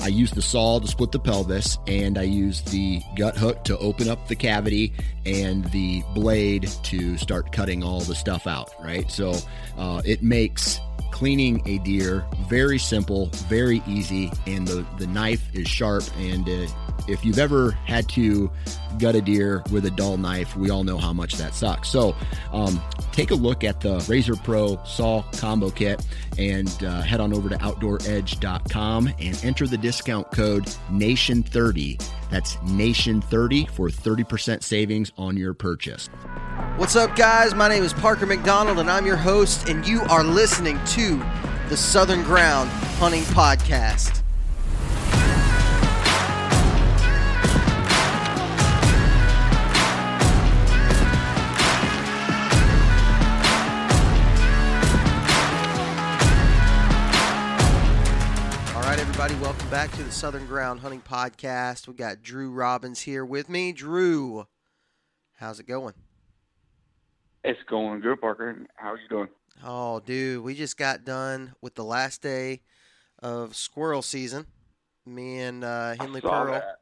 [0.00, 3.78] I use the saw to split the pelvis, and I use the gut hook to
[3.78, 4.92] open up the cavity,
[5.24, 9.10] and the blade to start cutting all the stuff out, right?
[9.10, 9.34] So
[9.76, 10.80] uh, it makes
[11.16, 16.04] cleaning a deer very simple, very easy, and the, the knife is sharp.
[16.18, 16.66] And uh,
[17.08, 18.50] if you've ever had to
[18.98, 21.88] gut a deer with a dull knife, we all know how much that sucks.
[21.88, 22.14] So
[22.52, 26.04] um, take a look at the Razor Pro Saw Combo Kit
[26.36, 32.25] and uh, head on over to OutdoorEdge.com and enter the discount code NATION30.
[32.30, 36.08] That's NATION30 for 30% savings on your purchase.
[36.76, 37.54] What's up, guys?
[37.54, 41.22] My name is Parker McDonald, and I'm your host, and you are listening to
[41.68, 44.22] the Southern Ground Hunting Podcast.
[59.26, 61.88] Everybody, welcome back to the Southern Ground Hunting Podcast.
[61.88, 63.72] We got Drew Robbins here with me.
[63.72, 64.46] Drew,
[65.34, 65.94] how's it going?
[67.42, 68.56] It's going good, Parker.
[68.76, 69.28] How's you doing?
[69.64, 72.60] Oh, dude, we just got done with the last day
[73.18, 74.46] of squirrel season.
[75.04, 76.52] Me and uh, Henley Pearl.
[76.52, 76.76] that.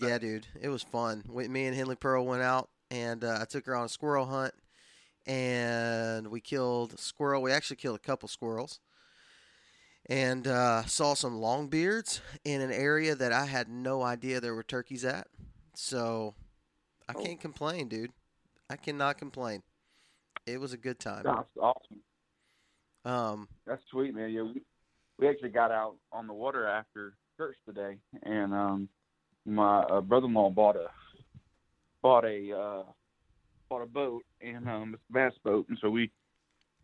[0.00, 1.24] Yeah, dude, it was fun.
[1.28, 4.26] We, me and Henley Pearl went out, and uh, I took her on a squirrel
[4.26, 4.54] hunt,
[5.26, 7.42] and we killed a squirrel.
[7.42, 8.78] We actually killed a couple squirrels,
[10.08, 14.62] and uh, saw some longbeards in an area that I had no idea there were
[14.62, 15.26] turkeys at.
[15.74, 16.34] So
[17.08, 17.22] I Oh.
[17.22, 18.12] can't complain, dude.
[18.70, 19.62] I cannot complain.
[20.46, 21.24] It was a good time.
[21.24, 22.00] That's awesome.
[23.04, 24.30] Um, That's sweet, man.
[24.30, 24.62] Yeah, we,
[25.18, 28.88] we actually got out on the water after church today, and um,
[29.44, 30.88] my uh, brother-in-law bought a
[32.02, 32.82] bought a uh,
[33.68, 36.10] bought a boat and um, it's a bass boat, and so we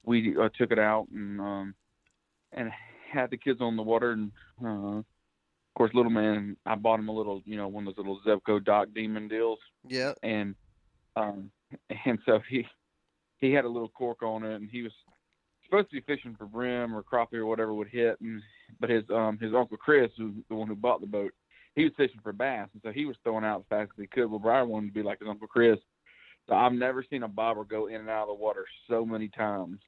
[0.05, 1.75] we uh, took it out and um,
[2.53, 2.71] and
[3.13, 4.33] had the kids on the water, and
[4.65, 5.05] uh, of
[5.77, 8.65] course, little man, I bought him a little, you know, one of those little Zebco
[8.65, 9.59] Dock Demon deals.
[9.89, 10.55] yeah, and
[11.17, 11.51] um
[12.05, 12.67] and so he
[13.39, 14.93] he had a little cork on it and he was
[15.65, 18.21] supposed to be fishing for brim or crappie or whatever would hit.
[18.21, 18.43] And
[18.81, 21.33] but his um his uncle Chris who's the one who bought the boat
[21.75, 22.69] he was fishing for bass.
[22.75, 24.31] And so he was throwing out as fast as he could.
[24.31, 25.79] Well Brian wanted to be like his uncle Chris.
[26.49, 29.29] So I've never seen a bobber go in and out of the water so many
[29.29, 29.81] times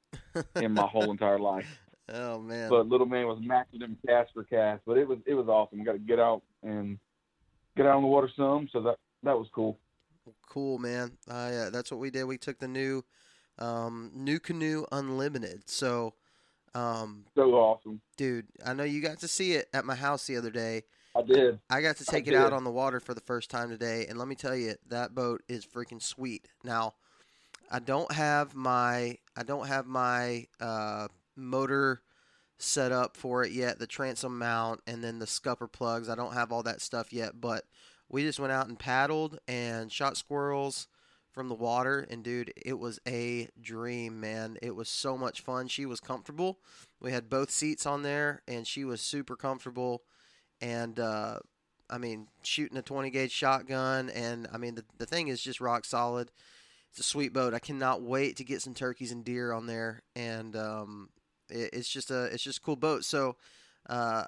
[0.57, 1.67] in my whole entire life
[2.13, 2.69] Oh man.
[2.69, 5.83] but little man was maxing him cast for cast but it was it was awesome
[5.85, 6.99] got to get out and
[7.77, 9.79] get out on the water some so that that was cool
[10.49, 11.13] cool, man.
[11.29, 12.25] I uh, that's what we did.
[12.25, 13.05] We took the new
[13.59, 15.69] um, NuCanoe unlimited.
[15.69, 16.15] So,
[16.75, 20.37] um, so awesome dude, I know you got to see it at my house the
[20.37, 20.83] other day.
[21.17, 23.51] I did I got to I take it out on the water for the first
[23.51, 26.49] time today, and let me tell you, that boat is freaking sweet.
[26.65, 26.95] Now,
[27.71, 32.03] I don't have my I don't have my uh, motor
[32.59, 36.09] set up for it yet, the transom mount, and then the scupper plugs.
[36.09, 37.65] I don't have all that stuff yet, but
[38.09, 40.89] we just went out and paddled and shot squirrels
[41.33, 44.57] from the water, and dude, it was a dream, man.
[44.63, 45.67] It was so much fun.
[45.67, 46.61] She was comfortable.
[47.01, 50.03] We had both seats on there, and she was super comfortable
[50.61, 51.39] and uh,
[51.91, 55.61] I mean, shooting a 20 gauge shotgun, and I mean, the, the thing is just
[55.61, 56.31] rock solid.
[56.91, 57.55] It's a sweet boat.
[57.55, 61.11] I cannot wait to get some turkeys and deer on there, and um,
[61.51, 63.05] it, it's just a it's just a cool boat.
[63.05, 63.37] So,
[63.89, 64.25] uh,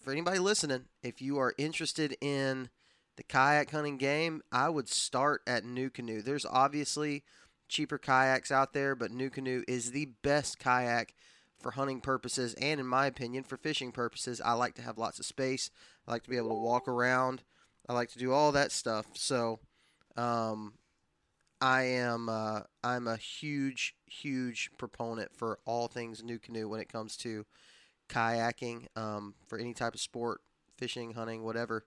[0.00, 2.68] for anybody listening, if you are interested in
[3.16, 6.24] the kayak hunting game, I would start at NuCanoe.
[6.24, 7.22] There's obviously
[7.68, 11.14] cheaper kayaks out there, but NuCanoe is the best kayak
[11.58, 14.40] for hunting purposes and, in my opinion, for fishing purposes.
[14.44, 15.70] I like to have lots of space.
[16.06, 17.42] I like to be able to walk around.
[17.88, 19.06] I like to do all that stuff.
[19.14, 19.60] So,
[20.16, 20.74] um,
[21.64, 27.16] I am uh, I'm a huge huge proponent for all things NuCanoe when it comes
[27.18, 27.46] to
[28.10, 30.42] kayaking um, for any type of sport,
[30.76, 31.86] fishing, hunting, whatever.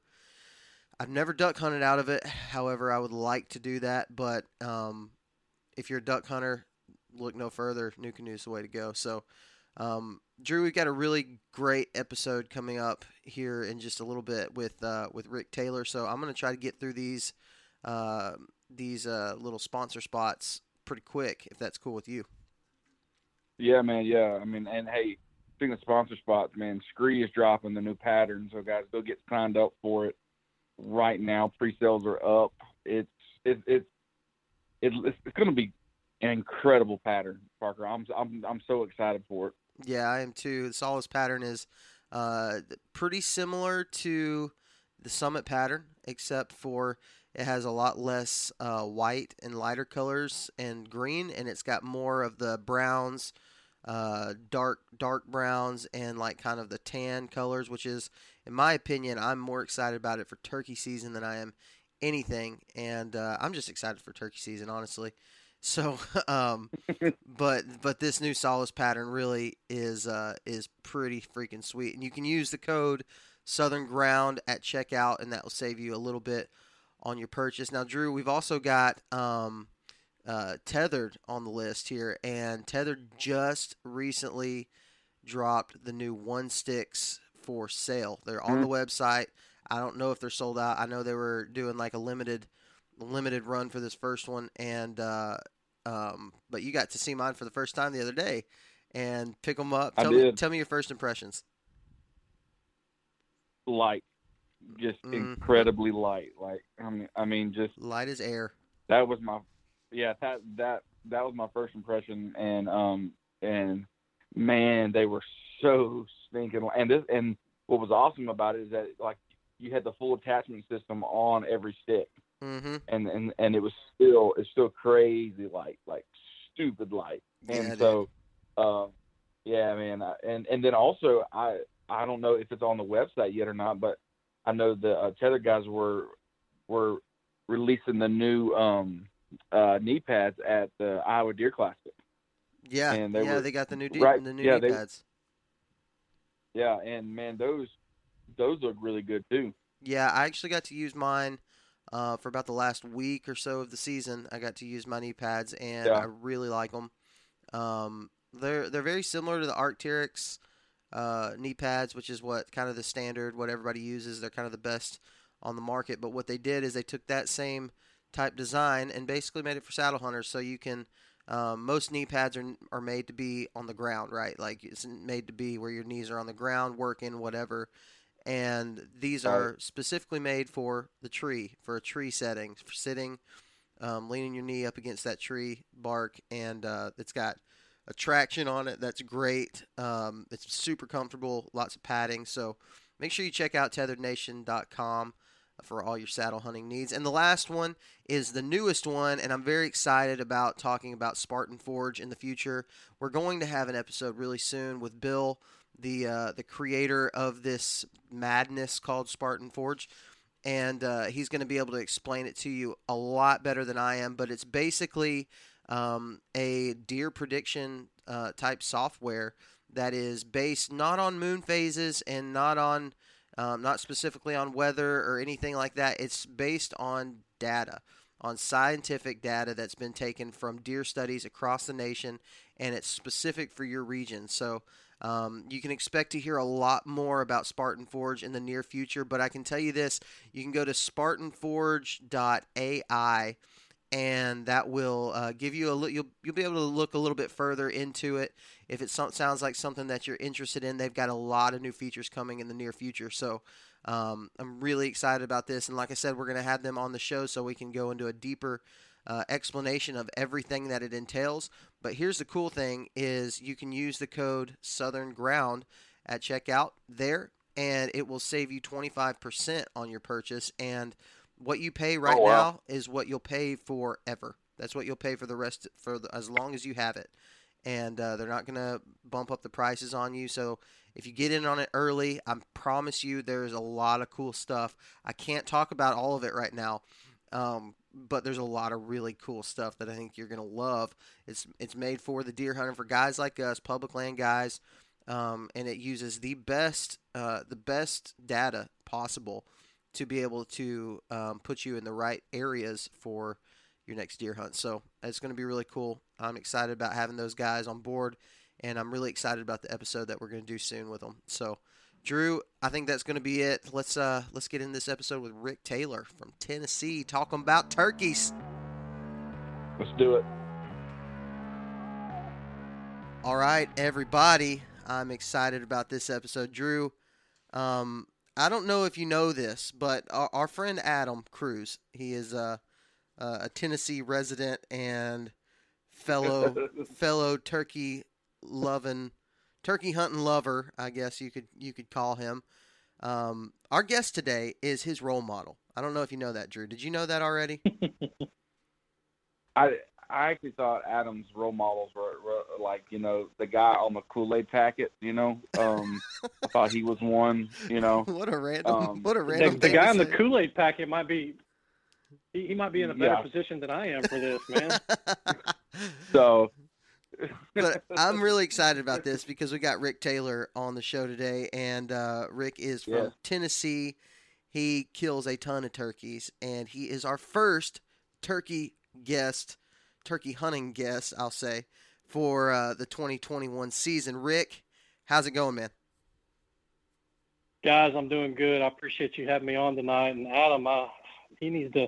[1.00, 2.26] I've never duck hunted out of it.
[2.26, 4.16] However, I would like to do that.
[4.16, 5.12] But um,
[5.78, 6.66] if you're a duck hunter,
[7.14, 7.94] look no further.
[8.02, 8.94] NuCanoe is the way to go.
[8.94, 9.26] So,
[9.80, 14.24] um, Drew, we've got a really great episode coming up here in just a little
[14.24, 15.86] bit with uh, with Rick Taylor.
[15.86, 17.34] So I'm going to try to get through these
[17.86, 18.32] uh,
[18.70, 22.26] these uh, little sponsor spots pretty quick, if that's cool with you.
[23.58, 24.06] Yeah, man.
[24.06, 25.18] Yeah, I mean, and hey,
[25.56, 29.20] speaking of sponsor spots, man, Skre is dropping the new pattern, so guys, go get
[29.30, 30.16] signed up for it
[30.78, 31.52] right now.
[31.58, 32.54] Pre-sales are up.
[32.86, 33.10] It's
[33.44, 33.86] it, it's
[34.82, 35.74] it, it's it's going to be
[36.22, 37.86] an incredible pattern, Parker.
[37.86, 39.54] I'm I'm I'm so excited for it.
[39.86, 40.68] Yeah, I am too.
[40.68, 41.68] The Solace pattern is
[42.12, 42.60] uh,
[42.94, 44.52] pretty similar to
[45.02, 46.98] the Summit pattern, except for
[47.38, 51.84] it has a lot less uh, white and lighter colors and green, and it's got
[51.84, 53.32] more of the browns,
[53.86, 58.10] uh, dark dark browns, and like kind of the tan colors, which is,
[58.48, 61.54] in my opinion, I'm more excited about it for turkey season than I am
[62.02, 65.14] anything, and uh, I'm just excited for turkey season, honestly.
[65.60, 65.98] So,
[66.28, 66.70] um,
[67.26, 72.12] but but this new Solace pattern really is uh, is pretty freaking sweet, and you
[72.12, 73.04] can use the code
[73.44, 76.52] Southern Ground at checkout, and that will save you a little bit
[77.08, 77.72] on your purchase.
[77.72, 79.68] Now, Drew, we've also got um,
[80.28, 84.68] uh, Tethered on the list here, and Tethered just recently
[85.26, 88.20] dropped the new One Sticks for sale.
[88.26, 88.62] They're on mm-hmm.
[88.64, 89.28] the website.
[89.72, 90.80] I don't know if they're sold out.
[90.80, 92.46] I know they were doing like a limited
[93.00, 95.38] limited run for this first one, and uh,
[95.86, 98.44] um, but you got to see mine for the first time the other day
[98.94, 99.96] and pick them up.
[99.96, 100.12] Tell.
[100.12, 101.44] Me, tell me your first impressions.
[103.66, 104.04] Light
[104.80, 105.14] just mm.
[105.14, 106.32] incredibly light.
[106.40, 108.54] Like I mean, I mean, just light as air.
[108.90, 109.40] That was my,
[109.92, 113.12] yeah, that that that was my first impression, and um
[113.42, 113.86] and
[114.36, 115.24] man, they were
[115.62, 116.68] so stinking.
[116.76, 117.38] And this and
[117.68, 119.18] what was awesome about it is that like
[119.60, 122.10] you had the full attachment system on every stick,
[122.44, 122.76] mm-hmm.
[122.88, 126.06] and and and it was still it's still crazy light, like
[126.54, 127.24] stupid light.
[127.50, 128.10] And yeah, so,
[128.58, 128.88] uh,
[129.46, 131.60] yeah, man, I, and and then also I
[131.90, 133.98] I don't know if it's on the website yet or not, but
[134.48, 136.06] I know the uh, tether guys were
[136.70, 137.00] were
[137.48, 139.06] releasing the new um,
[139.52, 141.94] uh, knee pads at the Iowa Deer Classic.
[142.64, 144.62] Yeah, and they yeah, were, they got the new de- right, the new yeah, knee
[144.62, 145.04] they, pads.
[146.54, 147.68] Yeah, and man, those
[148.38, 149.54] those look really good too.
[149.82, 151.40] Yeah, I actually got to use mine
[151.92, 154.30] uh, for about the last week or so of the season.
[154.32, 156.00] I got to use my knee pads, and yeah.
[156.00, 156.90] I really like them.
[157.52, 160.40] Um, they're they're very similar to the Arc'teryx
[160.94, 164.22] uh, knee pads, which is what kind of the standard, what everybody uses.
[164.22, 165.00] They're kind of the best
[165.42, 166.02] on the market.
[166.02, 167.72] But what they did is they took that same
[168.14, 170.28] type design and basically made it for saddle hunters.
[170.28, 170.86] So you can,
[171.28, 174.38] um, most knee pads are, are made to be on the ground, right?
[174.40, 177.70] Like it's made to be where your knees are on the ground, working, whatever.
[178.26, 183.20] And these are specifically made for the tree, for a tree setting, for sitting,
[183.80, 187.38] um, leaning your knee up against that tree bark, and uh, it's got
[187.88, 189.64] a traction on it that's great.
[189.78, 192.26] Um, it's super comfortable, lots of padding.
[192.26, 192.58] So
[193.00, 195.14] make sure you check out tetherednation.com
[195.64, 196.92] for all your saddle hunting needs.
[196.92, 197.76] And the last one
[198.08, 202.16] is the newest one, and I'm very excited about talking about Spartan Forge in the
[202.16, 202.66] future.
[203.00, 205.40] We're going to have an episode really soon with Bill,
[205.80, 209.90] the uh, the creator of this madness called Spartan Forge.
[210.46, 213.66] And uh, he's going to be able to explain it to you a lot better
[213.66, 214.16] than I am.
[214.16, 215.28] But it's basically
[215.70, 219.36] um, a deer prediction uh, type software
[219.74, 222.94] that is based not on moon phases and not on
[223.38, 226.00] um, not specifically on weather or anything like that.
[226.00, 227.82] It's based on data,
[228.20, 232.18] on scientific data that's been taken from deer studies across the nation,
[232.58, 234.28] and it's specific for your region.
[234.28, 234.64] So
[235.02, 238.64] um, you can expect to hear a lot more about Spartan Forge in the near
[238.64, 240.00] future, but I can tell you this
[240.34, 243.36] you can go to spartanforge.ai
[243.92, 246.98] and that will uh, give you a li- you'll you'll be able to look a
[246.98, 248.34] little bit further into it
[248.68, 250.78] if it so- sounds like something that you're interested in.
[250.78, 253.42] They've got a lot of new features coming in the near future, so
[253.86, 255.68] um, I'm really excited about this.
[255.68, 257.72] And like I said, we're going to have them on the show so we can
[257.72, 258.62] go into a deeper
[259.06, 261.50] uh, explanation of everything that it entails.
[261.82, 265.66] But here's the cool thing: is you can use the code Southern Ground
[266.06, 270.96] at checkout there, and it will save you 25% on your purchase and
[271.38, 272.30] what you pay right oh, wow.
[272.30, 274.36] now is what you'll pay forever.
[274.58, 277.10] That's what you'll pay for the rest for the, as long as you have it,
[277.66, 280.28] and uh, they're not going to bump up the prices on you.
[280.28, 280.60] So
[280.96, 284.34] if you get in on it early, I promise you there's a lot of cool
[284.34, 284.76] stuff.
[285.06, 286.82] I can't talk about all of it right now.
[287.32, 290.96] Um, but there's a lot of really cool stuff that I think you're gonna love.
[291.26, 294.62] It's it's made for the deer hunter for guys like us, public land guys,
[295.08, 299.46] um, and it uses the best uh, the best data possible
[299.98, 303.38] to be able to um, put you in the right areas for
[303.86, 304.56] your next deer hunt.
[304.56, 306.02] So it's going to be really cool.
[306.20, 308.16] I'm excited about having those guys on board,
[308.60, 311.18] and I'm really excited about the episode that we're going to do soon with them.
[311.28, 311.60] So
[312.04, 313.74] Drew, I think that's going to be it.
[313.74, 318.34] Let's uh let's get in this episode with Rick Taylor from Tennessee talking about turkeys.
[319.80, 320.26] Let's do it.
[323.24, 324.64] All right, everybody.
[324.86, 326.54] I'm excited about this episode.
[326.54, 326.94] Drew,
[327.52, 328.08] um,
[328.38, 332.34] I don't know if you know this, but our, our friend Adam Cruz, he is
[332.34, 332.60] a,
[333.18, 335.32] a Tennessee resident and
[335.90, 336.56] fellow
[336.96, 338.04] fellow turkey
[338.44, 339.12] loving
[339.64, 342.44] turkey hunting lover, I guess you could you could call him.
[343.02, 345.58] Um, our guest today is his role model.
[345.76, 346.68] I don't know if you know that, Drew.
[346.68, 347.62] Did you know that already?
[349.56, 349.72] I
[350.10, 354.02] I actually thought Adam's role models were, were like you know the guy on the
[354.10, 354.92] Kool Aid packet.
[355.02, 356.02] You know, um,
[356.44, 357.50] I thought he was one.
[357.70, 359.54] You know, what a random Um, what a The, random.
[359.56, 360.06] the thing guy to on the.
[360.06, 361.36] Kool Aid packet might be.
[362.34, 363.22] He, he might be in a better Yeah.
[363.22, 364.80] position than I am for this, man.
[366.14, 366.52] so
[367.56, 371.50] but I'm really excited about this because we got Rick Taylor on the show today,
[371.52, 373.10] and uh, Rick is from Yeah.
[373.24, 373.96] Tennessee.
[374.50, 377.82] He kills a ton of turkeys, and he is our first
[378.22, 378.74] turkey
[379.04, 379.58] guest,
[380.08, 381.66] turkey hunting guest, I'll say,
[382.08, 384.16] for uh, the 2021 season.
[384.16, 384.64] Rick,
[385.06, 385.70] how's it going, man?
[387.64, 388.62] Guys, I'm doing good.
[388.62, 390.10] I appreciate you having me on tonight.
[390.16, 390.86] And Adam, uh,
[391.40, 391.88] he needs to.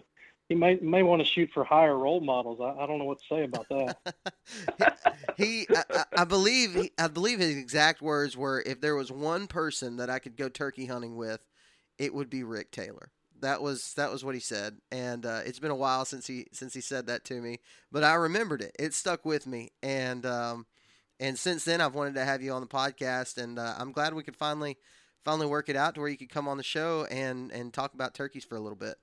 [0.49, 2.59] He may may want to shoot for higher role models.
[2.59, 4.97] I, I don't know what to say about that.
[5.38, 9.11] he, I, I- I believe, he, I believe his exact words were, "If there was
[9.11, 11.39] one person that I could go turkey hunting with,
[11.99, 13.11] it would be Rick Taylor."
[13.41, 16.48] That was that was what he said, and uh, it's been a while since he
[16.51, 17.60] since he said that to me,
[17.91, 18.75] but I remembered it.
[18.77, 20.65] It stuck with me, and um,
[21.19, 24.13] and since then I've wanted to have you on the podcast, and uh, I'm glad
[24.13, 24.77] we could finally
[25.24, 27.93] finally work it out to where you could come on the show and and talk
[27.93, 28.96] about turkeys for a little bit.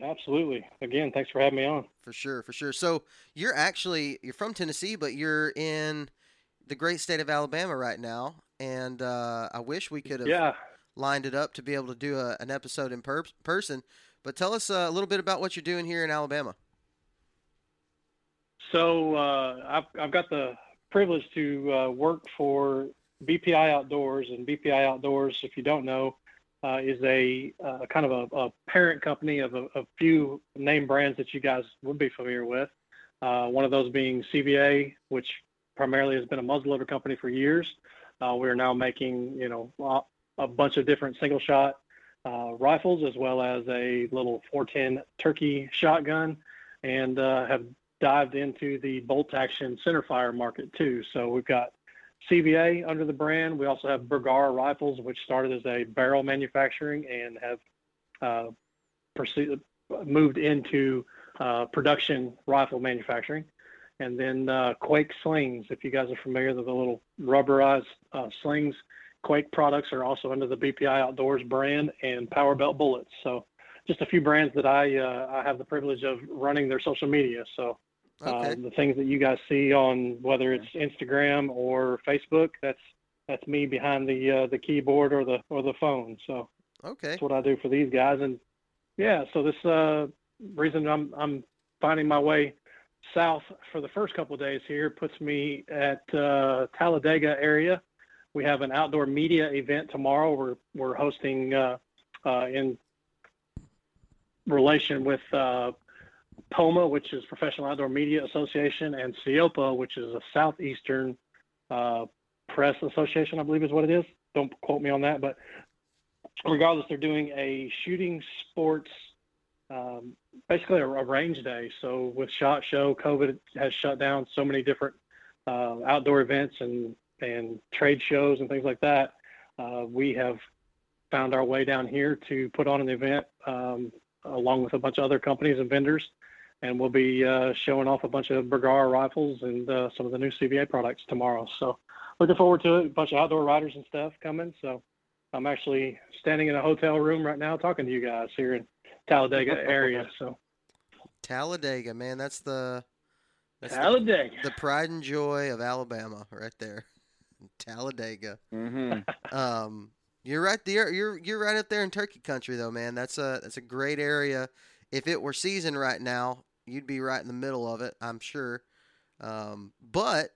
[0.00, 0.66] Absolutely.
[0.82, 1.86] Again, thanks for having me on.
[2.02, 2.72] For sure, for sure.
[2.72, 3.02] So
[3.34, 6.08] you're actually you're from Tennessee, but you're in
[6.66, 10.52] the great state of Alabama right now, and uh, I wish we could have Yeah.
[10.96, 13.82] Lined it up to be able to do a, an episode in per- person.
[14.24, 16.56] But tell us uh, a little bit about what you're doing here in Alabama.
[18.72, 20.54] So uh, I've I've got the
[20.90, 22.88] privilege to uh, work for
[23.24, 26.16] BPI Outdoors, and BPI Outdoors, if you don't know,
[26.64, 30.86] uh, is a uh, kind of a, a parent company of a, a few name
[30.86, 32.68] brands that you guys would be familiar with.
[33.22, 35.28] Uh, one of those being CVA, which
[35.76, 37.66] primarily has been a muzzleloader company for years.
[38.20, 40.04] We are now making, you know,
[40.38, 41.78] a, bunch of different single shot
[42.24, 46.36] uh, rifles as well as a little 410 turkey shotgun,
[46.82, 47.64] and uh, have
[48.00, 51.02] dived into the bolt action centerfire market too.
[51.12, 51.72] So we've got
[52.30, 53.58] CVA under the brand.
[53.58, 57.58] We also have Bergara rifles, which started as a barrel manufacturing and have
[58.20, 58.50] uh,
[59.14, 59.60] pursued,
[60.04, 61.04] moved into
[61.38, 63.44] uh, production rifle manufacturing.
[63.98, 68.28] And then uh, Quake slings, if you guys are familiar with the little rubberized uh,
[68.42, 68.74] slings,
[69.22, 73.10] Quake products are also under the BPI Outdoors brand and Power Belt bullets.
[73.24, 73.46] So
[73.86, 77.08] just a few brands that I uh, I have the privilege of running their social
[77.08, 77.44] media.
[77.56, 77.78] So
[78.22, 78.52] Okay.
[78.52, 82.78] uh, the things that you guys see on whether it's Instagram or Facebook, that's
[83.28, 86.16] that's me behind the uh, the keyboard or the or the phone.
[86.26, 86.48] So
[86.84, 87.08] okay.
[87.08, 88.20] that's what I do for these guys.
[88.22, 88.40] And
[88.96, 90.06] yeah, so this uh,
[90.54, 91.44] reason I'm I'm
[91.80, 92.54] finding my way
[93.14, 97.82] south for the first couple of days here puts me at uh, Talladega area.
[98.36, 100.34] We have an outdoor media event tomorrow.
[100.34, 101.78] We're we're hosting uh,
[102.22, 102.76] uh, in
[104.46, 105.72] relation with uh,
[106.50, 111.16] POMA, which is Professional Outdoor Media Association, and SEOPA, which is a Southeastern
[111.70, 112.04] uh,
[112.50, 114.04] Press Association, I believe is what it is.
[114.34, 115.38] Don't quote me on that, but
[116.44, 118.90] regardless, they're doing a shooting sports,
[119.70, 120.12] um,
[120.46, 121.70] basically a, a range day.
[121.80, 124.94] So with Shot Show, COVID has shut down so many different
[125.46, 129.14] uh, outdoor events and and trade shows and things like that.
[129.58, 130.38] Uh, we have
[131.10, 133.92] found our way down here to put on an event um,
[134.24, 136.04] along with a bunch of other companies and vendors,
[136.62, 140.12] and we'll be uh, showing off a bunch of Bergara rifles and uh, some of
[140.12, 141.46] the new CVA products tomorrow.
[141.60, 141.78] So
[142.18, 142.86] looking forward to it.
[142.86, 144.52] A bunch of outdoor writers and stuff coming.
[144.60, 144.82] So
[145.32, 148.66] I'm actually standing in a hotel room right now talking to you guys here in
[149.08, 150.06] Talladega area.
[150.18, 150.38] So
[151.22, 152.84] Talladega, man, that's the
[153.60, 154.36] that's the, Talladega.
[154.44, 156.84] the pride and joy of Alabama, right there.
[157.58, 158.38] Talladega.
[158.54, 159.00] Mm-hmm.
[159.36, 159.90] Um,
[160.22, 160.92] you're right there.
[160.92, 162.94] You're you're right up there in Turkey country, though, man.
[162.94, 164.48] That's a that's a great area.
[164.92, 168.20] If it were season right now, you'd be right in the middle of it, I'm
[168.20, 168.62] sure.
[169.20, 170.30] Um, but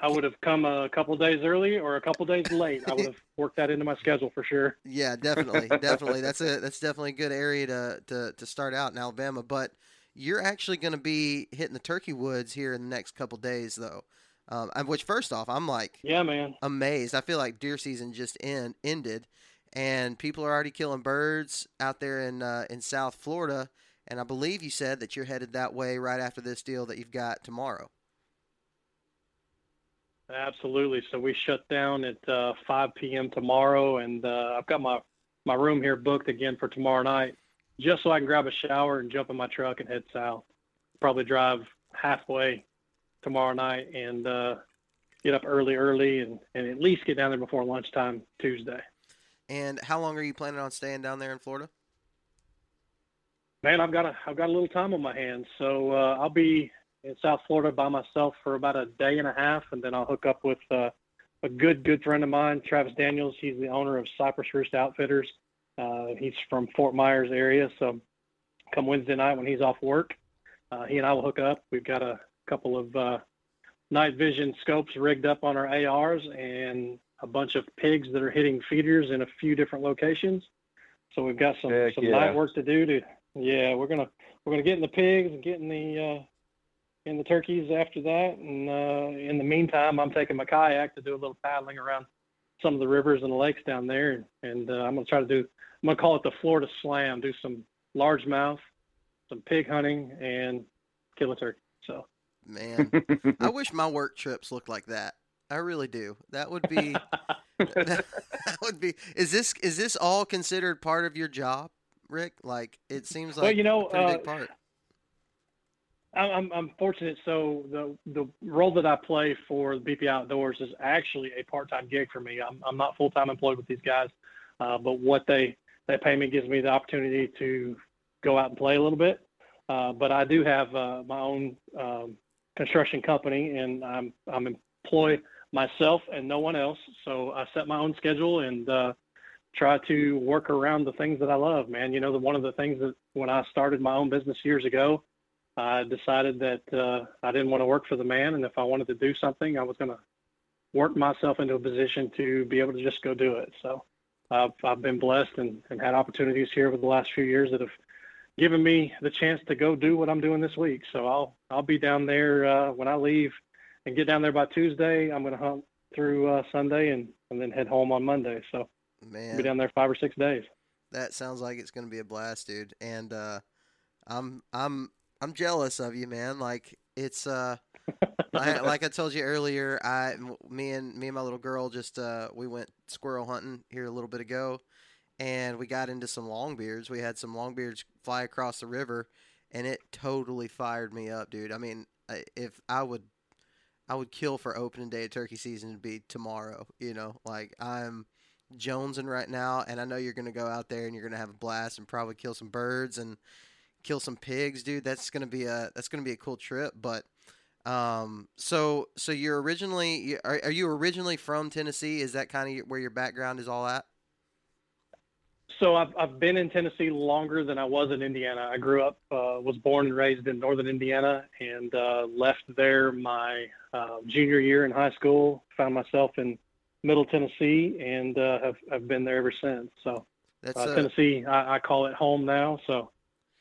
[0.00, 2.82] I would have come a couple days early or a couple days late.
[2.88, 4.76] I would have worked that into my schedule for sure.
[4.84, 6.20] Yeah, definitely, definitely.
[6.20, 9.42] That's a that's definitely a good area to to to start out in Alabama.
[9.42, 9.70] But
[10.14, 13.74] you're actually going to be hitting the turkey woods here in the next couple days,
[13.74, 14.04] though.
[14.48, 16.54] Um, which first off, I'm like Yeah, man.
[16.62, 17.14] amazed.
[17.14, 19.26] I feel like deer season just end, ended,
[19.72, 23.70] and people are already killing birds out there in uh, in South Florida.
[24.06, 26.98] And I believe you said that you're headed that way right after this deal that
[26.98, 27.90] you've got tomorrow.
[30.32, 31.02] Absolutely.
[31.10, 33.30] So we shut down at uh, 5 p.m.
[33.30, 34.98] tomorrow, and uh, I've got my
[35.44, 37.34] my room here booked again for tomorrow night,
[37.78, 40.44] just so I can grab a shower and jump in my truck and head south.
[41.00, 41.58] Probably drive
[41.92, 42.64] halfway
[43.24, 44.54] tomorrow night and uh,
[45.24, 48.80] get up early, early, and, and at least get down there before lunchtime Tuesday.
[49.48, 51.68] And how long are you planning on staying down there in Florida?
[53.62, 56.28] Man, I've got a I've got a little time on my hands, so uh, I'll
[56.28, 56.70] be
[57.02, 60.04] in South Florida by myself for about a day and a half, and then I'll
[60.04, 60.90] hook up with uh,
[61.42, 63.34] a good good friend of mine, Travis Daniels.
[63.40, 65.28] He's the owner of Cypress Roost Outfitters.
[65.78, 68.00] Uh, he's from Fort Myers area, so
[68.74, 70.12] come Wednesday night when he's off work,
[70.70, 71.64] uh, he and I will hook up.
[71.70, 73.18] We've got a couple of uh,
[73.90, 78.30] night vision scopes rigged up on our ARs and a bunch of pigs that are
[78.30, 80.42] hitting feeders in a few different locations.
[81.14, 82.18] So we've got some Heck some yeah.
[82.18, 83.00] night work to do to
[83.36, 84.08] yeah, we're gonna
[84.44, 86.22] we're gonna get in the pigs and get in the uh,
[87.06, 88.36] in the turkeys after that.
[88.38, 92.06] And uh, in the meantime, I'm taking my kayak to do a little paddling around
[92.62, 94.12] some of the rivers and the lakes down there.
[94.12, 95.38] And, and uh, I'm gonna try to do
[95.84, 97.20] I'm gonna call it the Florida Slam.
[97.20, 97.62] Do some
[97.96, 98.58] largemouth,
[99.28, 100.64] some pig hunting, and
[101.18, 101.60] kill a turkey.
[101.86, 102.06] So
[102.46, 102.90] Man,
[103.40, 105.14] I wish my work trips looked like that.
[105.50, 106.16] I really do.
[106.30, 106.94] That would be
[107.58, 108.04] that,
[108.46, 108.94] that would be.
[109.16, 111.70] Is this is this all considered part of your job,
[112.08, 112.34] Rick?
[112.42, 114.50] Like it seems like well, you know, a uh, big part.
[116.14, 117.16] I'm, I'm, I'm fortunate.
[117.24, 121.88] So the the role that I play for the BP Outdoors is actually a part-time
[121.88, 122.40] gig for me.
[122.40, 124.08] I'm, I'm not full-time employed with these guys,
[124.60, 127.76] uh, but what they they pay me gives me the opportunity to
[128.22, 129.20] go out and play a little bit.
[129.68, 132.16] Uh, but I do have uh, my own um,
[132.56, 135.18] construction company, and I'm I'm employ
[135.52, 136.78] myself and no one else.
[137.04, 138.92] So I set my own schedule and uh,
[139.54, 141.68] try to work around the things that I love.
[141.68, 144.36] Man, you know, the, one of the things that when I started my own business
[144.44, 145.02] years ago,
[145.56, 148.64] I decided that uh, I didn't want to work for the man, and if I
[148.64, 149.98] wanted to do something, I was going to
[150.72, 153.52] work myself into a position to be able to just go do it.
[153.62, 153.84] So
[154.32, 157.60] I've, I've been blessed and, and had opportunities here over the last few years that
[157.60, 157.70] have
[158.38, 160.82] given me the chance to go do what I'm doing this week.
[160.92, 163.30] So I'll I'll be down there uh, when I leave
[163.86, 165.10] and get down there by Tuesday.
[165.10, 168.42] I'm going to hunt through uh, Sunday and, and then head home on Monday.
[168.50, 168.68] So
[169.02, 170.42] I'll be down there five or six days.
[170.92, 172.74] that sounds like it's going to be a blast, dude.
[172.80, 173.40] And uh,
[174.06, 176.38] I'm I'm I'm jealous of you, man.
[176.38, 177.56] Like it's uh,
[178.34, 180.14] I, like I told you earlier, I
[180.48, 183.90] me and me and my little girl just uh, we went squirrel hunting here a
[183.90, 184.60] little bit ago,
[185.18, 186.90] and we got into some longbeards.
[186.90, 189.08] We had some longbeards fly across the river,
[189.52, 191.52] and it totally fired me up, dude.
[191.52, 191.86] I mean,
[192.36, 193.02] if I would,
[193.88, 196.66] I would kill for opening day of turkey season to be tomorrow.
[196.78, 198.06] You know, like I'm
[198.56, 201.30] jonesing right now, and I know you're gonna go out there and you're gonna have
[201.30, 203.16] a blast and probably kill some birds and
[203.84, 204.84] kill some pigs, dude.
[204.84, 206.74] That's gonna be a that's gonna be a cool trip.
[206.80, 207.04] But
[207.66, 212.00] um, so so you're originally are, are you originally from Tennessee?
[212.00, 213.84] Is that kind of where your background is all at?
[215.60, 218.50] So I've I've been in Tennessee longer than I was in Indiana.
[218.52, 222.92] I grew up, uh, was born and raised in northern Indiana, and uh, left there
[222.92, 225.44] my uh, junior year in high school.
[225.56, 226.38] Found myself in
[226.82, 229.70] Middle Tennessee, and uh, have have been there ever since.
[229.82, 230.06] So
[230.42, 232.58] That's uh, uh, Tennessee, I, I call it home now.
[232.66, 232.90] So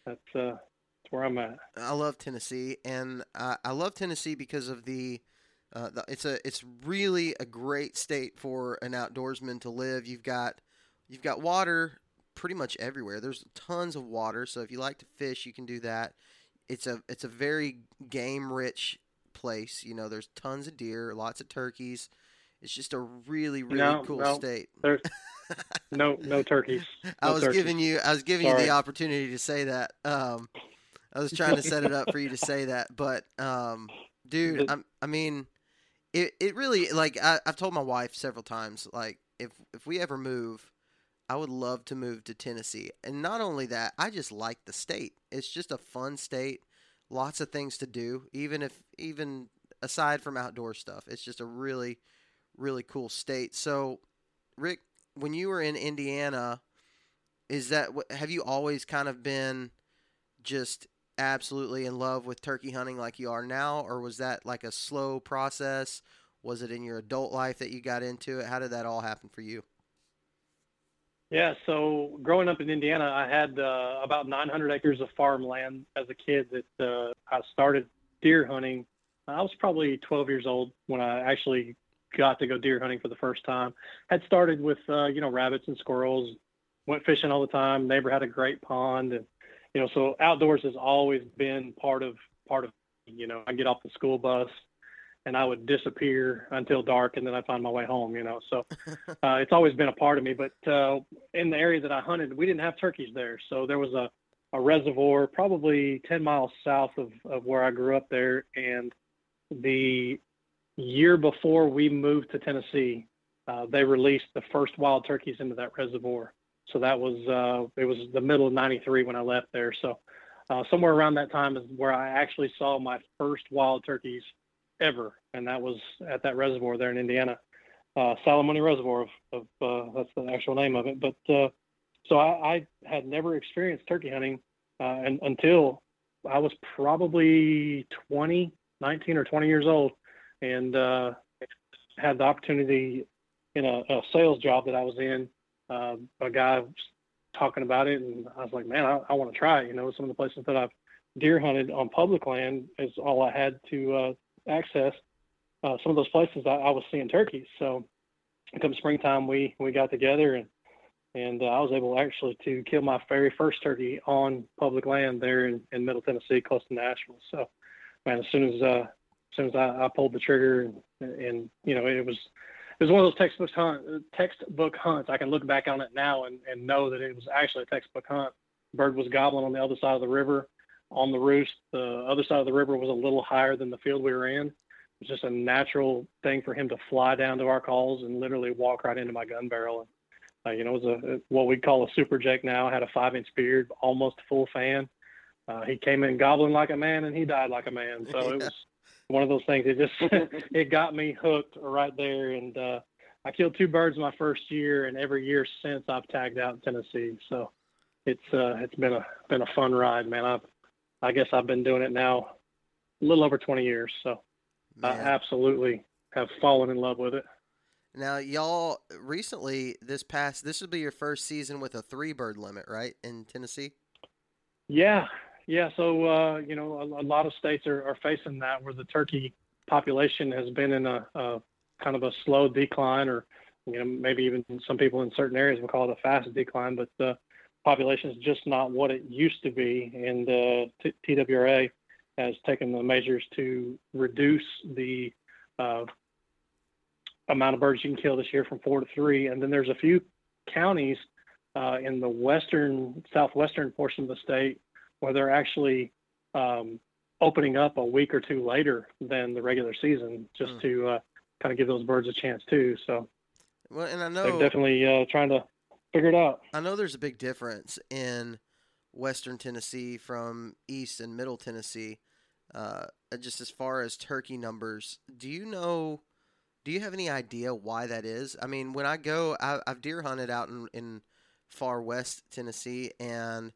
[0.06, 1.58] that's uh, that's where I'm at.
[1.78, 5.22] I love Tennessee, and I, I love Tennessee because of the,
[5.74, 6.06] uh, the.
[6.08, 10.06] It's a it's really a great state for an outdoorsman to live.
[10.06, 10.62] You've got
[11.14, 12.00] you've got water
[12.36, 13.22] pretty much everywhere.
[13.22, 16.14] There's tons of water, so if you like to fish, you can do that.
[16.68, 17.78] It's a it's a very
[18.10, 19.00] game rich
[19.34, 19.84] place.
[19.84, 22.10] You know, there's tons of deer, lots of turkeys.
[22.62, 24.34] It's just a really really No, cool no.
[24.36, 24.70] state.
[24.82, 25.02] There's
[25.92, 26.82] no no turkeys.
[27.22, 27.62] I was turkeys.
[27.62, 29.92] giving you I was giving you the opportunity to say that.
[30.06, 30.50] Um,
[31.14, 33.90] I was trying to set it up for you to say that, but um,
[34.28, 35.46] dude, I'm, I mean,
[36.14, 40.00] it it really like I, I've told my wife several times like if if we
[40.00, 40.72] ever move,
[41.30, 44.74] I would love to move to Tennessee, and not only that, I just like the
[44.74, 45.14] state.
[45.32, 46.62] It's just a fun state.
[47.10, 49.48] lots of things to do, even if even
[49.82, 51.04] aside from outdoor stuff.
[51.08, 52.00] It's just a really,
[52.58, 53.56] really cool state.
[53.56, 54.00] So,
[54.58, 54.80] Rick,
[55.16, 56.62] when you were in Indiana,
[57.50, 59.72] is that have you always kind of been
[60.44, 64.64] just absolutely in love with turkey hunting like you are now, or was that like
[64.64, 66.02] a slow process?
[66.42, 68.48] Was it in your adult life that you got into it?
[68.48, 69.64] How did that all happen for you?
[71.34, 76.06] Yeah, so growing up in Indiana, I had uh, about 900 acres of farmland as
[76.08, 77.88] a kid that uh, I started
[78.22, 78.86] deer hunting.
[79.28, 81.76] I was probably 12 years old when I actually
[82.16, 83.74] got to go deer hunting for the first time.
[84.12, 86.38] Had started with uh, you know rabbits and squirrels,
[86.86, 87.88] went fishing all the time.
[87.88, 89.26] Neighbor had a great pond, and
[89.74, 92.14] you know so outdoors has always been part of
[92.48, 92.70] part of
[93.08, 94.50] you know I get off the school bus
[95.26, 98.16] and I would disappear until dark, and then I'd find my way home.
[98.16, 98.66] You know, so
[99.24, 100.34] uh, it's always been a part of me.
[100.34, 101.00] But uh,
[101.34, 104.10] in the area that I hunted, we didn't have turkeys there, so there was a
[104.54, 108.46] a reservoir probably 10 miles south of, of where I grew up there.
[108.56, 108.94] And
[109.50, 110.20] the
[110.78, 113.08] year before we moved to Tennessee,
[113.48, 116.34] uh, they released the first wild turkeys into that reservoir.
[116.72, 119.74] So that was uh, it was the middle of '93 when I left there.
[119.82, 120.00] So
[120.50, 124.24] uh, somewhere around that time is where I actually saw my first wild turkeys
[124.84, 127.40] ever, and that was at that reservoir there in Indiana,
[127.96, 129.02] uh, Salamonie Reservoir.
[129.02, 131.00] Of, of uh, that's the actual name of it.
[131.00, 131.50] But uh,
[132.08, 134.40] so I, I, had never experienced turkey hunting
[134.80, 135.82] uh, and, until
[136.30, 139.92] I was probably 20, 19 or 20 years old,
[140.42, 141.12] and uh,
[141.98, 143.06] had the opportunity
[143.56, 145.30] in a, a, sales job that I was in.
[145.70, 146.74] Uh, a guy was
[147.38, 149.68] talking about it, and I was like, man, I, I want to try it.
[149.68, 150.70] You know, some of the places that I've
[151.18, 154.14] deer hunted on public land is all I had to uh,
[154.48, 154.94] access.
[155.64, 157.46] Uh, some of those places I, I was seeing turkeys.
[157.60, 157.86] So,
[158.62, 160.48] come springtime, we we got together and
[161.16, 165.22] and uh, I was able actually to kill my very first turkey on public land
[165.22, 167.20] there in, in Middle Tennessee, close to Nashville.
[167.30, 167.46] So,
[168.06, 170.62] man, as soon as uh, as soon as I, I pulled the trigger,
[171.00, 172.18] and, and you know, it was
[172.80, 175.10] it was one of those textbook hunt textbook hunts.
[175.10, 177.68] I can look back on it now and, and know that it was actually a
[177.68, 178.34] textbook hunt.
[178.74, 180.50] Bird was gobbling on the other side of the river
[180.92, 181.52] on the roost.
[181.72, 184.28] The other side of the river was a little higher than the field we were
[184.28, 184.48] in.
[184.48, 184.54] It
[185.00, 188.52] was just a natural thing for him to fly down to our calls and literally
[188.52, 189.82] walk right into my gun barrel.
[189.82, 189.90] And
[190.46, 192.70] uh, you know, it was a what we call a super jack now.
[192.70, 194.90] Had a five inch beard, almost full fan.
[195.48, 198.08] Uh, he came in gobbling like a man, and he died like a man.
[198.12, 198.54] So it was
[199.08, 199.66] one of those things.
[199.68, 199.94] It just
[200.52, 202.80] it got me hooked right there, and uh,
[203.26, 206.62] I killed two birds my first year, and every year since I've tagged out in
[206.62, 207.18] Tennessee.
[207.30, 207.52] So
[208.06, 210.26] it's uh, it's been a been a fun ride, man.
[210.26, 210.42] I've
[211.04, 212.28] I guess I've been doing it now
[213.02, 213.92] a little over 20 years.
[214.04, 214.22] So
[214.78, 214.92] man.
[214.92, 217.26] I absolutely have fallen in love with it.
[217.96, 222.38] Now, y'all recently this past this will be your first season with a three bird
[222.38, 223.74] limit, right, in Tennessee?
[224.68, 225.06] Yeah,
[225.46, 225.70] yeah.
[225.76, 228.86] So uh, you know, a, a, lot of states are, are facing that where the
[228.86, 229.36] turkey
[229.68, 231.42] population has been in a, a,
[231.84, 233.26] kind of a slow decline, or
[233.68, 236.76] you know, maybe even some people in certain areas will call it a fast decline,
[236.76, 237.16] but the
[237.64, 241.70] population is just not what it used to be, and uh, T- TWRA
[242.18, 244.44] has taken the measures to reduce
[244.76, 245.12] the
[245.60, 245.84] uh,
[247.30, 249.28] amount of birds you can kill this year from four to three.
[249.28, 250.02] And then there's a few
[250.54, 250.98] counties
[251.56, 254.60] uh, in the western, southwestern portion of the state
[255.00, 255.92] where they're actually
[256.36, 256.80] um,
[257.22, 260.62] opening up a week or two later than the regular season, just mm.
[260.62, 261.00] to uh,
[261.42, 262.76] kind of give those birds a chance too.
[262.86, 263.08] So,
[263.70, 265.44] well, and I know they're definitely uh, trying to
[265.94, 266.42] figure it out.
[266.54, 268.40] I know there's a big difference in
[268.92, 272.00] western Tennessee from east and middle Tennessee.
[272.54, 272.86] Uh,
[273.20, 276.02] just as far as turkey numbers, do you know
[276.64, 278.38] do you have any idea why that is?
[278.42, 281.02] I mean, when I go, I, have deer hunted out in, in
[281.50, 283.52] far west Tennessee, and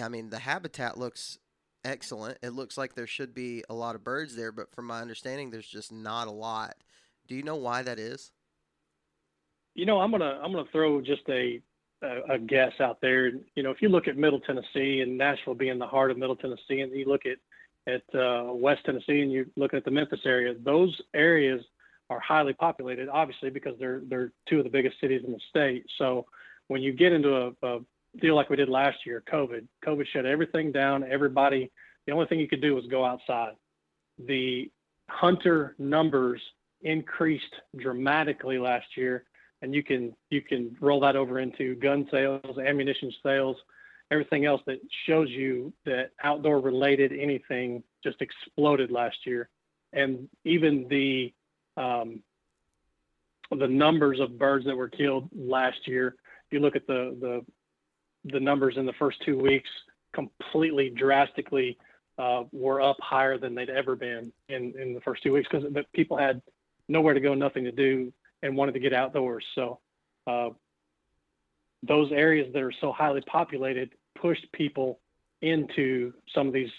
[0.00, 1.38] I mean, the habitat looks
[1.84, 2.38] excellent.
[2.42, 5.50] It looks like there should be a lot of birds there, but from my understanding,
[5.50, 6.74] there's just not a lot.
[7.28, 8.32] Do you know why that is?
[9.74, 11.60] You know, I'm gonna I'm gonna throw just a
[12.02, 13.28] a, guess out there.
[13.54, 16.36] You know, if you look at Middle Tennessee and Nashville being the heart of Middle
[16.36, 17.38] Tennessee, and you look at
[17.86, 21.62] at uh, West Tennessee and you look at the Memphis area, those areas
[22.10, 25.84] are highly populated, obviously because they're they're two of the biggest cities in the state.
[25.98, 26.26] So
[26.68, 27.80] when you get into a, a
[28.20, 31.04] deal like we did last year, COVID, COVID shut everything down.
[31.04, 31.70] Everybody,
[32.06, 33.52] the only thing you could do was go outside.
[34.26, 34.70] The
[35.08, 36.40] hunter numbers
[36.82, 39.24] increased dramatically last year,
[39.64, 43.56] and you can you can roll that over into gun sales, ammunition sales,
[44.10, 49.48] everything else that shows you that outdoor related anything just exploded last year,
[49.94, 51.32] and even the
[51.78, 52.22] um,
[53.50, 56.14] the numbers of birds that were killed last year.
[56.46, 59.70] If you look at the the the numbers in the first two weeks,
[60.14, 61.78] completely drastically
[62.18, 65.66] uh, were up higher than they'd ever been in, in the first two weeks because
[65.94, 66.42] people had
[66.86, 68.12] nowhere to go, nothing to do,
[68.44, 69.44] and wanted to get outdoors.
[69.54, 69.80] So
[70.26, 70.50] uh,
[71.82, 75.00] those areas that are so highly populated pushed people
[75.42, 76.70] into some of these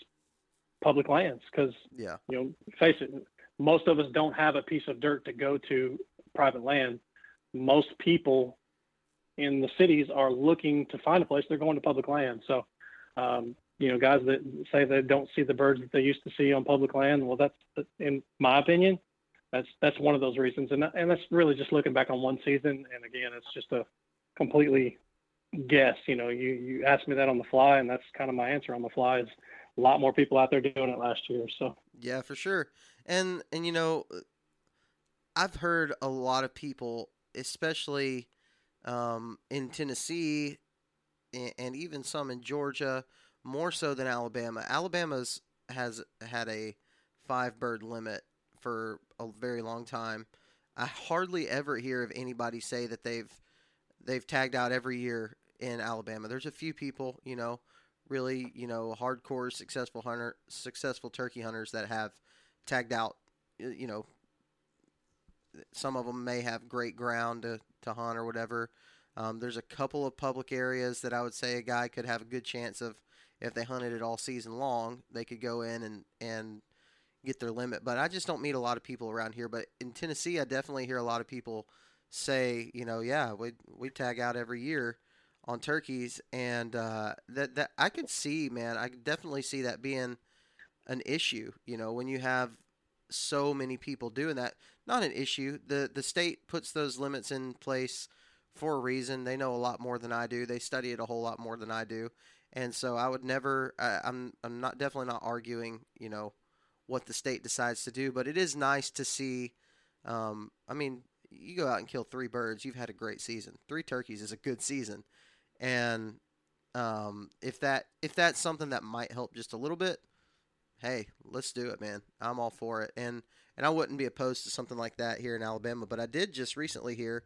[0.84, 2.18] public lands because yeah.
[2.30, 3.12] you know face it
[3.58, 5.98] most of us don't have a piece of dirt to go to
[6.36, 7.00] private land.
[7.54, 8.58] Most people
[9.38, 12.42] in the cities are looking to find a place they're going to public land.
[12.48, 12.66] So
[13.18, 14.40] um, you know guys that
[14.72, 17.38] say they don't see the birds that they used to see on public land well
[17.38, 19.00] that's in my opinion
[19.56, 20.72] that's that's one of those reasons.
[20.72, 22.86] And and that's really just looking back on one season.
[22.94, 23.86] And again it's just a
[24.36, 24.98] completely
[25.68, 25.96] guess.
[26.08, 28.50] You know you you asked me that on the fly and that's kind of my
[28.50, 29.28] answer on the fly is
[29.78, 31.76] a lot more people out there doing it last year so.
[32.00, 32.68] Yeah for sure.
[33.06, 34.06] And and you know
[35.36, 38.28] i've heard a lot of people especially
[38.86, 40.58] um, in tennessee
[41.34, 43.04] and, and even some in georgia
[43.44, 44.66] more so than alabama.
[44.68, 46.76] Alabama's has had a
[47.28, 48.22] five bird limit
[48.66, 50.26] for a very long time
[50.76, 53.32] i hardly ever hear of anybody say that they've
[54.04, 56.28] they've tagged out every year in Alabama.
[56.28, 57.60] There's a few people, you know,
[58.10, 62.12] really, you know, hardcore successful hunter, successful turkey hunters that have
[62.66, 63.18] tagged out.
[63.58, 64.06] You know,
[65.72, 68.70] some of them may have great ground to, to hunt or whatever.
[69.18, 72.22] Um, there's a couple of public areas that I would say a guy could have
[72.22, 72.96] a good chance of
[73.40, 76.62] if they hunted it all season long, they could go in and and
[77.26, 77.84] get their limit.
[77.84, 79.50] But I just don't meet a lot of people around here.
[79.50, 81.68] But in Tennessee, I definitely hear a lot of people
[82.10, 84.98] say, you know, yeah, we we tag out every year
[85.46, 89.82] on turkeys, and uh, that that I could see, man, I could definitely see that
[89.82, 90.18] being
[90.88, 91.52] an issue.
[91.66, 92.52] You know, when you have
[93.10, 94.56] so many people doing that,
[94.88, 95.60] not an issue.
[95.66, 98.08] the The state puts those limits in place
[98.56, 99.24] for a reason.
[99.24, 100.46] They know a lot more than I do.
[100.46, 102.10] They study it a whole lot more than I do,
[102.54, 103.74] and so I would never.
[103.80, 105.82] I, I'm I'm not definitely not arguing.
[106.00, 106.34] You know
[106.88, 109.54] what the state decides to do, but it is nice to see.
[110.06, 113.58] Um, I mean, you go out and kill three birds, you've had a great season.
[113.68, 115.04] Three turkeys is a good season
[115.60, 116.16] and
[116.74, 119.98] um, if that if that's something that might help just a little bit,
[120.82, 122.02] hey, let's do it, man.
[122.20, 123.24] I'm all for it, and
[123.58, 125.86] and I wouldn't be opposed to something like that here in Alabama.
[125.86, 127.24] But I did just recently hear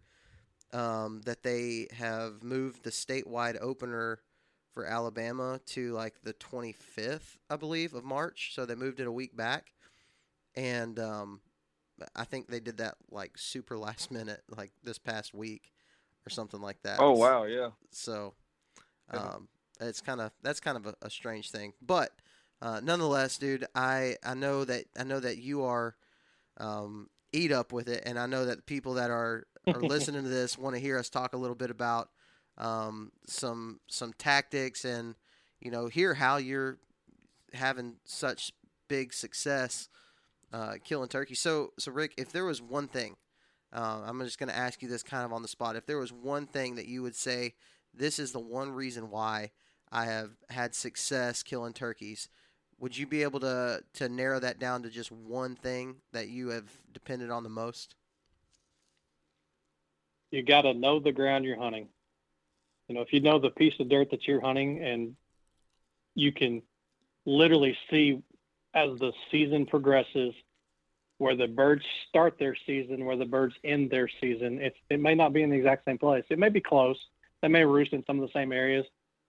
[0.71, 4.19] um, that they have moved the statewide opener
[4.73, 8.51] for Alabama to like the 25th, I believe, of March.
[8.53, 9.73] So they moved it a week back,
[10.55, 11.41] and um,
[12.15, 15.71] I think they did that like super last minute, like this past week
[16.25, 16.99] or something like that.
[16.99, 17.69] Oh wow, yeah.
[17.91, 18.33] So,
[19.11, 19.47] um,
[19.79, 22.11] it's kind of that's kind of a, a strange thing, but
[22.61, 25.95] uh, nonetheless, dude, I I know that I know that you are
[26.57, 30.29] um, eat up with it, and I know that people that are are listening to
[30.29, 32.09] this want to hear us talk a little bit about
[32.59, 35.15] um, some some tactics and
[35.59, 36.77] you know hear how you're
[37.53, 38.51] having such
[38.87, 39.89] big success
[40.53, 41.35] uh, killing turkey.
[41.35, 43.15] So so Rick, if there was one thing
[43.71, 45.75] uh, I'm just going to ask you this kind of on the spot.
[45.75, 47.53] If there was one thing that you would say,
[47.93, 49.51] this is the one reason why
[49.91, 52.29] I have had success killing turkeys,
[52.79, 56.49] would you be able to to narrow that down to just one thing that you
[56.49, 57.95] have depended on the most?
[60.31, 61.89] You got to know the ground you're hunting.
[62.89, 65.15] You know, if you know the piece of dirt that you're hunting, and
[66.15, 66.63] you can
[67.25, 68.21] literally see
[68.73, 70.33] as the season progresses
[71.19, 74.59] where the birds start their season, where the birds end their season.
[74.59, 76.23] It's, it may not be in the exact same place.
[76.29, 76.97] It may be close.
[77.41, 78.85] They may roost in some of the same areas,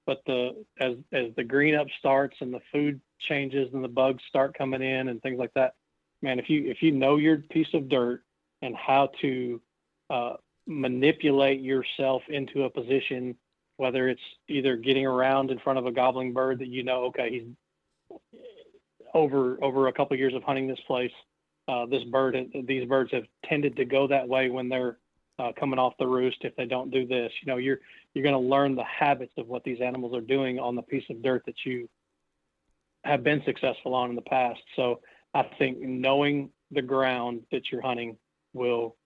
[0.07, 4.23] but the as as the green up starts and the food changes and the bugs
[4.29, 5.75] start coming in and things like that,
[6.23, 8.23] man, if you if you know your piece of dirt
[8.63, 9.61] and how to
[10.09, 10.35] uh,
[10.67, 13.37] manipulate yourself into a position,
[13.81, 17.31] whether it's either getting around in front of a gobbling bird that you know, okay,
[17.31, 18.19] he's
[19.15, 21.13] over over a couple of years of hunting this place
[21.71, 24.99] uh, this bird, these birds have tended to go that way when they're
[25.39, 26.39] uh, coming off the roost.
[26.41, 27.79] If they don't do this, you know, you're
[28.13, 31.05] you're going to learn the habits of what these animals are doing on the piece
[31.11, 31.89] of dirt that you
[33.05, 34.61] have been successful on in the past.
[34.75, 35.01] So
[35.33, 38.17] I think knowing the ground that you're hunting
[38.53, 38.97] will,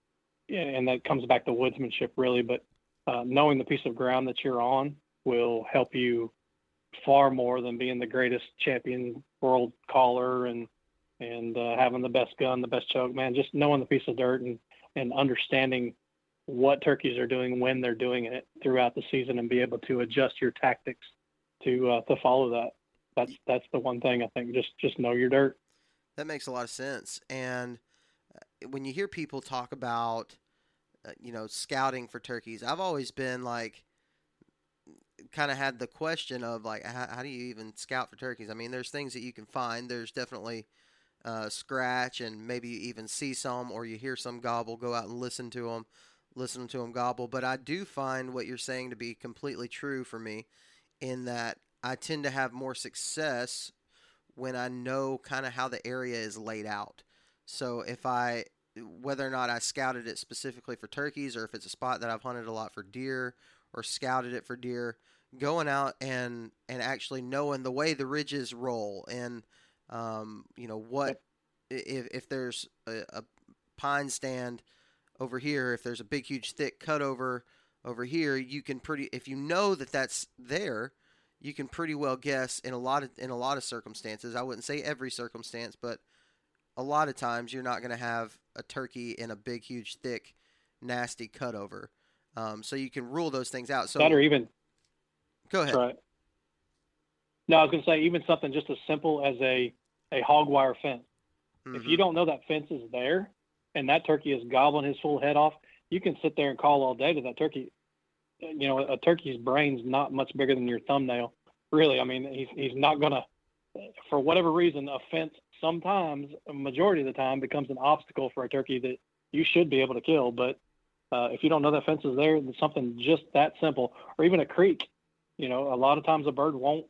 [0.49, 2.65] and that comes back to woodsmanship really, but
[3.07, 6.31] uh, knowing the piece of ground that you're on will help you
[7.05, 10.67] far more than being the greatest champion world caller and
[11.19, 14.17] and uh, having the best gun, the best choke, man, just knowing the piece of
[14.17, 14.59] dirt and,
[14.97, 15.93] and understanding
[16.45, 20.01] what turkeys are doing when they're doing it throughout the season and be able to
[20.01, 21.05] adjust your tactics
[21.63, 22.71] to uh, to follow that.
[23.15, 24.53] That's that's the one thing I think.
[24.53, 25.57] Just just know your dirt.
[26.17, 27.19] That makes a lot of sense.
[27.29, 27.79] And
[28.35, 30.35] uh, when you hear people talk about,
[31.05, 33.83] uh, you know, scouting for turkeys, I've always been like,
[35.31, 38.49] kind of had the question of like, how, how do you even scout for turkeys?
[38.49, 39.89] I mean, there's things that you can find.
[39.89, 40.67] There's definitely
[41.23, 44.77] uh, scratch and maybe you even see some or you hear some gobble.
[44.77, 45.85] Go out and listen to them,
[46.35, 47.27] listen to them gobble.
[47.27, 50.45] But I do find what you're saying to be completely true for me,
[51.01, 53.71] in that I tend to have more success
[54.35, 57.03] when I know kind of how the area is laid out.
[57.45, 58.45] So if I
[59.01, 62.09] whether or not I scouted it specifically for turkeys or if it's a spot that
[62.09, 63.35] I've hunted a lot for deer
[63.73, 64.97] or scouted it for deer,
[65.37, 69.43] going out and and actually knowing the way the ridges roll and
[69.89, 71.21] um, you know what
[71.69, 73.23] if if there's a, a
[73.77, 74.61] pine stand
[75.19, 77.45] over here, if there's a big huge thick cut over
[77.83, 80.93] over here, you can pretty if you know that that's there,
[81.39, 84.35] you can pretty well guess in a lot of in a lot of circumstances.
[84.35, 85.99] I wouldn't say every circumstance, but
[86.77, 89.97] a lot of times you're not going to have a turkey in a big huge
[89.97, 90.35] thick
[90.81, 91.87] nasty cutover.
[92.37, 93.89] Um, so you can rule those things out.
[93.89, 94.47] So that or even
[95.49, 95.75] go ahead.
[95.75, 95.95] Right.
[97.47, 99.73] No, I was going to say even something just as simple as a
[100.11, 101.03] a hog wire fence.
[101.67, 101.77] Mm-hmm.
[101.77, 103.29] If you don't know that fence is there,
[103.73, 105.53] and that turkey is gobbling his full head off,
[105.89, 107.71] you can sit there and call all day to that turkey.
[108.39, 111.33] You know, a turkey's brain's not much bigger than your thumbnail.
[111.71, 113.23] Really, I mean, he's he's not going to,
[114.09, 118.43] for whatever reason, a fence sometimes, a majority of the time, becomes an obstacle for
[118.43, 118.97] a turkey that
[119.31, 120.31] you should be able to kill.
[120.31, 120.59] But
[121.11, 124.39] uh, if you don't know that fence is there, something just that simple, or even
[124.39, 124.81] a creek.
[125.37, 126.85] You know, a lot of times a bird won't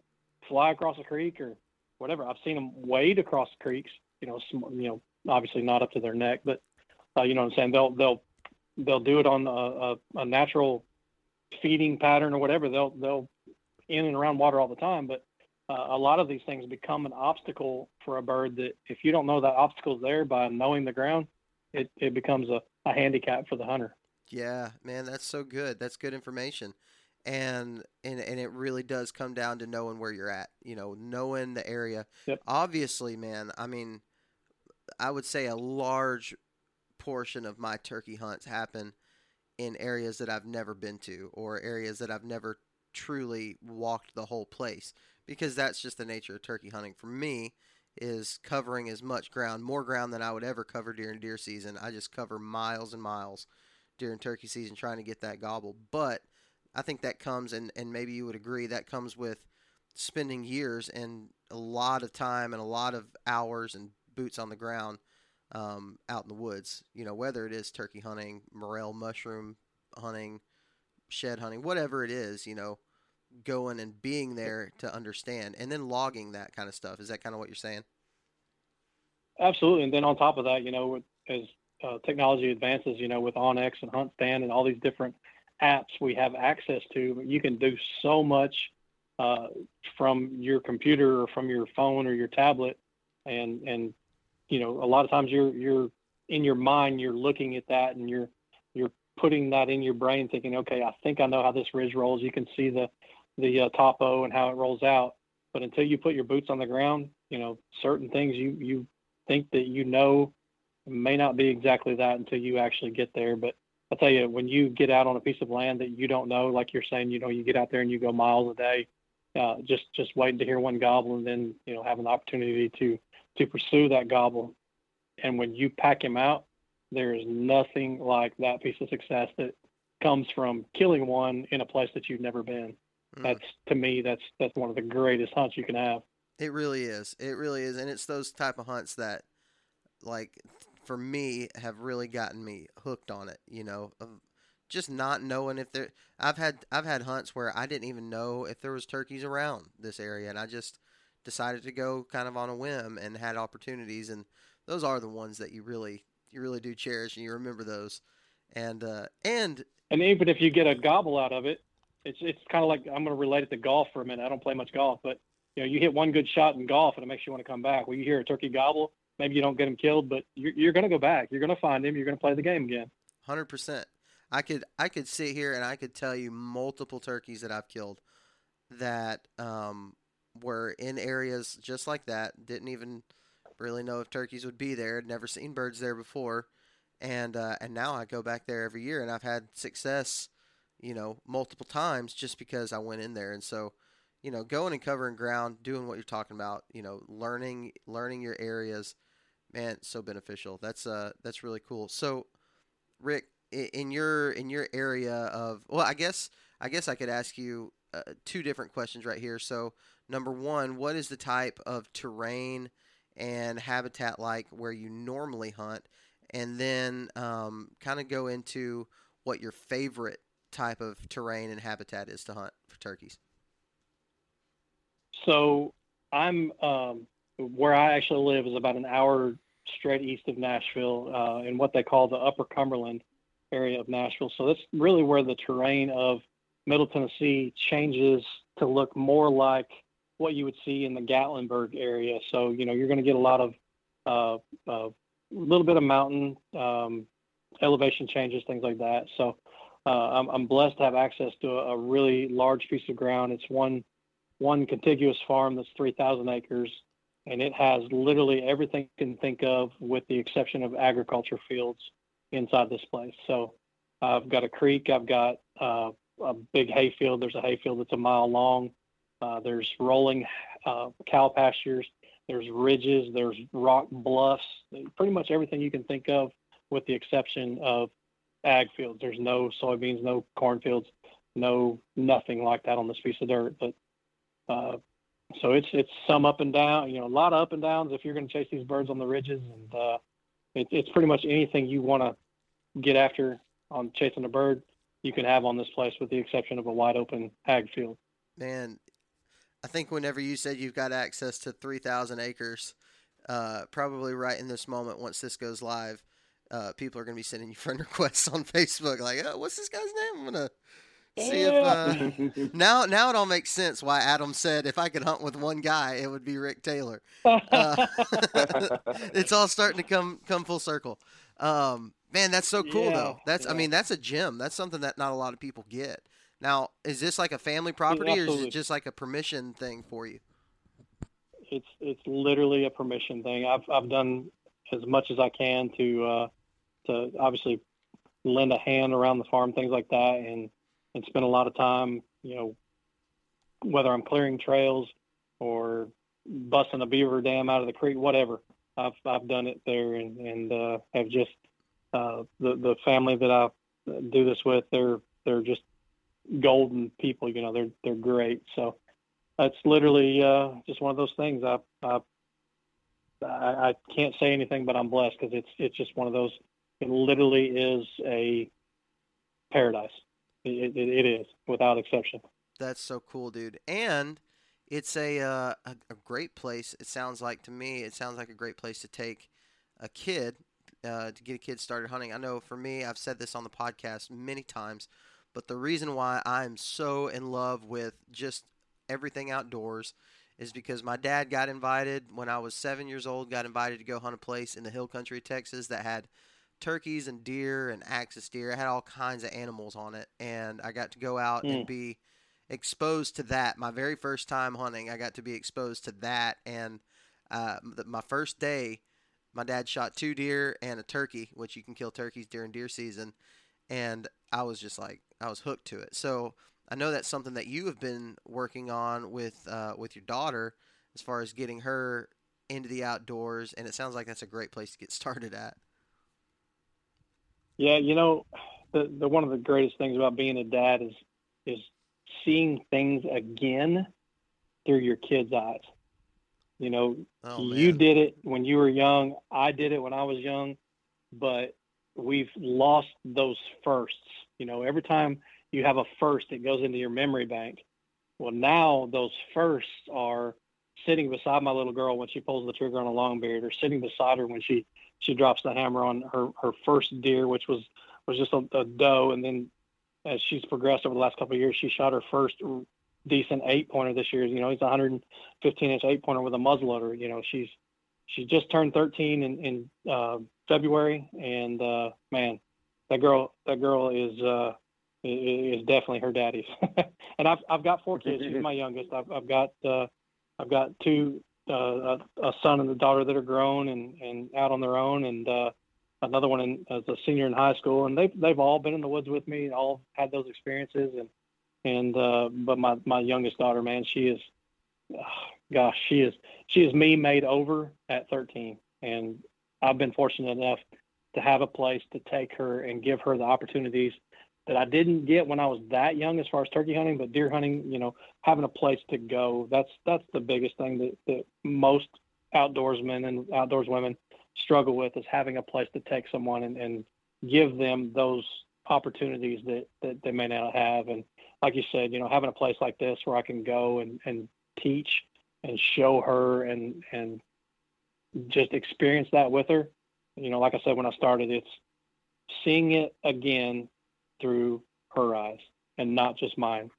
[0.48, 1.56] fly across a creek or
[1.98, 2.24] whatever.
[2.24, 3.92] I've seen them wade across creeks.
[4.22, 6.62] You know, sm- you know, obviously not up to their neck, but
[7.18, 7.72] uh, you know what I'm saying.
[7.72, 8.22] They'll they'll
[8.78, 10.86] they'll do it on a, a, a natural
[11.62, 12.70] feeding pattern or whatever.
[12.70, 13.30] They'll they'll
[13.90, 15.25] in and around water all the time, but
[15.70, 19.12] uh, a lot of these things become an obstacle for a bird that if you
[19.12, 21.28] don't know that obstacle's there by knowing the ground,
[21.74, 23.96] it, it becomes a, a handicap for the hunter.
[24.30, 25.80] Yeah, man, that's so good.
[25.80, 26.74] That's good information.
[27.28, 30.94] And, and and it really does come down to knowing where you're at, you know,
[30.94, 32.06] knowing the area.
[32.28, 32.42] Yep.
[32.48, 34.02] Obviously, man, I mean,
[35.00, 36.36] I would say a large
[37.00, 38.94] portion of my turkey hunts happen
[39.58, 42.60] in areas that I've never been to or areas that I've never
[42.94, 44.94] truly walked the whole place
[45.26, 47.54] because that's just the nature of turkey hunting for me
[47.98, 51.78] is covering as much ground, more ground than I would ever cover during deer season.
[51.82, 53.48] I just cover miles and miles
[53.98, 55.76] during turkey season trying to get that gobble.
[55.92, 56.22] But
[56.76, 59.38] I think that comes, and, and maybe you would agree, that comes with
[59.94, 64.50] spending years and a lot of time and a lot of hours and boots on
[64.50, 64.98] the ground
[65.54, 66.84] um, out in the woods.
[66.94, 69.56] You know, whether it is turkey hunting, morel mushroom
[69.98, 70.42] hunting,
[71.08, 72.80] shed hunting, whatever it is, you know,
[73.44, 77.00] going and being there to understand and then logging that kind of stuff.
[77.00, 77.84] Is that kind of what you're saying?
[79.40, 79.84] Absolutely.
[79.84, 81.42] And then on top of that, you know, as
[81.84, 85.16] uh, technology advances, you know, with onX and Hunt Stand and all these different
[85.62, 88.56] apps we have access to, you can do so much
[89.20, 89.48] uh,
[89.98, 92.78] from your computer or from your phone or your tablet.
[93.26, 93.94] And, and,
[94.50, 95.90] you know, a lot of times you're, you're
[96.30, 98.30] in your mind, you're looking at that and you're,
[98.74, 101.96] you're putting that in your brain thinking, okay, I think I know how this ridge
[101.96, 102.22] rolls.
[102.22, 102.90] You can see the,
[103.38, 105.16] the uh, topo and how it rolls out.
[105.54, 108.88] But until you put your boots on the ground, you know, certain things you, you
[109.28, 110.34] think that you know
[110.86, 113.36] may not be exactly that until you actually get there.
[113.36, 113.56] But
[113.92, 116.28] I'll tell you, when you get out on a piece of land that you don't
[116.28, 118.56] know, like you're saying, you know, you get out there and you go miles a
[118.56, 118.88] day,
[119.40, 122.72] uh, just just waiting to hear one gobble and then you know have an opportunity
[122.80, 122.98] to
[123.38, 124.56] to pursue that gobble.
[125.22, 126.46] And when you pack him out,
[126.92, 129.54] there is nothing like that piece of success that
[130.02, 132.76] comes from killing one in a place that you've never been.
[133.18, 133.24] Mm.
[133.24, 136.02] That's to me, that's that's one of the greatest hunts you can have.
[136.40, 137.16] It really is.
[137.20, 139.24] It really is, and it's those type of hunts that,
[140.04, 140.42] like,
[140.84, 143.40] for me, have really gotten me hooked on it.
[143.48, 144.10] You know, of
[144.70, 145.90] just not knowing if there.
[146.20, 149.68] I've had I've had hunts where I didn't even know if there was turkeys around
[149.80, 150.80] this area, and I just
[151.24, 154.26] decided to go kind of on a whim and had opportunities, and
[154.68, 158.02] those are the ones that you really you really do cherish and you remember those,
[158.54, 161.60] and uh, and and even if you get a gobble out of it,
[162.06, 164.24] it's it's kind of like I'm going to relate it to golf for a minute.
[164.24, 165.20] I don't play much golf, but
[165.56, 167.50] you know, you hit one good shot in golf and it makes you want to
[167.50, 167.88] come back.
[167.88, 170.74] Well, you hear a turkey gobble, maybe you don't get him killed, but you're, you're
[170.74, 171.30] going to go back.
[171.32, 171.96] You're going to find him.
[171.96, 172.92] You're going to play the game again.
[173.26, 173.88] Hundred percent.
[174.32, 177.68] I could I could sit here and I could tell you multiple turkeys that I've
[177.68, 178.02] killed
[178.72, 179.94] that um,
[180.42, 182.46] were in areas just like that.
[182.46, 183.04] Didn't even
[183.60, 184.96] really know if turkeys would be there.
[184.96, 186.48] Had never seen birds there before,
[187.02, 190.30] and uh, and now I go back there every year and I've had success
[190.82, 193.32] you know, multiple times just because I went in there.
[193.32, 193.74] And so,
[194.22, 198.22] you know, going and covering ground, doing what you're talking about, you know, learning learning
[198.22, 198.96] your areas,
[199.54, 200.60] man, so beneficial.
[200.62, 201.88] That's uh that's really cool.
[201.88, 202.28] So,
[203.02, 207.38] Rick, in your in your area of well, I guess I guess I could ask
[207.38, 209.40] you uh, two different questions right here.
[209.40, 209.74] So,
[210.10, 212.70] number one, what is the type of terrain
[213.16, 215.88] and habitat like where you normally hunt?
[216.32, 218.88] And then um, kind of go into
[219.24, 220.20] what your favorite
[220.56, 223.18] type of terrain and habitat is to hunt for turkeys.
[225.26, 225.74] So,
[226.12, 229.36] I'm um, where I actually live is about an hour
[229.78, 233.04] straight east of Nashville uh, in what they call the Upper Cumberland
[233.52, 234.32] area of Nashville.
[234.38, 236.20] So that's really where the terrain of
[236.66, 238.24] Middle Tennessee changes
[238.60, 239.70] to look more like
[240.18, 242.20] what you would see in the Gatlinburg area.
[242.32, 243.54] So you know you're going to get a lot of
[244.08, 244.38] uh,
[244.68, 244.90] a uh,
[245.32, 247.08] little bit of mountain um,
[247.62, 249.06] elevation changes, things like that.
[249.18, 249.38] So
[249.86, 253.32] uh, I'm, I'm, blessed to have access to a, a, really large piece of ground.
[253.32, 253.84] It's one
[254.40, 256.72] one contiguous farm that's 3,000 acres,
[257.26, 261.80] and it has literally everything you can think of, with the exception of agriculture fields
[262.32, 263.14] inside this place.
[263.28, 263.54] So
[264.02, 264.90] I've got a creek.
[264.90, 265.92] I've got uh,
[266.24, 267.22] a big hayfield.
[267.22, 268.72] There's a hayfield that's a mile long.
[269.22, 270.26] Uh, there's rolling
[270.66, 271.88] uh, cow pastures.
[272.28, 273.14] There's ridges.
[273.14, 274.44] There's rock bluffs.
[274.98, 276.32] Pretty much everything you can think of,
[276.70, 277.90] with the exception of
[278.46, 279.00] ag fields.
[279.02, 280.88] There's no soybeans, no cornfields,
[281.36, 283.56] no nothing like that on this piece of dirt.
[283.60, 283.74] But
[284.48, 284.78] uh,
[285.42, 286.90] so it's it's some up and down.
[286.90, 288.90] You know, a lot of up and downs if you're going to chase these birds
[288.90, 289.98] on the ridges, and uh,
[290.54, 293.40] it, it's pretty much anything you want to get after
[293.72, 294.62] on chasing a bird
[295.02, 297.98] you can have on this place, with the exception of a wide open ag field.
[298.38, 298.80] Man,
[299.64, 302.74] I think whenever you said you've got access to 3,000 acres,
[303.28, 306.04] uh, probably right in this moment, once this goes live,
[306.52, 309.58] uh, people are going to be sending you friend requests on Facebook, like, oh, "What's
[309.58, 310.50] this guy's name?" I'm gonna
[311.18, 315.04] see if uh, now now it all makes sense why Adam said if I could
[315.04, 317.02] hunt with one guy, it would be Rick Taylor.
[317.24, 317.88] Uh,
[319.14, 321.00] it's all starting to come come full circle.
[321.40, 323.20] Um, Man, that's so cool yeah, though.
[323.26, 323.52] That's yeah.
[323.52, 324.38] I mean, that's a gem.
[324.38, 326.02] That's something that not a lot of people get.
[326.40, 329.84] Now, is this like a family property or is it just like a permission thing
[329.90, 330.20] for you?
[331.52, 333.46] It's it's literally a permission thing.
[333.46, 334.32] I've I've done
[334.74, 336.28] as much as I can to uh,
[336.88, 337.62] to obviously
[338.24, 340.50] lend a hand around the farm, things like that, and
[340.94, 342.56] and spend a lot of time, you know,
[343.64, 344.88] whether I'm clearing trails
[345.40, 345.90] or
[346.26, 348.42] busting a beaver dam out of the creek, whatever.
[348.78, 351.32] I've I've done it there and and uh, have just
[351.94, 353.50] uh, the the family that I
[353.86, 355.62] do this with, they're they're just
[356.40, 357.30] golden people.
[357.30, 358.42] You know, they're they're great.
[358.56, 358.78] So
[359.38, 361.44] that's literally uh, just one of those things.
[361.44, 362.00] I I
[363.26, 366.32] I can't say anything, but I'm blessed because it's it's just one of those.
[366.82, 368.50] It literally is a
[369.52, 369.90] paradise.
[370.44, 372.20] It, it, it is without exception.
[372.60, 373.60] That's so cool, dude.
[373.68, 374.20] And
[374.68, 376.76] it's a, uh, a a great place.
[376.80, 377.84] It sounds like to me.
[377.84, 379.30] It sounds like a great place to take
[379.80, 380.36] a kid
[380.86, 382.14] uh, to get a kid started hunting.
[382.14, 384.88] I know for me, I've said this on the podcast many times,
[385.34, 388.46] but the reason why I'm so in love with just
[388.88, 389.94] everything outdoors
[390.38, 393.86] is because my dad got invited when I was seven years old, got invited to
[393.86, 396.08] go hunt a place in the hill country of Texas that had
[396.60, 398.52] turkeys and deer and axis deer.
[398.52, 400.08] It had all kinds of animals on it.
[400.20, 401.54] And I got to go out mm.
[401.54, 401.98] and be
[402.50, 403.58] exposed to that.
[403.58, 406.38] My very first time hunting, I got to be exposed to that.
[406.46, 406.80] And
[407.32, 408.82] uh, my first day,
[409.34, 412.70] my dad shot two deer and a turkey, which you can kill turkeys during deer
[412.70, 413.14] season,
[413.70, 415.94] and I was just like I was hooked to it.
[415.94, 416.34] So
[416.70, 420.56] I know that's something that you have been working on with uh, with your daughter
[420.96, 422.10] as far as getting her
[422.50, 425.56] into the outdoors, and it sounds like that's a great place to get started at.
[427.58, 428.26] Yeah, you know,
[428.74, 430.94] the, the one of the greatest things about being a dad is
[431.46, 431.60] is
[432.24, 433.88] seeing things again
[434.66, 435.60] through your kids' eyes.
[436.58, 439.16] You know, oh, you did it when you were young.
[439.32, 440.56] I did it when I was young,
[441.14, 441.56] but
[441.96, 443.98] we've lost those firsts.
[444.38, 445.20] You know, every time
[445.56, 447.60] you have a first, that goes into your memory bank.
[448.20, 450.36] Well, now those firsts are
[450.86, 453.52] sitting beside my little girl when she pulls the trigger on a long beard, or
[453.52, 454.66] sitting beside her when she
[455.00, 457.64] she drops the hammer on her her first deer, which was
[458.08, 459.50] was just a, a doe, and then
[460.06, 462.36] as she's progressed over the last couple of years, she shot her first
[463.08, 464.26] decent eight pointer this year.
[464.26, 466.98] You know, he's a 115 inch eight pointer with a muzzleloader.
[466.98, 467.50] You know, she's
[468.08, 472.40] she just turned 13 in, in uh, February, and uh, man,
[472.90, 474.54] that girl that girl is uh,
[475.06, 476.46] is definitely her daddy's.
[477.18, 478.24] and I've I've got four kids.
[478.24, 478.92] She's my youngest.
[478.92, 479.88] I've I've got uh,
[480.40, 484.52] I've got two uh, a, son and a daughter that are grown and and out
[484.52, 485.52] on their own, and uh,
[486.02, 487.86] another one in, as a senior in high school.
[487.86, 491.10] And they've they've all been in the woods with me, all had those experiences, and
[491.64, 494.20] and uh, but my my youngest daughter, man, she is,
[495.54, 496.14] gosh, she is
[496.48, 499.24] she is me made over at 13, and
[499.62, 500.60] I've been fortunate enough
[501.16, 503.94] to have a place to take her and give her the opportunities
[504.48, 507.12] that I didn't get when I was that young as far as turkey hunting, but
[507.12, 509.48] deer hunting, you know, having a place to go.
[509.50, 511.88] That's that's the biggest thing that, that most
[512.36, 513.98] outdoorsmen and outdoors women
[514.38, 516.86] struggle with is having a place to take someone and, and
[517.28, 518.26] give them those
[518.68, 520.88] opportunities that, that they may not have.
[520.90, 521.04] And
[521.42, 524.00] like you said, you know, having a place like this where I can go and,
[524.06, 524.28] and
[524.60, 524.90] teach
[525.44, 527.22] and show her and, and
[528.28, 529.70] just experience that with her.
[530.16, 531.48] You know, like I said, when I started, it's
[532.44, 533.70] seeing it again
[534.22, 534.64] through
[534.96, 535.40] her eyes
[535.78, 536.70] and not just mine.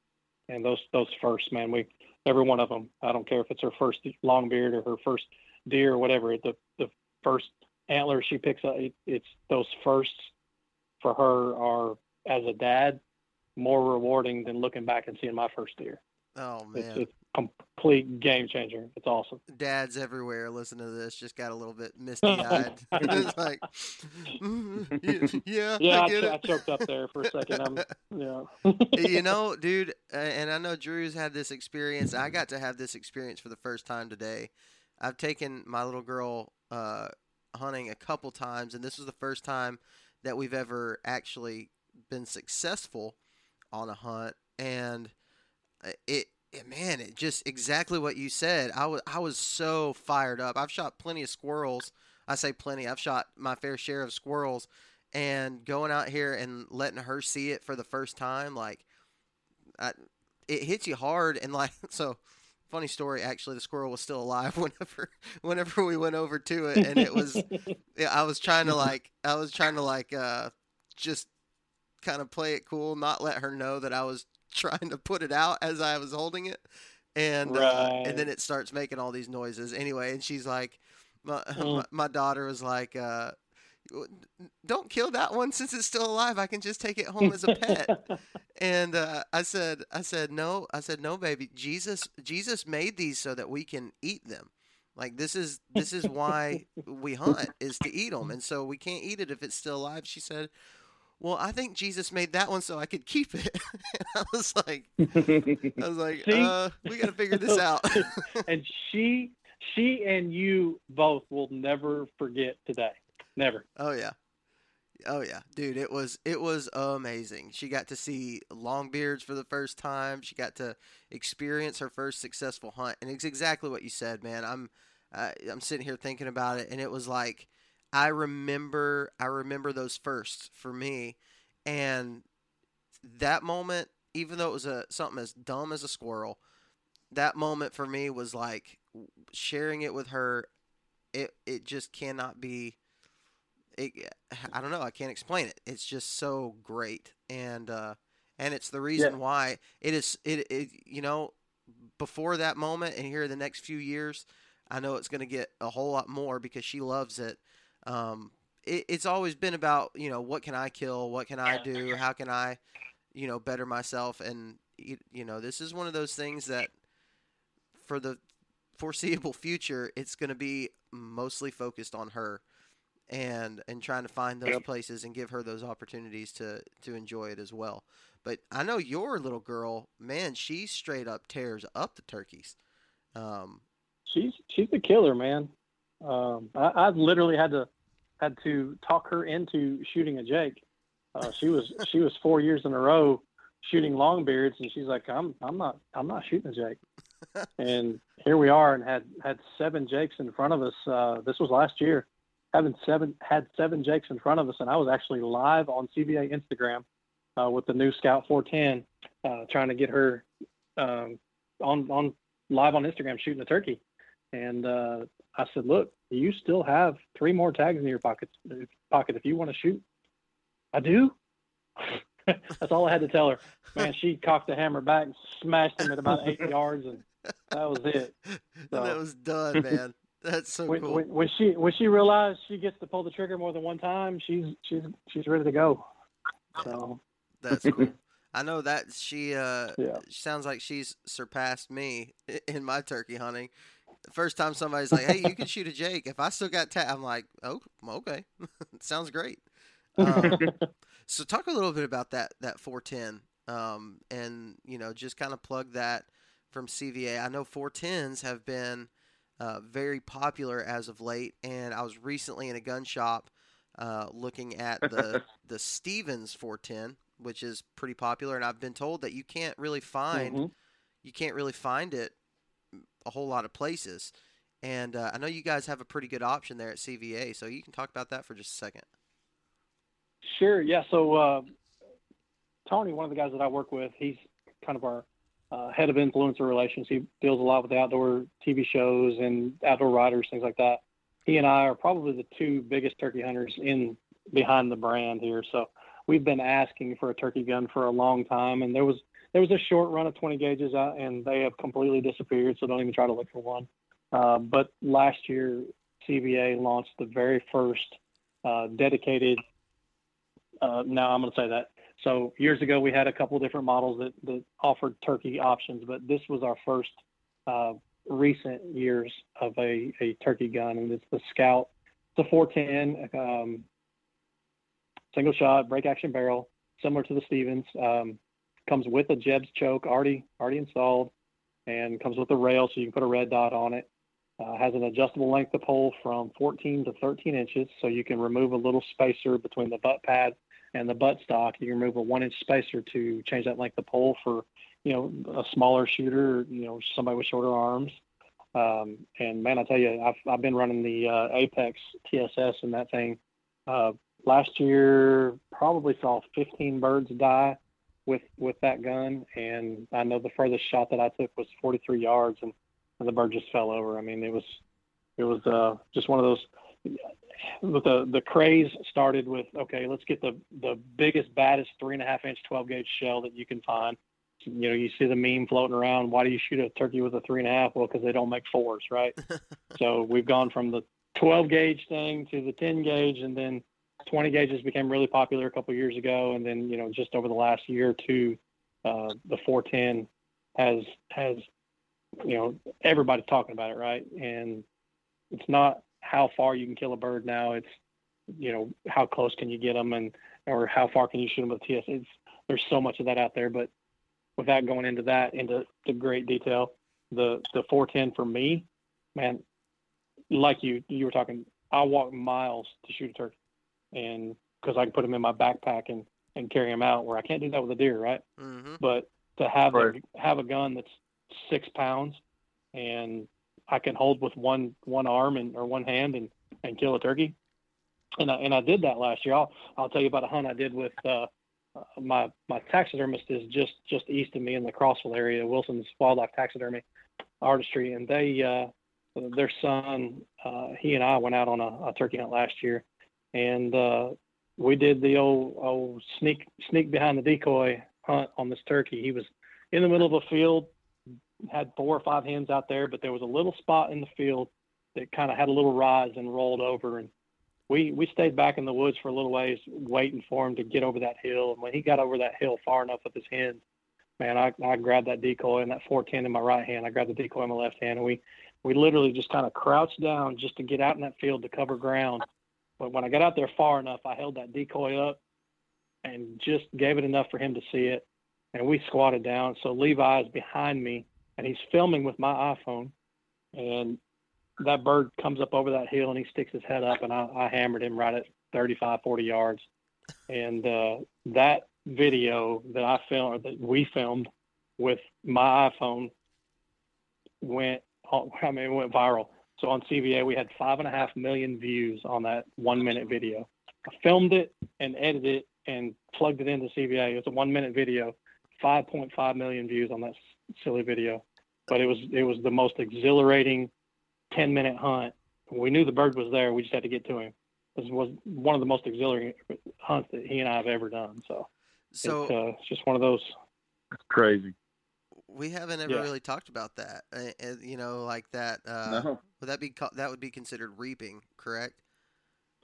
[0.49, 1.87] And those, those first, man, we,
[2.25, 4.97] every one of them, I don't care if it's her first long beard or her
[5.05, 5.25] first
[5.69, 6.89] deer or whatever, the, the
[7.23, 7.47] first
[7.89, 10.15] antler she picks up, it, it's those firsts
[11.01, 13.01] for her are as a dad
[13.57, 16.01] more rewarding than looking back and seeing my first deer.
[16.37, 18.89] Oh man, it's, it's complete game changer.
[18.97, 19.41] It's awesome.
[19.57, 22.73] Dads everywhere listen to this just got a little bit misty eyed.
[22.93, 23.61] it's like,
[24.43, 26.01] mm, yeah, yeah.
[26.01, 27.61] I, I, I, choked up there for a second.
[27.61, 27.79] I'm,
[28.19, 29.09] yeah.
[29.09, 32.15] you know, dude, and I know Drew's had this experience.
[32.15, 34.51] I got to have this experience for the first time today.
[34.99, 37.09] I've taken my little girl uh,
[37.55, 39.79] hunting a couple times, and this was the first time
[40.25, 41.69] that we've ever actually
[42.11, 43.17] been successful
[43.73, 44.35] on a hunt.
[44.59, 45.11] And
[45.85, 46.29] uh, it
[46.65, 48.71] man, it just exactly what you said.
[48.75, 50.57] I was I was so fired up.
[50.57, 51.93] I've shot plenty of squirrels.
[52.29, 52.87] I say plenty.
[52.87, 54.69] I've shot my fair share of squirrels,
[55.13, 58.85] and going out here and letting her see it for the first time, like,
[59.79, 59.93] I,
[60.49, 61.39] it hits you hard.
[61.41, 62.17] And like, so
[62.71, 65.09] funny story actually the squirrel was still alive whenever
[65.43, 67.41] whenever we went over to it and it was
[67.97, 70.51] yeah, i was trying to like i was trying to like uh
[70.97, 71.29] just
[72.03, 74.27] kind of play it cool not let her know that i was
[74.57, 76.61] trying to put it out as i was holding it
[77.15, 77.63] and right.
[77.63, 80.79] uh, and then it starts making all these noises anyway and she's like
[81.25, 81.85] my, Mm.
[81.91, 83.33] my, daughter was like uh
[84.65, 86.39] don't kill that one since it's still alive.
[86.39, 87.89] I can just take it home as a pet.
[88.61, 90.67] and uh, I said, I said no.
[90.73, 91.51] I said no, baby.
[91.55, 94.51] Jesus, Jesus made these so that we can eat them.
[94.97, 98.79] Like this is this is why we hunt is to eat them, and so we
[98.79, 100.03] can't eat it if it's still alive.
[100.05, 100.49] She said,
[101.21, 103.57] "Well, I think Jesus made that one so I could keep it."
[104.17, 107.85] I was like, I was like, uh, we got to figure this out.
[108.49, 109.33] and she
[109.75, 112.93] she and you both will never forget today.
[113.37, 113.65] Never.
[113.77, 114.13] Oh yeah.
[115.07, 117.51] Oh yeah, dude, it was it was amazing.
[117.53, 120.23] She got to see longbeards for the first time.
[120.23, 120.75] She got to
[121.11, 124.45] experience her first successful hunt, and it's exactly what you said, man.
[124.45, 124.71] I'm
[125.15, 127.47] uh, I'm sitting here thinking about it, and it was like
[127.97, 131.17] I remember I remember those firsts for me,
[131.65, 132.23] and
[133.19, 136.39] that moment, even though it was a something as dumb as a squirrel,
[137.13, 138.79] that moment for me was like
[139.33, 140.47] sharing it with her.
[141.15, 142.77] It it just cannot be
[143.79, 144.13] it,
[144.53, 144.83] I don't know.
[144.83, 145.61] I can't explain it.
[145.67, 147.95] It's just so great, and uh,
[148.39, 149.19] and it's the reason Yeah.
[149.19, 150.19] why it is.
[150.25, 151.33] It, it you know,
[151.99, 154.27] before that moment and here in the next few years,
[154.71, 157.39] I know it's going to get a whole lot more because she loves it.
[157.87, 158.31] Um,
[158.67, 158.85] it.
[158.89, 162.13] It's always been about you know what can I kill, what can I do, how
[162.13, 162.59] can I,
[163.15, 166.71] you know, better myself, and you, know this is one of those things that
[167.87, 168.19] for the
[168.79, 172.41] foreseeable future, it's going to be mostly focused on her
[173.09, 174.65] and and trying to find those Yep.
[174.65, 177.85] places and give her those opportunities to to enjoy it as well.
[178.25, 182.57] But I know your little girl, man, she straight up tears up the turkeys.
[183.15, 183.61] Um,
[184.13, 185.49] She's she's a killer, man.
[186.05, 187.69] Um, I, I literally had to
[188.21, 190.63] had to talk her into shooting a Jake.
[191.15, 193.23] Uh, she was she was four years in a row
[193.71, 196.79] shooting longbeards, and she's like, I'm I'm not I'm not shooting a Jake.
[197.59, 200.75] and here we are, and had had seven Jakes in front of us.
[200.87, 202.07] Uh, this was last year.
[202.55, 205.89] Having seven had seven Jakes in front of us, and I was actually live on
[205.97, 206.85] CVA Instagram
[207.39, 208.85] uh, with the new Scout 410,
[209.25, 210.25] uh, trying to get her
[210.77, 211.19] um,
[211.63, 212.15] on on
[212.49, 213.81] live on Instagram shooting a turkey.
[214.33, 215.07] And uh,
[215.39, 218.29] I said, "Look, you still have three more tags in your pocket.
[218.91, 219.81] Pocket if you want to shoot."
[220.73, 221.13] I do.
[222.27, 223.39] That's all I had to tell her.
[223.77, 227.03] Man, she cocked the hammer back and smashed him at about eight yards, and
[227.51, 228.15] that was it.
[228.71, 229.95] So- that was done, man.
[230.23, 230.95] That's so When, cool.
[230.95, 233.79] when, when she when she realized she gets to pull the trigger more than one
[233.79, 235.87] time, she's she's she's ready to go.
[236.65, 237.01] So
[237.43, 237.89] That's cool.
[238.35, 239.99] I know that she uh Yeah.
[240.09, 242.15] sounds like she's surpassed me
[242.49, 243.51] in my turkey hunting.
[244.13, 246.87] First time somebody's like, "Hey, you can shoot a Jake," if I still got ta-
[246.89, 248.25] I'm like, "Oh, okay,
[248.81, 249.41] sounds great."
[250.01, 250.39] Um,
[251.07, 255.33] so talk a little bit about that that 410, um, and you know, just kind
[255.33, 256.07] of plug that
[256.51, 257.21] from CVA.
[257.21, 258.89] I know 410s have been
[259.41, 263.31] uh, very popular as of late, and I was recently in a gun shop
[263.79, 269.03] uh, looking at the the Stevens 410, which is pretty popular, and I've been told
[269.03, 270.53] that you can't really find Mhm.
[271.03, 272.13] you can't really find it
[273.07, 274.13] a whole lot of places.
[274.63, 277.47] And uh, I know you guys have a pretty good option there at CVA, so
[277.47, 278.83] you can talk about that for just a second.
[280.39, 280.61] Sure.
[280.61, 280.83] Yeah.
[280.91, 281.41] So uh,
[282.69, 284.17] Tony, one of the guys that I work with, he's
[284.65, 285.05] kind of our
[285.53, 286.87] uh, head of influencer relations.
[286.89, 290.79] He deals a lot with the outdoor TV shows and outdoor writers, things like that.
[291.25, 293.97] He and I are probably the two biggest turkey hunters in
[294.33, 295.43] behind the brand here.
[295.53, 295.67] So
[296.07, 298.97] we've been asking for a turkey gun for a long time, and there was
[299.33, 302.57] there was a short run of 20 gauges out, and they have completely disappeared.
[302.59, 303.69] So don't even try to look for one.
[304.13, 305.63] Uh, but last year,
[306.09, 307.87] CVA launched the very first
[308.45, 309.39] uh, dedicated.
[310.63, 311.71] Uh, now I'm going to say that.
[312.05, 316.07] So years ago, we had a couple different models that, that offered turkey options, but
[316.07, 316.91] this was our first
[317.47, 317.73] uh,
[318.09, 321.69] recent years of a, a turkey gun, and it's the Scout.
[322.17, 323.65] It's a 410 um,
[325.15, 326.49] single shot break action barrel,
[326.83, 327.65] similar to the Stevens.
[327.81, 328.19] Um,
[328.69, 331.11] comes with a Jebs choke already already installed,
[331.67, 333.89] and comes with a rail so you can put a red dot on it.
[334.39, 338.21] Uh, has an adjustable length of pole from 14 to 13 inches, so you can
[338.21, 340.35] remove a little spacer between the butt pad
[340.75, 341.55] and the butt stock.
[341.59, 344.45] You can remove a one inch spacer to change that length of pole for,
[344.85, 347.91] you know, a smaller shooter, you know, somebody with shorter arms.
[348.55, 352.75] Um, and man, I tell you, I've, I've been running the uh, Apex TSS and
[352.75, 353.19] that thing.
[353.67, 353.93] Uh,
[354.27, 357.57] last year, probably saw 15 birds die
[358.07, 362.01] with with that gun, and I know the furthest shot that I took was 43
[362.01, 362.53] yards, and,
[362.99, 363.99] and the bird just fell over.
[363.99, 364.45] I mean, it was
[365.19, 366.47] it was uh, just one of those
[367.63, 372.07] the the craze started with okay, let's get the the biggest, baddest three and a
[372.07, 373.97] half inch 12 gauge shell that you can find.
[374.41, 376.11] You know, you see the meme floating around.
[376.11, 377.73] Why do you shoot a turkey with a three and a half?
[377.75, 379.13] Well, because they don't make fours, right?
[379.79, 380.83] so we've gone from the
[381.19, 383.63] 12 gauge thing to the 10 gauge, and then
[384.07, 387.29] 20 gauges became really popular a couple years ago, and then you know just over
[387.29, 388.37] the last year or two,
[388.85, 390.07] uh, the 410
[390.57, 391.37] has has
[392.25, 394.05] you know everybody's talking about it, right?
[394.13, 394.65] And
[395.31, 397.53] it's not how far you can kill a bird now.
[397.53, 397.67] It's
[398.39, 400.15] you know how close can you get them, and
[400.47, 401.85] or how far can you shoot them with TS.
[401.87, 402.07] It's
[402.49, 403.69] there's so much of that out there, but
[404.37, 406.73] without going into that into the great detail,
[407.11, 408.65] the the 410 for me,
[409.15, 409.41] man,
[410.31, 413.37] like you you were talking, I walk miles to shoot a turkey,
[413.93, 417.17] and because I can put them in my backpack and and carry them out where
[417.17, 418.21] I can't do that with a deer, right?
[418.39, 419.09] hmm But
[419.39, 420.03] to have Right.
[420.15, 420.91] a have a gun that's
[421.51, 422.15] six pounds
[422.75, 423.27] and
[423.69, 426.31] I can hold with one one arm and or one hand and
[426.63, 427.35] and kill a turkey.
[428.19, 429.35] And I and I did that last year.
[429.35, 431.27] I'll I'll tell you about a hunt I did with uh,
[431.75, 435.87] uh, my my taxidermist is just just east of me in the Crossville area, Wilson's
[435.99, 436.83] Wildlife Taxidermy
[437.43, 438.67] Artistry, and they uh,
[439.35, 442.85] their son uh, he and I went out on a, a turkey hunt last year,
[443.35, 444.11] and uh,
[444.57, 449.03] we did the old old sneak sneak behind the decoy hunt on this turkey.
[449.03, 449.25] He was
[449.73, 450.67] in the middle of a field,
[451.51, 454.07] had four or five hens out there, but there was a little spot in the
[454.17, 454.49] field
[454.95, 456.99] that kind of had a little rise and rolled over.
[456.99, 457.09] And
[457.69, 460.65] we we stayed back in the woods for a little ways, waiting for him to
[460.65, 461.53] get over that hill.
[461.53, 463.61] And when he got over that hill far enough with his hens,
[464.19, 466.87] man, I, I grabbed that decoy and that 410 in my right hand.
[466.87, 468.21] I grabbed the decoy in my left hand, and we
[468.63, 471.49] we literally just kind of crouched down just to get out in that field to
[471.49, 472.23] cover ground.
[472.79, 475.21] But when I got out there far enough, I held that decoy up
[476.05, 478.07] and just gave it enough for him to see it.
[478.55, 479.57] And we squatted down.
[479.63, 481.07] So Levi is behind me
[481.37, 482.91] and he's filming with my iPhone.
[483.55, 483.99] And
[484.61, 487.29] that bird comes up over that hill and he sticks his head up and I,
[487.35, 489.63] I hammered him right at 35, 40 yards.
[490.29, 490.97] And uh,
[491.27, 494.29] that video that I filmed, or that we filmed
[494.79, 496.11] with my iPhone
[497.41, 499.29] went, I mean, went viral.
[499.59, 503.09] So on CVA, we had five and a half million views on that one minute
[503.09, 503.49] video.
[503.89, 507.13] I filmed it and edited it and plugged it into CVA.
[507.13, 508.15] It was a one minute video,
[508.63, 511.25] 5.5 million views on that s- silly video.
[511.69, 513.71] But it was it was the most exhilarating
[514.35, 515.15] 10 minute hunt.
[515.51, 516.53] We knew the bird was there.
[516.53, 517.33] We just had to get to him.
[517.77, 519.35] This was one of the most exhilarating
[519.79, 521.23] hunts that he and I have ever done.
[521.29, 521.49] So,
[521.93, 523.21] So it's, uh, it's just one of those.
[523.93, 524.55] It's crazy.
[525.37, 526.01] We haven't ever yeah.
[526.01, 527.03] really talked about that.
[527.13, 528.61] Uh, uh, you know, like that.
[528.67, 529.21] Uh, no.
[529.41, 531.75] Would that be co- that would be considered reaping, correct?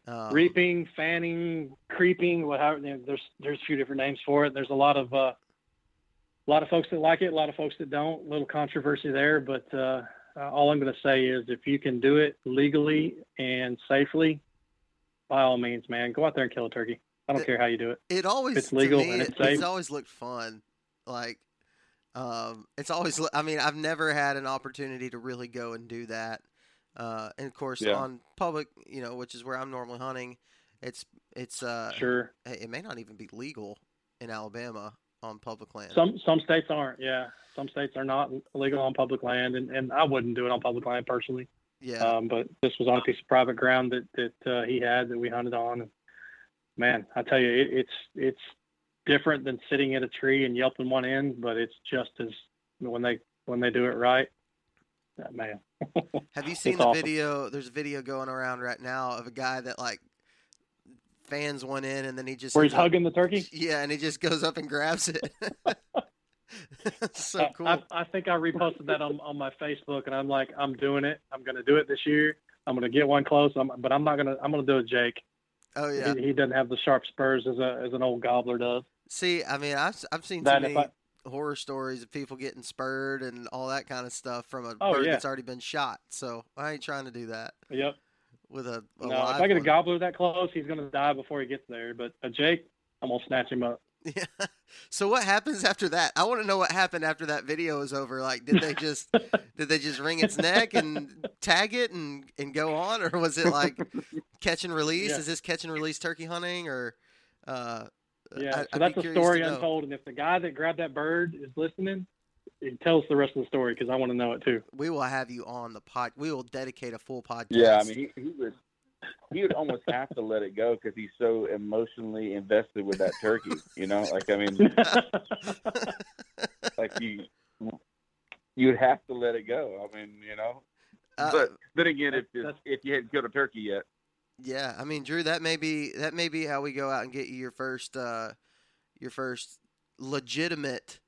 [0.06, 2.78] Um, reaping, fanning, creeping, whatever.
[2.78, 4.54] you know, There's there's a few different names for it.
[4.54, 7.54] There's a lot of uh, a lot of folks that like it, a lot of
[7.54, 8.26] folks that don't.
[8.26, 10.02] A little controversy there, but uh,
[10.36, 14.40] uh, all I'm going to say is if you can do it legally and safely,
[15.28, 16.98] by all means, man, go out there and kill a turkey.
[17.28, 18.00] I don't It- care how you do it.
[18.08, 19.62] It always It's legal me, and it- it's safe.
[19.62, 20.62] always looked fun.
[21.06, 21.38] Like,
[22.14, 23.20] um, it's always.
[23.32, 26.40] I mean, I've never had an opportunity to really go and do that.
[26.96, 27.94] Uh, and of course, Yeah.
[27.94, 30.36] on public, you know, which is where I'm normally hunting,
[30.82, 31.04] it's
[31.34, 32.32] it's uh, Sure.
[32.44, 33.78] it may not even be legal
[34.20, 34.92] in Alabama
[35.22, 35.92] on public land.
[35.94, 37.00] Some some states aren't.
[37.00, 40.52] Yeah, some states are not legal on public land, and, and I wouldn't do it
[40.52, 41.48] on public land personally.
[41.80, 44.78] yeah, Um, but this was on a piece of private ground that that uh, he
[44.80, 45.80] had that we hunted on.
[45.80, 45.90] And
[46.76, 48.40] man, I tell you, it, it's it's
[49.06, 52.28] different than sitting at a tree and yelping one end, but it's just as
[52.78, 54.28] when they when they do it right.
[55.22, 55.60] uh, man,
[56.34, 57.02] Have you seen the awesome.
[57.02, 57.48] video?
[57.50, 60.00] There's a video going around right now of a guy that like
[61.24, 63.46] fans one in and then he just where he's up- hugging the turkey.
[63.52, 65.32] Yeah, and he just goes up and grabs it.
[67.14, 67.66] so I- cool.
[67.68, 71.04] I, I think I reposted that on, on my Facebook, and I'm like, I'm doing
[71.04, 71.20] it.
[71.32, 72.36] I'm going to do it this year.
[72.66, 73.52] I'm going to get one close.
[73.56, 74.36] I'm, but I'm not going to.
[74.42, 75.20] I'm going to do it, Jake.
[75.76, 76.14] oh yeah.
[76.14, 78.84] He, he doesn't have the sharp spurs as a as an old gobbler does.
[79.12, 80.88] See, I mean, I've I've seen too many I,
[81.28, 84.94] horror stories of people getting spurred and all that kind of stuff from a Oh,
[84.94, 85.12] bird yeah.
[85.12, 86.00] that's already been shot.
[86.08, 87.96] So I ain't trying to do that yep.
[88.48, 89.64] with a, a No, if I get a one.
[89.64, 91.92] gobbler that close, he's going to die before he gets there.
[91.92, 92.64] But a Jake,
[93.02, 93.82] I'm going to snatch him up.
[94.16, 94.24] Yeah.
[94.88, 96.12] So what happens after that?
[96.16, 98.22] I want to know what happened after that video is over.
[98.22, 99.12] Like, did they just
[99.58, 103.36] did they just wring its neck and tag it and and go on, or was
[103.36, 103.76] it like
[104.40, 105.10] catch and release?
[105.10, 105.18] Yeah.
[105.18, 106.94] Is this catch and release turkey hunting, or
[107.46, 107.84] uh,
[108.36, 108.60] Yeah.
[108.60, 109.84] I- so that's a story untold.
[109.84, 112.06] And if the guy that grabbed that bird is listening,
[112.60, 114.62] he tell us the rest of the story because I want to know it too.
[114.72, 116.12] We will have you on the pod.
[116.16, 117.46] We will dedicate a full podcast.
[117.50, 118.54] Yeah, I mean, he, he would
[119.32, 123.12] he would almost have to let it go because he's so emotionally invested with that
[123.20, 123.50] turkey.
[123.76, 124.56] You know, like I mean,
[126.78, 127.24] like you
[128.54, 129.88] you would have to let it go.
[129.92, 130.62] I mean, you know.
[131.18, 132.26] Uh, but then again, if
[132.64, 133.82] if you hadn't killed a turkey yet,
[134.44, 137.12] Yeah, I mean, Drew, that may be that may be how we go out and
[137.12, 138.30] get you your first uh
[138.98, 139.58] your first
[139.98, 140.98] legitimate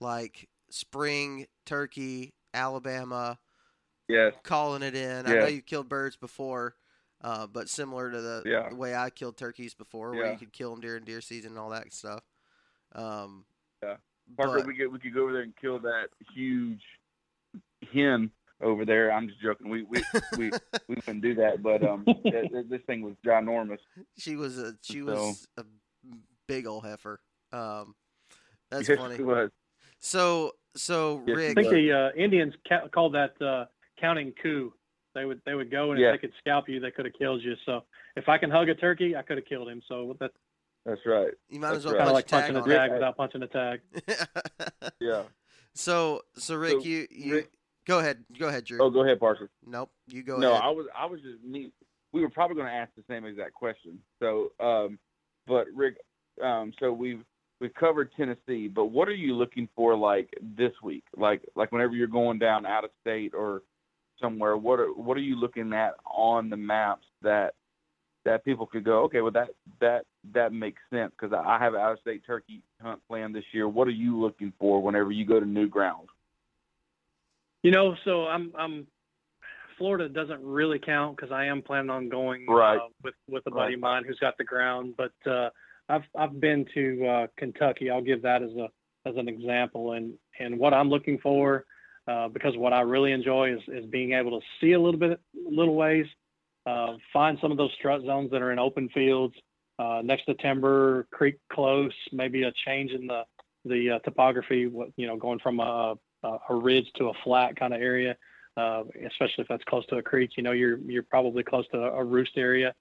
[0.00, 3.38] like spring turkey Alabama
[4.08, 5.26] Yeah, calling it in.
[5.26, 6.74] I know you've killed birds before,
[7.22, 8.68] uh, but similar to the, Yeah.
[8.68, 10.32] the way I killed turkeys before, where Yeah.
[10.32, 12.22] you could kill them during deer season and all that stuff.
[12.92, 13.46] Um,
[13.82, 13.96] Yeah.
[14.36, 16.82] Parker, but- we could we could go over there and kill that huge
[17.92, 18.30] hen
[18.64, 19.12] over there.
[19.12, 19.68] I'm just joking.
[19.68, 20.02] We we
[20.36, 20.50] we,
[20.88, 23.78] we couldn't do that, but um, th- th- this thing was ginormous.
[24.18, 25.64] she was a she So- was a
[26.48, 27.20] big old heifer.
[27.52, 27.94] Um,
[28.70, 29.14] that's yes, funny.
[29.16, 29.50] It was.
[30.00, 33.66] So so Yes, I Rick, think the uh, Indians ca- called that uh,
[34.00, 34.72] counting coup.
[35.14, 36.08] They would they would go and Yeah.
[36.08, 37.54] if they could scalp you, they could have killed you.
[37.64, 37.84] So
[38.16, 39.80] if I can hug a turkey, I could have killed him.
[39.86, 40.34] So that's
[40.84, 41.30] That's right.
[41.48, 42.04] you might as well right.
[42.04, 43.46] kind of punch like a tag punching a on Rick, tag I- without punching a
[43.46, 43.80] tag.
[43.94, 44.28] it.
[45.00, 45.22] Yeah.
[45.74, 47.52] so so Rick, So, you you Rick-
[47.86, 48.82] go ahead go ahead Drew.
[48.82, 49.50] Oh, go ahead, Parker.
[49.66, 50.62] Nope, you go no, ahead.
[50.64, 51.70] I was I was just me.
[52.12, 53.98] We were probably going to ask the same exact question.
[54.20, 54.98] So, um,
[55.48, 55.96] but Rick,
[56.42, 57.24] um, so we've
[57.60, 61.04] we've covered Tennessee, but what are you looking for like this week?
[61.16, 63.62] Like like whenever you're going down out of state or
[64.20, 67.54] somewhere, what are what are you looking at on the maps that
[68.24, 69.02] that people could go?
[69.04, 69.48] Okay, well that
[69.80, 73.44] that that makes sense because I have an out of state turkey hunt planned this
[73.52, 73.68] year.
[73.68, 76.08] What are you looking for whenever you go to new ground?
[77.64, 78.86] You know, so I'm I'm
[79.78, 82.76] Florida doesn't really count because I am planning on going Right.
[82.76, 83.74] uh, with with a buddy Right.
[83.74, 84.94] of mine who's got the ground.
[84.98, 85.48] But uh,
[85.88, 87.88] I've I've been to uh, Kentucky.
[87.90, 88.68] I'll give that as a
[89.08, 89.92] as an example.
[89.92, 91.64] And and what I'm looking for,
[92.06, 95.18] uh, because what I really enjoy is is being able to see a little bit,
[95.34, 96.04] little ways,
[96.66, 99.34] uh, find some of those strut zones that are in open fields,
[99.78, 103.22] uh, next to timber, creek close, maybe a change in the
[103.64, 104.66] the uh, topography.
[104.66, 105.94] What you know, going from a
[106.24, 108.16] a a ridge to a flat kind of area,
[108.56, 110.32] uh, especially if that's close to a creek.
[110.36, 112.74] You know, you're you're probably close to a roost area.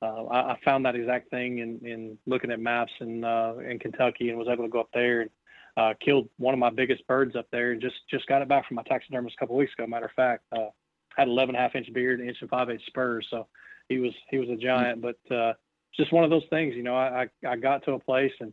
[0.00, 3.78] Uh, I, I found that exact thing in, in looking at maps in uh, in
[3.78, 5.30] Kentucky and was able to go up there and
[5.76, 8.66] uh, killed one of my biggest birds up there and just just got it back
[8.66, 9.86] from my taxidermist a couple weeks ago.
[9.86, 10.68] Matter of fact, uh,
[11.16, 13.46] had 11 and a half inch beard, inch and five eight spurs, so
[13.88, 15.02] he was he was a giant.
[15.02, 15.54] But uh,
[15.96, 16.96] just one of those things, you know.
[16.96, 18.52] I I got to a place and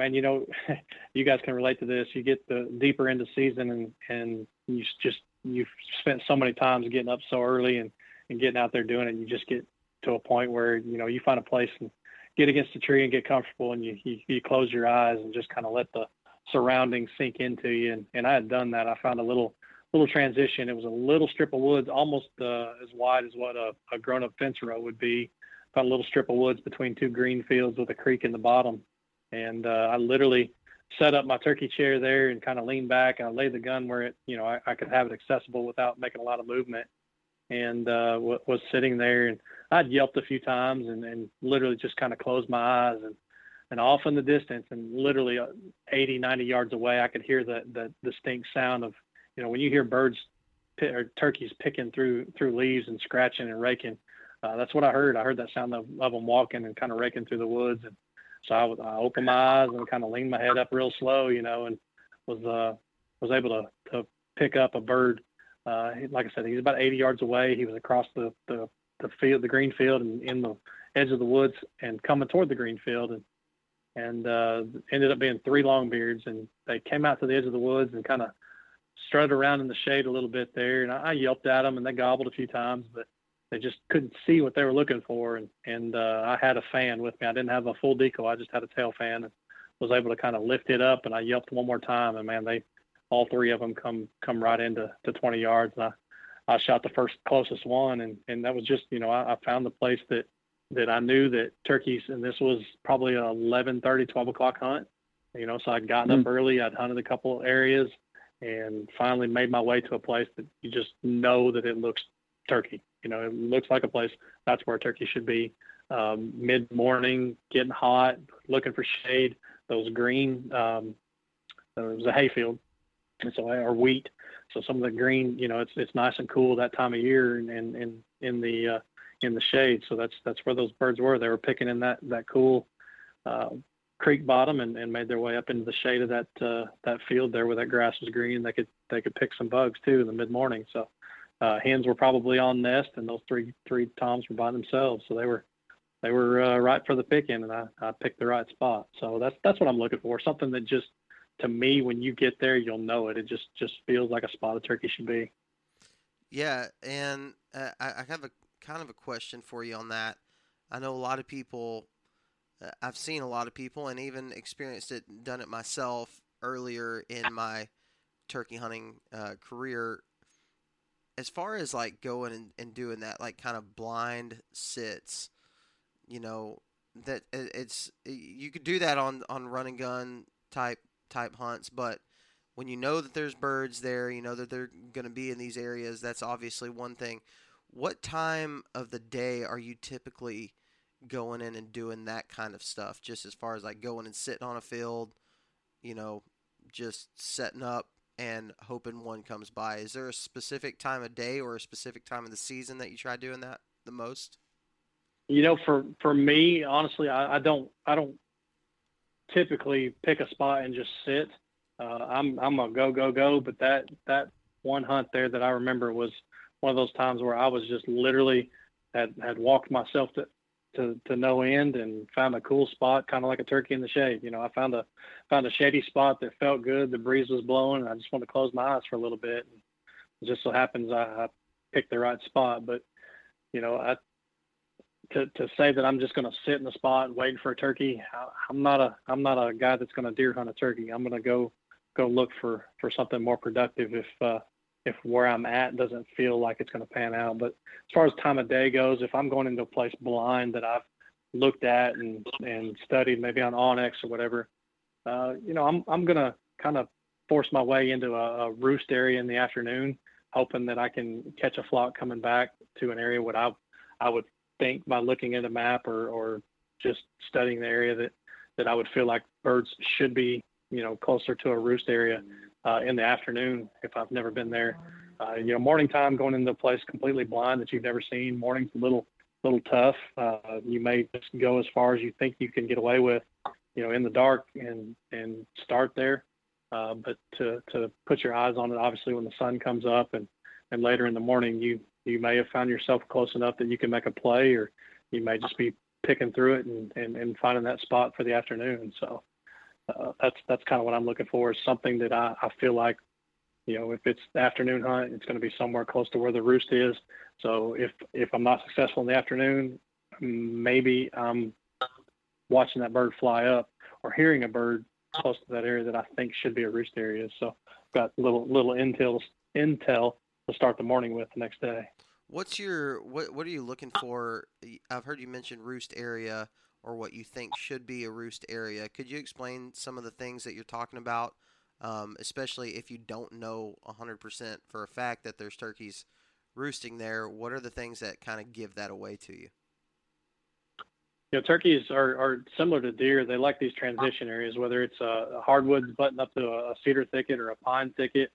[0.00, 0.46] man, you know,
[1.14, 2.08] you guys can relate to this.
[2.14, 5.68] You get the deeper into season and and you just you've
[6.00, 7.90] spent so many times getting up so early and
[8.30, 9.14] and getting out there doing it.
[9.14, 9.64] You just get
[10.04, 11.90] to a point where you know you find a place and
[12.36, 15.34] get against a tree and get comfortable and you you, you close your eyes and
[15.34, 16.06] just kind of let the
[16.50, 17.92] surroundings sink into you.
[17.92, 18.88] And and I had done that.
[18.88, 19.54] I found a little
[19.92, 20.70] little transition.
[20.70, 23.98] It was a little strip of woods, almost uh, as wide as what a, a
[23.98, 25.30] grown up fence row would be.
[25.74, 28.38] Found a little strip of woods between two green fields with a creek in the
[28.38, 28.80] bottom
[29.32, 30.52] and uh, I literally
[30.98, 33.58] set up my turkey chair there and kind of leaned back and I laid the
[33.58, 36.40] gun where it, you know, I, I could have it accessible without making a lot
[36.40, 36.86] of movement,
[37.48, 41.76] and uh, w- was sitting there and I'd yelped a few times and, and literally
[41.76, 43.14] just kind of closed my eyes and
[43.70, 45.46] and off in the distance and literally uh,
[45.92, 48.94] 80, 90 yards away, I could hear the the distinct sound of,
[49.36, 50.16] you know, when you hear birds
[50.82, 53.96] or turkeys picking through through leaves and scratching and raking.
[54.42, 55.16] Uh, that's what I heard.
[55.16, 57.82] I heard that sound of, of them walking and kind of raking through the woods
[57.84, 57.94] and
[58.46, 61.28] So I, I opened my eyes and kind of leaned my head up real slow,
[61.28, 61.78] you know, and
[62.26, 62.76] was uh,
[63.20, 65.22] was able to to pick up a bird.
[65.66, 67.54] Uh, like I said, he's about 80 yards away.
[67.54, 68.68] He was across the the,
[69.00, 70.56] the field, the green field, and in the
[70.96, 73.22] edge of the woods, and coming toward the green field, and
[73.96, 74.62] and uh,
[74.92, 77.92] ended up being three longbeards, and they came out to the edge of the woods
[77.92, 78.30] and kind of
[79.08, 81.76] strutted around in the shade a little bit there, and I, I yelped at them,
[81.76, 83.06] and they gobbled a few times, but
[83.50, 86.62] they just couldn't see what they were looking for, and and uh, I had a
[86.72, 87.26] fan with me.
[87.26, 89.32] I didn't have a full decoy, I just had a tail fan, and
[89.80, 92.26] was able to kind of lift it up, and I yelped one more time, and
[92.26, 92.62] man, they
[93.08, 95.90] all three of them come come right into to 20 yards, and I
[96.54, 99.36] I shot the first closest one, and and that was just you know I, I
[99.44, 100.26] found the place that
[100.72, 104.86] that I knew that turkeys, and this was probably a 11, 30, 12 o'clock hunt.
[105.34, 106.20] You know, so I'd gotten mm-hmm.
[106.20, 106.60] up early.
[106.60, 107.88] I'd hunted a couple of areas,
[108.40, 112.02] and finally made my way to a place that you just know that it looks
[112.50, 112.82] turkey.
[113.02, 114.10] You know, it looks like a place
[114.44, 115.52] that's where a turkey should be.
[115.90, 119.36] Um, Mid morning, getting hot, looking for shade.
[119.68, 120.94] Those green, um,
[121.76, 122.58] uh, it was a hayfield,
[123.20, 124.08] and so or wheat.
[124.52, 127.00] So some of the green, you know, it's it's nice and cool that time of
[127.00, 128.78] year, and in in, in the uh,
[129.22, 129.82] in the shade.
[129.88, 131.18] So that's that's where those birds were.
[131.18, 132.66] They were picking in that that cool
[133.24, 133.50] uh,
[133.98, 136.98] creek bottom and, and made their way up into the shade of that uh, that
[137.08, 138.42] field there where that grass was green.
[138.42, 140.64] They could they could pick some bugs too in the mid morning.
[140.72, 140.88] So
[141.40, 145.04] uh, hens were probably on nest, and those three three toms were by themselves.
[145.08, 145.44] So they were
[146.02, 148.88] they were uh, right for the picking, and I, I picked the right spot.
[149.00, 150.20] So that's that's what I'm looking for.
[150.20, 150.86] Something that just
[151.40, 153.16] to me, when you get there, you'll know it.
[153.16, 155.30] It just just feels like a spot of turkey should be.
[156.30, 158.30] Yeah, and uh, I, I have a
[158.60, 160.18] kind of a question for you on that.
[160.70, 161.86] I know a lot of people.
[162.62, 167.02] Uh, I've seen a lot of people, and even experienced it, done it myself earlier
[167.08, 167.68] in my
[168.28, 170.00] turkey hunting uh, career.
[171.18, 175.30] As far as like going and, and doing that, like kind of blind sits,
[176.06, 176.58] you know,
[177.04, 182.00] that it's you could do that on on run and gun type type hunts, but
[182.54, 185.38] when you know that there's birds there, you know that they're going to be in
[185.38, 186.00] these areas.
[186.00, 187.20] That's obviously one thing
[187.72, 190.54] what time of the day are you typically
[191.06, 193.00] going in and doing that kind of stuff?
[193.00, 195.14] Just as far as like going and sitting on a field,
[195.82, 196.22] you know,
[196.72, 197.86] just setting up
[198.20, 199.76] and hoping one comes by.
[199.76, 202.90] Is there a specific time of day or a specific time of the season that
[202.90, 204.36] you try doing that the most?
[205.28, 208.14] You know, for for me, honestly, I, I don't I don't
[209.32, 211.28] typically pick a spot and just sit.
[211.78, 214.28] Uh, I'm I'm a go go go, but that that
[214.62, 216.10] one hunt there that I remember was
[216.60, 218.50] one of those times where I was just literally
[218.92, 220.26] had had walked myself to
[220.76, 223.80] to, to no end and found a cool spot, kind of like a turkey in
[223.80, 224.20] the shade.
[224.22, 224.84] You know, I found a
[225.28, 226.90] found a shady spot that felt good.
[226.90, 229.18] The breeze was blowing, and I just wanted to close my eyes for a little
[229.18, 229.46] bit.
[229.50, 231.26] And just so happens I, I
[231.72, 232.66] picked the right spot.
[232.66, 232.82] But
[233.52, 233.96] you know, I
[235.12, 237.56] to to say that I'm just going to sit in the spot waiting for a
[237.56, 240.54] turkey, I, I'm not a I'm not a guy that's going to deer hunt a
[240.54, 240.90] turkey.
[240.90, 241.52] I'm going to go
[241.96, 244.38] go look for for something more productive if uh,
[244.86, 247.38] if where I'm at doesn't feel like it's going to pan out.
[247.38, 250.54] But as far as time of day goes, if I'm going into a place blind
[250.54, 250.82] that I've
[251.32, 254.48] looked at and and studied maybe on onX or whatever,
[255.06, 256.88] uh, you know, I'm I'm going to kind of
[257.28, 259.96] force my way into a, a, roost area in the afternoon,
[260.32, 262.50] hoping that I can catch a flock coming back
[262.80, 263.50] to an area what I
[264.00, 264.24] I would
[264.58, 266.42] think by looking at a map or or
[266.82, 268.12] just studying the area that
[268.56, 272.22] that I would feel like birds should be, you know, closer to a roost area
[272.64, 274.78] uh, in the afternoon if I've never been there.
[275.20, 278.38] Uh, you know, morning time going into a place completely blind that you've never seen.
[278.38, 279.06] Morning's a little
[279.42, 279.96] little tough.
[280.16, 283.22] Uh, you may just go as far as you think you can get away with,
[283.74, 286.24] you know, in the dark and and start there.
[286.72, 290.14] Uh, but to to put your eyes on it, obviously, when the sun comes up
[290.14, 290.26] and
[290.70, 293.76] and later in the morning, you you may have found yourself close enough that you
[293.76, 294.70] can make a play, or
[295.10, 298.32] you may just be picking through it and, and, and finding that spot for the
[298.32, 298.92] afternoon.
[299.00, 299.22] So
[299.98, 302.74] uh, that's that's kind of what I'm looking for is something that I, I feel
[302.74, 302.96] like,
[303.66, 306.42] you know, if it's afternoon hunt, it's going to be somewhere close to where the
[306.42, 306.96] roost is.
[307.40, 309.78] So if if I'm not successful in the afternoon,
[310.20, 311.52] maybe I'm
[312.48, 313.70] watching that bird fly up
[314.02, 314.84] or hearing a bird
[315.14, 317.28] close to that area that I think should be a roost area.
[317.38, 319.20] So I've got little little intel
[319.56, 320.14] intel
[320.48, 321.88] to start the morning with the next day.
[322.28, 324.44] What's your what what are you looking for?
[324.90, 326.48] I've heard you mention roost area
[326.82, 328.88] or what you think should be a roost area.
[328.88, 331.34] Could you explain some of the things that you're talking about,
[331.80, 336.04] um, especially if you don't know 100% for a fact that there's turkeys
[336.54, 337.28] roosting there?
[337.28, 339.48] What are the things that kind of give that away to you?
[341.32, 343.24] You know, turkeys are, are similar to deer.
[343.24, 347.38] They like these transition areas, whether it's a hardwood button up to a cedar thicket
[347.38, 348.30] or a pine thicket,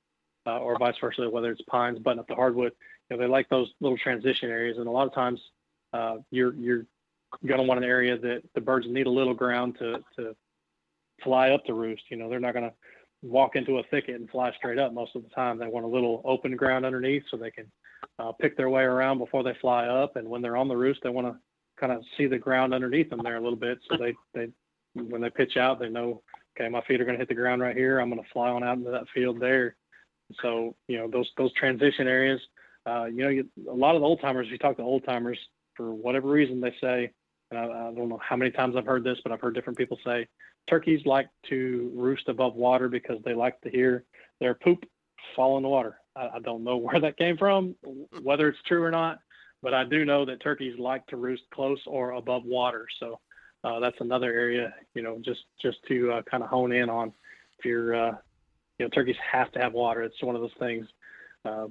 [0.47, 2.71] uh, or vice versa, whether it's pines button up to hardwood.
[3.09, 5.41] You know, they like those little transition areas, and a lot of times
[5.91, 6.85] uh, you're you're
[7.45, 10.35] going to want an area that the birds need a little ground to to
[11.23, 12.03] fly up to roost.
[12.09, 12.73] You know, they're not going to
[13.21, 15.57] walk into a thicket and fly straight up most of the time.
[15.57, 17.71] They want a little open ground underneath so they can
[18.19, 20.15] uh, pick their way around before they fly up.
[20.15, 21.37] And when they're on the roost, they want to
[21.79, 23.79] kind of see the ground underneath them there a little bit.
[23.89, 24.49] So they, they,
[24.93, 26.21] when they pitch out, they know,
[26.57, 27.99] okay, my feet are going to hit the ground right here.
[27.99, 29.75] I'm going to fly on out into that field there.
[30.41, 32.41] So, you know, those, those transition areas,
[32.87, 35.39] uh, you know, you, a lot of the old timers, you talk to old timers
[35.75, 37.11] for whatever reason, they say,
[37.51, 39.77] and I, I don't know how many times I've heard this, but I've heard different
[39.77, 40.27] people say
[40.69, 44.03] turkeys like to roost above water because they like to hear
[44.39, 44.85] their poop
[45.35, 45.99] fall in the water.
[46.15, 47.75] I, I don't know where that came from,
[48.21, 49.19] whether it's true or not,
[49.61, 52.87] but I do know that turkeys like to roost close or above water.
[52.99, 53.19] So
[53.63, 57.13] uh, that's another area, you know, just just to uh, kind of hone in on.
[57.57, 58.15] If you're, uh,
[58.77, 60.03] you know, turkeys have to have water.
[60.03, 60.85] It's one of those things.
[61.43, 61.67] Uh,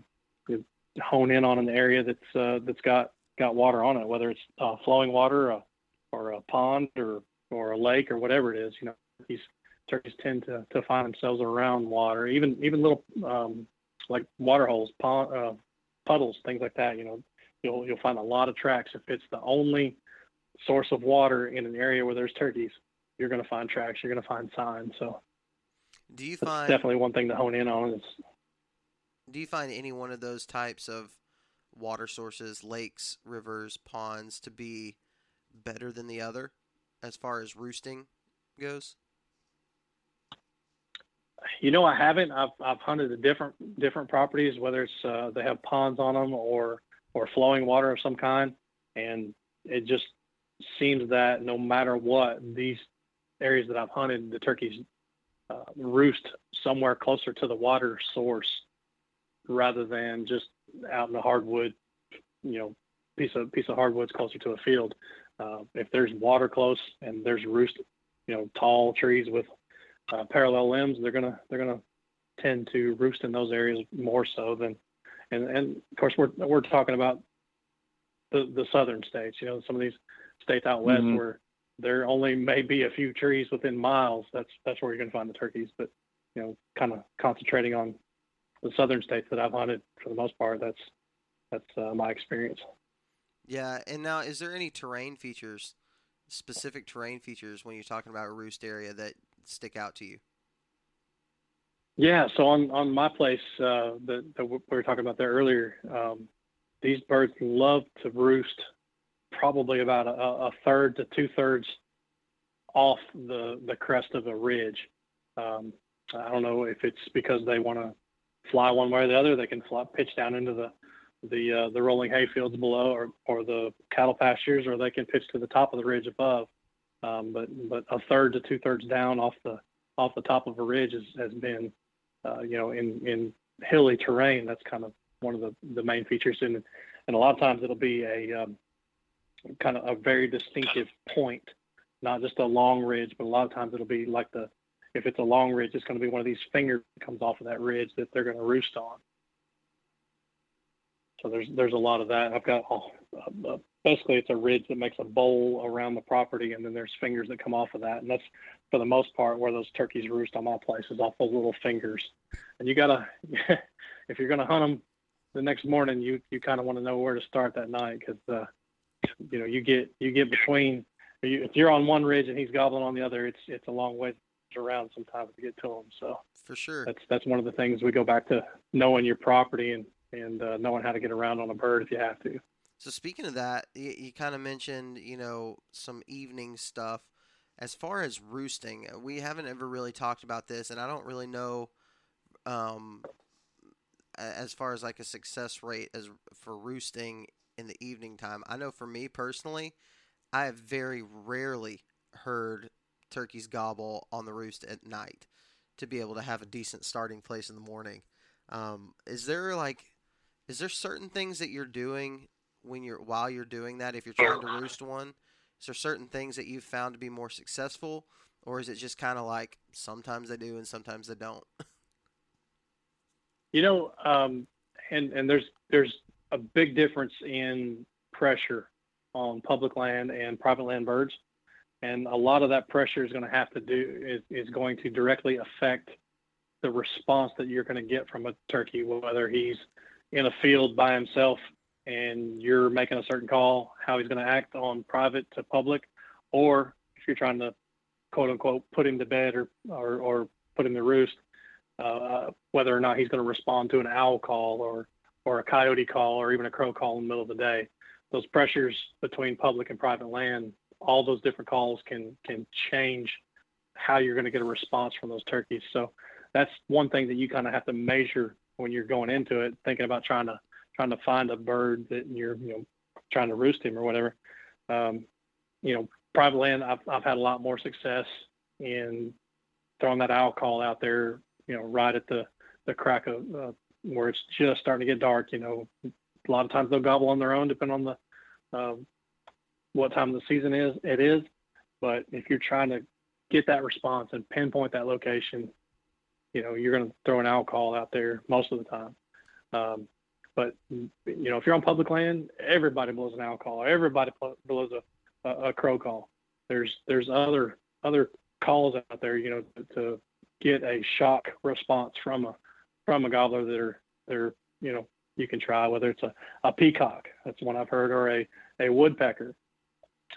[1.02, 4.40] hone in on an area that's uh, that's got got water on it, whether it's
[4.60, 5.62] uh, flowing water or,
[6.12, 8.74] or a pond or or a lake or whatever it is.
[8.80, 8.94] You know,
[9.28, 9.40] these
[9.90, 13.66] turkeys tend to, to find themselves around water, even even little um,
[14.08, 15.52] like water holes, pond, uh,
[16.06, 16.98] puddles, things like that.
[16.98, 17.22] You know,
[17.62, 19.96] you'll you'll find a lot of tracks if it's the only
[20.66, 22.70] source of water in an area where there's turkeys.
[23.18, 24.00] You're going to find tracks.
[24.02, 24.92] You're going to find signs.
[24.98, 25.20] So,
[26.14, 28.02] do you find definitely one thing to hone in on is.
[29.30, 31.10] Do you find any one of those types of
[31.76, 34.96] water sources, lakes, rivers, ponds, to be
[35.64, 36.52] better than the other?
[37.04, 38.06] as far as roosting
[38.58, 38.96] goes?
[41.60, 42.32] You know, I haven't.
[42.32, 46.32] I've I've hunted the different different properties, whether it's uh, they have ponds on them
[46.32, 46.80] or
[47.12, 48.54] or flowing water of some kind,
[48.96, 49.34] and
[49.66, 50.04] it just
[50.78, 52.78] seems that no matter what, these
[53.42, 54.80] areas that I've hunted, the turkeys
[55.50, 56.26] uh, roost
[56.62, 58.48] somewhere closer to the water source
[59.46, 60.46] rather than just
[60.92, 61.74] out in the hardwood,
[62.42, 62.74] you know,
[63.16, 64.94] piece of piece of hardwoods closer to a field.
[65.38, 67.78] Uh, if there's water close and there's roost,
[68.26, 69.46] you know, tall trees with
[70.12, 71.80] uh, parallel limbs, they're gonna they're gonna
[72.40, 74.76] tend to roost in those areas more so than,
[75.30, 77.20] and and of course we're we're talking about
[78.32, 79.36] the the southern states.
[79.40, 79.92] You know, some of these
[80.42, 81.16] states out west mm-hmm.
[81.16, 81.40] where
[81.78, 84.26] there only may be a few trees within miles.
[84.32, 85.68] That's that's where you're gonna find the turkeys.
[85.78, 85.88] But
[86.34, 87.94] you know, kind of concentrating on
[88.64, 90.58] the southern states that I've hunted for the most part.
[90.60, 90.80] That's
[91.52, 92.58] that's uh, my experience.
[93.46, 95.76] Yeah, and now is there any terrain features,
[96.28, 99.12] specific terrain features when you're talking about a roost area that
[99.44, 100.18] stick out to you?
[101.96, 105.76] Yeah, so on on my place uh, that, that we were talking about there earlier,
[105.94, 106.26] um,
[106.82, 108.60] these birds love to roost
[109.30, 111.66] probably about a, a third to two thirds
[112.74, 114.78] off the the crest of a ridge.
[115.36, 115.72] Um,
[116.14, 117.94] I don't know if it's because they want to
[118.50, 119.36] fly one way or the other.
[119.36, 120.72] They can fly, pitch down into the
[121.30, 125.06] the uh, the rolling hay fields below or, or the cattle pastures, or they can
[125.06, 126.48] pitch to the top of the ridge above.
[127.02, 129.58] Um, but but a third to two thirds down off the
[129.96, 131.72] off the top of a ridge has, has been,
[132.24, 133.32] uh, you know, in in
[133.62, 134.46] hilly terrain.
[134.46, 136.62] That's kind of one of the, the main features, and
[137.06, 138.56] and a lot of times it'll be a um,
[139.60, 141.42] kind of a very distinctive point,
[142.02, 144.48] not just a long ridge, but a lot of times it'll be like the
[144.94, 147.20] if it's a long ridge, it's going to be one of these fingers that comes
[147.20, 148.98] off of that ridge that they're going to roost on.
[151.20, 152.32] So there's there's a lot of that.
[152.34, 152.90] I've got oh,
[153.48, 156.92] uh, basically it's a ridge that makes a bowl around the property, and then there's
[157.00, 158.22] fingers that come off of that, and that's
[158.70, 161.54] for the most part where those turkeys roost on my place is off those little
[161.62, 162.02] fingers.
[162.58, 163.06] And you gotta,
[164.08, 164.82] if you're gonna hunt them
[165.32, 168.00] the next morning, you you kind of want to know where to start that night
[168.00, 168.44] because uh,
[169.30, 170.84] you know you get you get between
[171.22, 173.96] if you're on one ridge and he's gobbling on the other, it's it's a long
[173.96, 174.12] way
[174.56, 175.84] around sometimes to get to them.
[176.00, 178.42] So for sure, that's that's one of the things we go back to
[178.72, 181.90] knowing your property and and uh, knowing how to get around on a bird if
[181.90, 182.38] you have to.
[182.78, 187.02] So speaking of that, you, you kind of mentioned you know some evening stuff.
[187.56, 191.28] As far as roosting, we haven't ever really talked about this, and I don't really
[191.28, 191.70] know
[192.46, 193.02] um,
[194.16, 197.26] as far as like a success rate as for roosting
[197.56, 198.42] in the evening time.
[198.48, 199.74] I know for me personally,
[200.32, 201.82] I have very rarely
[202.12, 202.70] heard
[203.14, 205.26] turkeys gobble on the roost at night
[205.78, 208.02] to be able to have a decent starting place in the morning.
[208.50, 209.92] Um, is there like
[210.48, 212.28] is there certain things that you're doing
[212.62, 215.14] when you're while you're doing that if you're trying to roost one
[215.60, 218.06] is there certain things that you've found to be more successful
[218.42, 221.44] or is it just kind of like sometimes they do and sometimes they don't
[223.52, 224.46] you know um,
[224.90, 225.94] and and there's there's
[226.32, 228.68] a big difference in pressure
[229.14, 231.12] on public land and private land birds
[231.84, 234.76] and a lot of that pressure is going to have to do is, is going
[234.78, 235.90] to directly affect
[236.62, 239.56] the response that you're going to get from a turkey whether he's
[240.12, 241.38] in a field by himself
[241.86, 245.82] and you're making a certain call, how he's going to act on private to public,
[246.32, 247.54] or if you're trying to
[248.10, 251.12] quote unquote put him to bed or or, or put him to roost,
[251.78, 254.88] uh, whether or not he's going to respond to an owl call or
[255.26, 257.68] or a coyote call or even a crow call in the middle of the day.
[258.10, 260.52] Those pressures between public and private land,
[260.84, 263.10] all those different calls can can change
[263.74, 265.62] how you're going to get a response from those turkeys.
[265.72, 265.90] So
[266.32, 269.54] that's one thing that you kind of have to measure when you're going into it,
[269.64, 270.38] thinking about trying to
[270.76, 272.66] trying to find a bird that you're you know
[273.12, 274.14] trying to roost him or whatever.
[274.68, 275.04] Um,
[275.62, 278.06] you know, private land, I've I've had a lot more success
[278.60, 279.12] in
[279.80, 281.20] throwing that owl call out there.
[281.46, 282.24] You know, right at the
[282.66, 285.32] the crack of uh, where it's just starting to get dark.
[285.32, 288.86] You know, a lot of times they'll gobble on their own, depending on the um,
[289.74, 291.22] what time of the season is it is.
[291.80, 292.80] But if you're trying to
[293.30, 295.50] get that response and pinpoint that location,
[296.32, 298.94] you know, you're going to throw an call out there most of the time.
[299.52, 299.88] Um,
[300.36, 300.90] but you
[301.30, 303.64] know, if you're on public land, everybody blows an call.
[303.64, 304.10] Everybody
[304.46, 306.08] blows a, a, a crow call.
[306.48, 308.10] There's there's other other
[308.42, 310.00] calls out there, you know, to, to
[310.40, 312.36] get a shock response from a
[312.84, 316.12] from a gobbler that are they're you know you can try whether it's a,
[316.42, 318.28] a peacock that's one I've heard or a
[318.60, 319.34] a woodpecker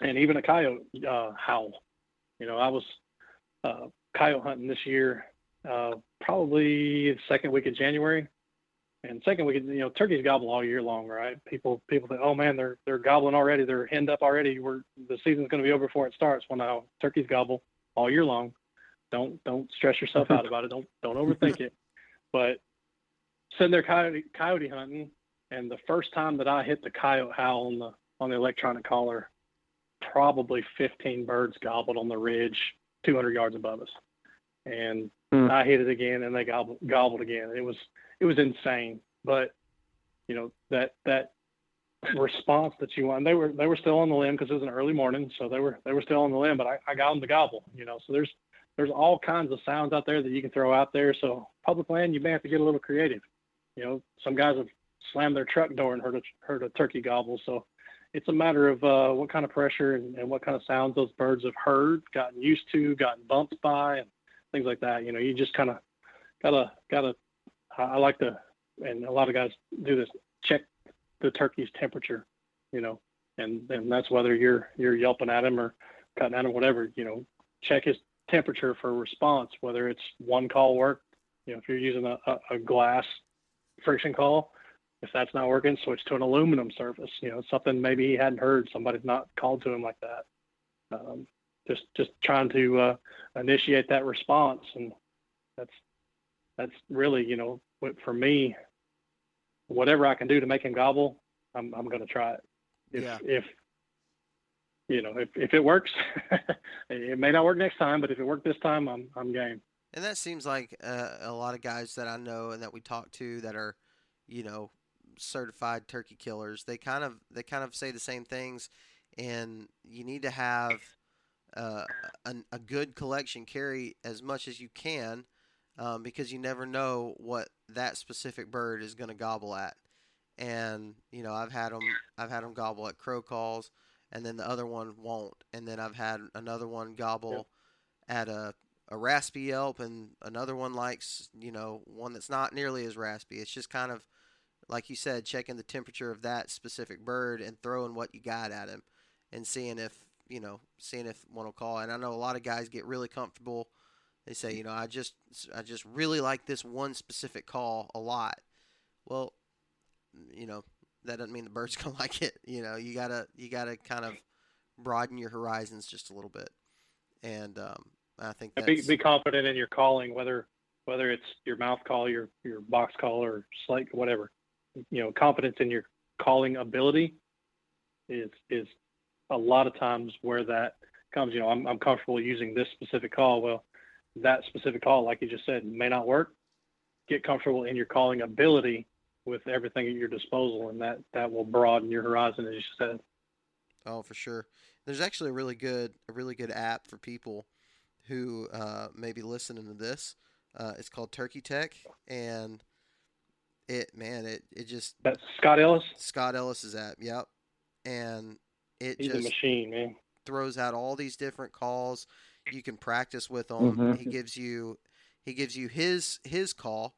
[0.00, 1.72] and even a coyote uh, howl.
[2.38, 2.84] You know, I was
[3.64, 3.86] uh,
[4.16, 5.24] coyote hunting this year,
[5.68, 8.28] uh, probably the second week of January,
[9.04, 11.42] and second week, you know, turkeys gobble all year long, right?
[11.44, 14.58] People people think, oh man, they're they're gobbling already, they're henned up already.
[14.58, 16.44] We're the season's going to be over before it starts.
[16.48, 17.62] Well, now turkeys gobble
[17.94, 18.52] all year long.
[19.12, 20.70] Don't don't stress yourself out about it.
[20.70, 21.72] Don't don't overthink it.
[22.32, 22.58] But
[23.56, 25.10] sitting there coyote coyote hunting,
[25.50, 27.90] and the first time that I hit the coyote howl on the
[28.20, 29.30] on the electronic caller,
[30.00, 32.56] probably 15 birds gobbled on the ridge
[33.04, 33.88] 200 yards above us,
[34.66, 35.50] and hmm.
[35.50, 37.52] I hit it again, and they gobbled gobbled again.
[37.56, 37.76] It was
[38.20, 39.50] it was insane, but
[40.26, 41.32] you know that that
[42.16, 43.24] response that you want.
[43.24, 45.48] They were they were still on the limb because it was an early morning, so
[45.48, 46.56] they were they were still on the limb.
[46.56, 47.64] But I, I got them to gobble.
[47.74, 48.30] You know, so there's
[48.76, 51.14] there's all kinds of sounds out there that you can throw out there.
[51.20, 53.22] So public land, you may have to get a little creative.
[53.76, 54.68] You know, some guys have
[55.12, 57.40] slammed their truck door and heard a heard a turkey gobble.
[57.44, 57.64] So
[58.14, 60.94] it's a matter of uh, what kind of pressure and, and what kind of sounds
[60.94, 64.06] those birds have heard, gotten used to, gotten bumped by, and
[64.52, 65.04] things like that.
[65.04, 65.78] You know, you just kind of
[66.42, 67.14] gotta gotta.
[67.76, 68.36] I like to,
[68.84, 69.50] and a lot of guys
[69.84, 70.08] do this.
[70.44, 70.62] Check
[71.20, 72.26] the turkey's temperature,
[72.72, 73.00] you know,
[73.36, 75.74] and and that's whether you're you're yelping at him or
[76.18, 76.90] cutting at him, whatever.
[76.96, 77.26] You know,
[77.62, 77.96] check his
[78.30, 79.50] temperature for response.
[79.60, 81.02] Whether it's one call work,
[81.46, 83.04] you know, if you're using a, a, a glass
[83.84, 84.52] friction call,
[85.02, 87.10] if that's not working, switch to an aluminum surface.
[87.20, 88.68] You know, something maybe he hadn't heard.
[88.72, 90.96] Somebody's not called to him like that.
[90.96, 91.26] Um,
[91.66, 92.96] just just trying to uh,
[93.36, 94.92] initiate that response, and
[95.56, 95.72] that's
[96.56, 97.60] that's really you know
[98.04, 98.56] for me,
[99.68, 101.22] whatever I can do to make him gobble,
[101.54, 102.40] I'm I'm going to try it.
[102.92, 103.18] If yeah.
[103.22, 103.44] if
[104.88, 105.90] you know if, if it works,
[106.90, 109.60] it may not work next time, but if it worked this time, I'm I'm game.
[109.94, 112.80] And that seems like uh, a lot of guys that I know and that we
[112.80, 113.74] talk to that are,
[114.26, 114.70] you know,
[115.20, 116.64] certified turkey killers.
[116.64, 118.70] They kind of they kind of say the same things,
[119.16, 120.80] and you need to have
[121.56, 121.84] uh,
[122.24, 125.24] a, a, good collection carry as much as you can,
[125.78, 129.76] um, because you never know what that specific bird is going to gobble at.
[130.36, 131.82] And you know, I've had them
[132.16, 133.70] I've had them gobble at crow calls,
[134.12, 137.48] and then the other one won't, and then I've had another one gobble
[138.08, 138.54] at a
[138.90, 143.36] a raspy yelp and another one likes you know one that's not nearly as raspy
[143.36, 144.06] it's just kind of
[144.68, 148.52] like you said, checking the temperature of that specific bird and throwing what you got
[148.52, 148.82] at him
[149.32, 149.94] and seeing if,
[150.28, 151.78] you know, seeing if one will call.
[151.78, 153.68] And I know a lot of guys get really comfortable.
[154.26, 155.14] They say, you know, I just
[155.56, 158.40] I just really like this one specific call a lot.
[159.06, 159.32] Well,
[160.34, 160.64] you know,
[161.04, 162.38] that doesn't mean the bird's gonna like it.
[162.44, 164.14] You know, you gotta you gotta kind of
[164.76, 166.50] broaden your horizons just a little bit.
[167.22, 167.84] And um,
[168.18, 170.46] I think be, be confident in your calling, whether
[170.84, 174.30] whether it's your mouth call, your your box call, or slate, whatever
[174.90, 175.84] you know confidence in your
[176.20, 177.14] calling ability
[178.08, 178.66] is is
[179.30, 180.74] a lot of times where that
[181.12, 181.34] comes.
[181.34, 183.42] You know, I'm I'm comfortable using this specific call.
[183.42, 183.64] Well,
[184.16, 186.32] that specific call, like you just said, may not work.
[187.08, 188.86] Get comfortable in your calling ability
[189.24, 192.98] with everything at your disposal, and that that will broaden your horizon, as you said.
[193.86, 194.46] Oh, for sure.
[194.84, 197.46] There's actually a really good a really good app for people
[198.06, 200.16] who uh, may be listening to this.
[200.56, 201.74] Uh, it's called Turkey Tech,
[202.06, 202.64] and
[203.68, 205.84] it man, it it just that's Scott Ellis.
[205.96, 207.26] Scott Ellis's app, yep,
[207.84, 208.38] and
[208.80, 209.96] it He's just a machine, man.
[210.26, 212.06] Throws out all these different calls.
[212.50, 213.76] You can practice with them.
[213.76, 213.94] Mm-hmm.
[213.94, 214.78] He gives you
[215.22, 216.94] he gives you his his call,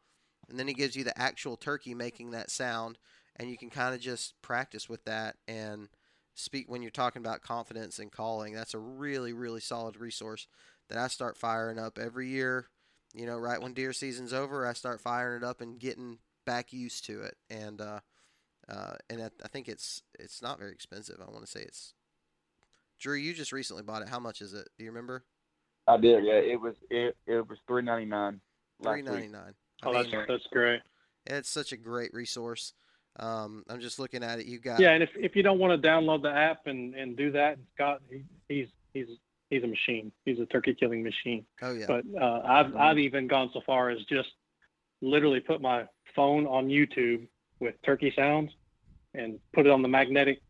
[0.49, 2.99] and then he gives you the actual turkey making that sound,
[3.37, 5.89] and you can kind of just practice with that and
[6.35, 8.55] speak when you're talking about confidence and calling.
[8.55, 10.47] That's a really really solid resource
[10.89, 12.69] that I start firing up every year.
[13.13, 16.19] You know, right when deer season's over, I start firing it up and getting
[16.51, 17.37] back used to it.
[17.49, 18.01] And uh,
[18.69, 21.17] uh, and I, I think it's it's not very expensive.
[21.21, 21.95] I want to say it's.
[22.99, 24.09] Drew, you just recently bought it.
[24.09, 24.69] How much is it?
[24.77, 25.25] Do you remember?
[25.87, 26.25] I did.
[26.25, 28.41] Yeah, it was it it was three ninety nine.
[28.83, 29.55] Three ninety nine.
[29.83, 30.81] Oh, that's that's great.
[31.27, 32.75] It's such a great resource.
[33.19, 34.47] Um, I'm just looking at it.
[34.47, 37.17] You got Yeah, and if, if you don't want to download the app and, and
[37.17, 39.09] do that, Scott, he, he's he's
[39.51, 40.13] he's a machine.
[40.25, 41.45] He's a turkey killing machine.
[41.63, 44.29] oh yeah, But uh, I've I've even gone so far as just
[45.01, 47.27] literally put my phone on YouTube
[47.61, 48.51] with turkey sounds
[49.15, 50.41] and put it on the magnetic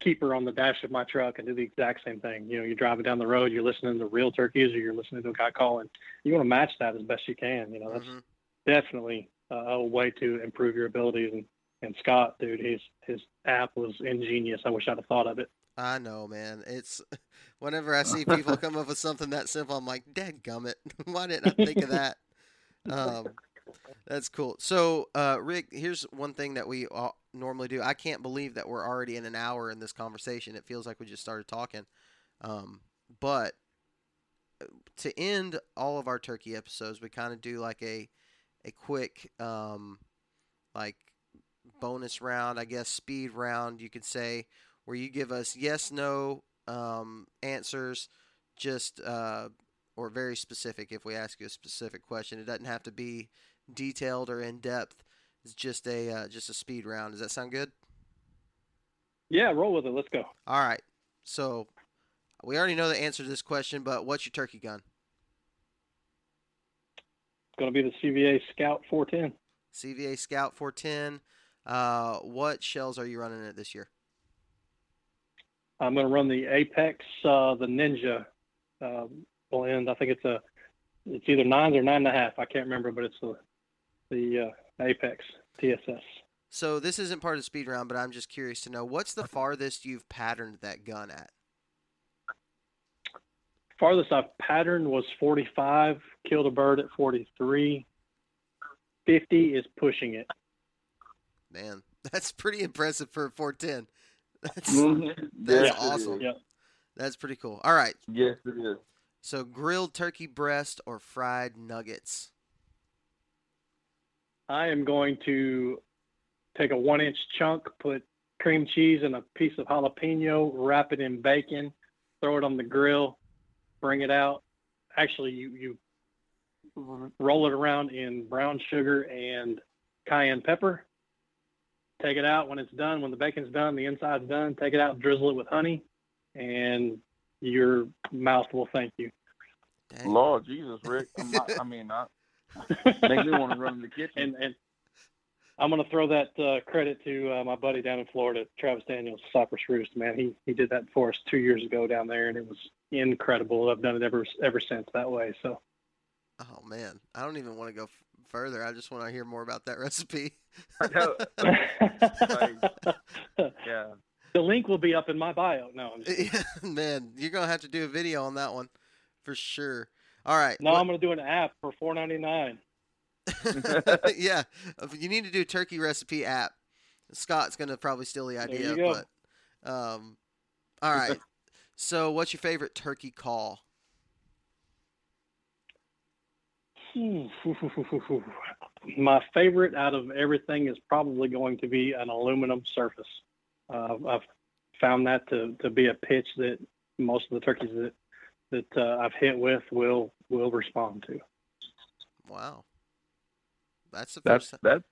[0.00, 2.48] keeper on the dash of my truck and do the exact same thing.
[2.48, 5.22] You know, you're driving down the road, you're listening to real turkeys, or you're listening
[5.22, 5.88] to a guy calling.
[6.24, 7.72] You want to match that as best you can.
[7.72, 8.22] You know, that's Mhm.
[8.66, 11.32] definitely a, a way to improve your abilities.
[11.32, 11.44] And
[11.82, 14.60] and Scott, dude, his his app was ingenious.
[14.64, 15.50] I wish I'd have thought of it.
[15.76, 16.62] I know, man.
[16.66, 17.02] It's
[17.58, 20.74] whenever I see people come up with something that simple, I'm like, "Dad gummit,
[21.04, 22.16] why didn't I think of that?"
[22.88, 23.30] Um,
[24.06, 24.56] that's cool.
[24.58, 27.82] So, uh, Rick, here's one thing that we all normally do.
[27.82, 30.56] I can't believe that we're already in an hour in this conversation.
[30.56, 31.84] It feels like we just started talking.
[32.42, 32.80] Um,
[33.20, 33.54] but
[34.60, 34.66] uh,
[34.98, 38.08] to end all of our turkey episodes, we kind of do like a
[38.64, 39.98] a quick um,
[40.74, 40.96] like
[41.80, 44.46] bonus round, I guess, speed round, you could say,
[44.84, 48.08] where you give us yes, no um, answers,
[48.56, 49.48] just uh,
[49.96, 50.92] or very specific.
[50.92, 53.28] If we ask you a specific question, it doesn't have to be
[53.72, 55.02] detailed or in depth.
[55.44, 57.12] It's just a uh, just a speed round.
[57.12, 57.70] Does that sound good?
[59.28, 59.90] Yeah, roll with it.
[59.90, 60.24] Let's go.
[60.46, 60.82] All right.
[61.24, 61.66] So
[62.44, 64.80] we already know the answer to this question, but what's your turkey gun?
[66.96, 69.32] It's going to be the CVA Scout 410.
[69.74, 71.20] CVA Scout 410.
[71.64, 73.88] Uh, what shells are you running it this year?
[75.80, 78.26] I'm going to run the Apex, uh, the Ninja
[78.80, 79.06] uh,
[79.50, 79.90] blend.
[79.90, 80.40] I think it's a,
[81.06, 82.38] it's either nines or nine and a half.
[82.38, 83.36] I can't remember, but it's the
[84.10, 84.50] the
[84.80, 85.24] uh, Apex
[85.60, 86.02] TSS.
[86.48, 89.14] So this isn't part of the speed round, but I'm just curious to know what's
[89.14, 91.30] the farthest you've patterned that gun at?
[93.78, 96.00] Farthest I've patterned was 45.
[96.28, 97.86] Killed a bird at 43.
[99.06, 100.26] 50 is pushing it.
[101.52, 103.86] Man, that's pretty impressive for a 410.
[104.42, 105.30] That's Mhm.
[105.38, 106.12] That's Yes, awesome.
[106.14, 106.22] is.
[106.22, 106.32] Yeah.
[106.94, 107.60] that's pretty cool.
[107.64, 107.94] All right.
[108.06, 108.76] Yes, it is.
[109.22, 112.30] So grilled turkey breast or fried nuggets?
[114.48, 115.80] I am going to
[116.56, 118.02] take a one inch chunk, put
[118.40, 121.72] cream cheese and a piece of jalapeno, wrap it in bacon,
[122.20, 123.18] throw it on the grill,
[123.80, 124.42] bring it out.
[124.96, 125.78] Actually, you, you
[127.18, 129.60] roll it around in brown sugar and
[130.08, 130.84] cayenne pepper.
[132.02, 133.00] Take it out when it's done.
[133.00, 134.54] When the bacon's done, the inside's done.
[134.54, 135.82] Take it out, drizzle it with honey,
[136.34, 136.98] and
[137.40, 139.10] your mouth will thank you.
[139.94, 140.10] Dang.
[140.10, 141.08] Lord Jesus, Rick.
[141.18, 142.04] I'm not, I mean, I,
[142.84, 144.12] make me want to run in the kitchen.
[144.16, 144.54] and and
[145.58, 149.20] I'm gonna throw that uh, credit to uh, my buddy down in Florida, Travis Daniels,
[149.32, 149.96] Cypress Roost.
[149.96, 152.58] Man, he he did that for us two years ago down there, and it was
[152.92, 153.70] incredible.
[153.70, 155.34] I've done it ever ever since that way.
[155.42, 155.60] So
[156.40, 157.90] Oh man, I don't even want to go f-
[158.28, 158.64] further.
[158.64, 160.32] I just want to hear more about that recipe.
[160.80, 161.16] I know.
[163.66, 163.86] yeah.
[164.34, 165.68] the link will be up in my bio.
[165.74, 168.68] No, I'm just, man, you're gonna have to do a video on that one
[169.22, 169.88] for sure.
[170.26, 170.56] All right.
[170.60, 172.58] Now what- I'm gonna do an app for 4.99.
[174.16, 174.44] yeah,
[174.96, 176.52] you need to do turkey recipe app.
[177.12, 179.02] Scott's gonna probably steal the There idea, you go.
[179.62, 180.16] but um,
[180.82, 181.18] all right.
[181.76, 183.60] so, what's your favorite turkey call?
[188.96, 193.06] My favorite out of everything is probably going to be an aluminum surface.
[193.68, 194.22] Uh, I've
[194.80, 196.58] found that to, to be a pitch that
[196.98, 197.92] most of the turkeys that
[198.50, 201.18] that uh, I've hit with will will respond to.
[202.28, 202.64] Wow,
[203.92, 204.62] that's the That's first.
[204.62, 204.84] that's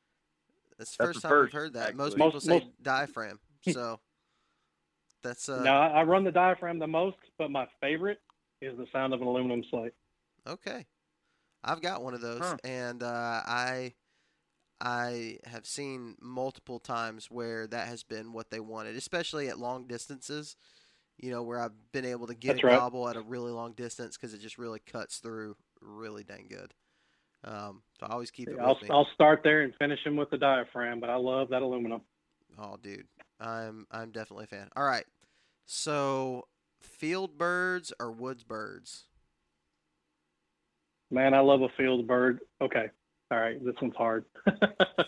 [0.79, 1.97] that's the that's first the time I've heard that.
[1.97, 2.17] Most actually.
[2.19, 3.41] people Most- say most- diaphragm.
[3.73, 3.99] So
[5.23, 8.19] that's uh now I I run the diaphragm the most, but my favorite
[8.61, 9.93] is the sound of an aluminum slate.
[10.47, 10.85] Okay,
[11.63, 12.57] I've got one of those, Huh.
[12.63, 13.95] and uh, I
[14.83, 19.87] I have seen multiple times where that has been what they wanted, especially at long
[19.87, 20.57] distances.
[21.19, 22.77] You know, where I've been able to get That's a right.
[22.77, 26.75] gobble at a really long distance because it just really cuts through really dang good.
[27.45, 28.89] Um, so I always keep it I'll me.
[28.91, 32.01] I'll start there and finish him with the diaphragm, but I love that aluminum.
[32.59, 33.07] Oh, dude,
[33.41, 34.69] I'm I'm definitely a fan.
[34.77, 35.07] All right,
[35.67, 36.47] so
[36.81, 39.05] field birds or woods birds?
[41.11, 42.41] Man, I love a field bird.
[42.61, 42.87] Okay,
[43.31, 44.25] all right, this one's hard.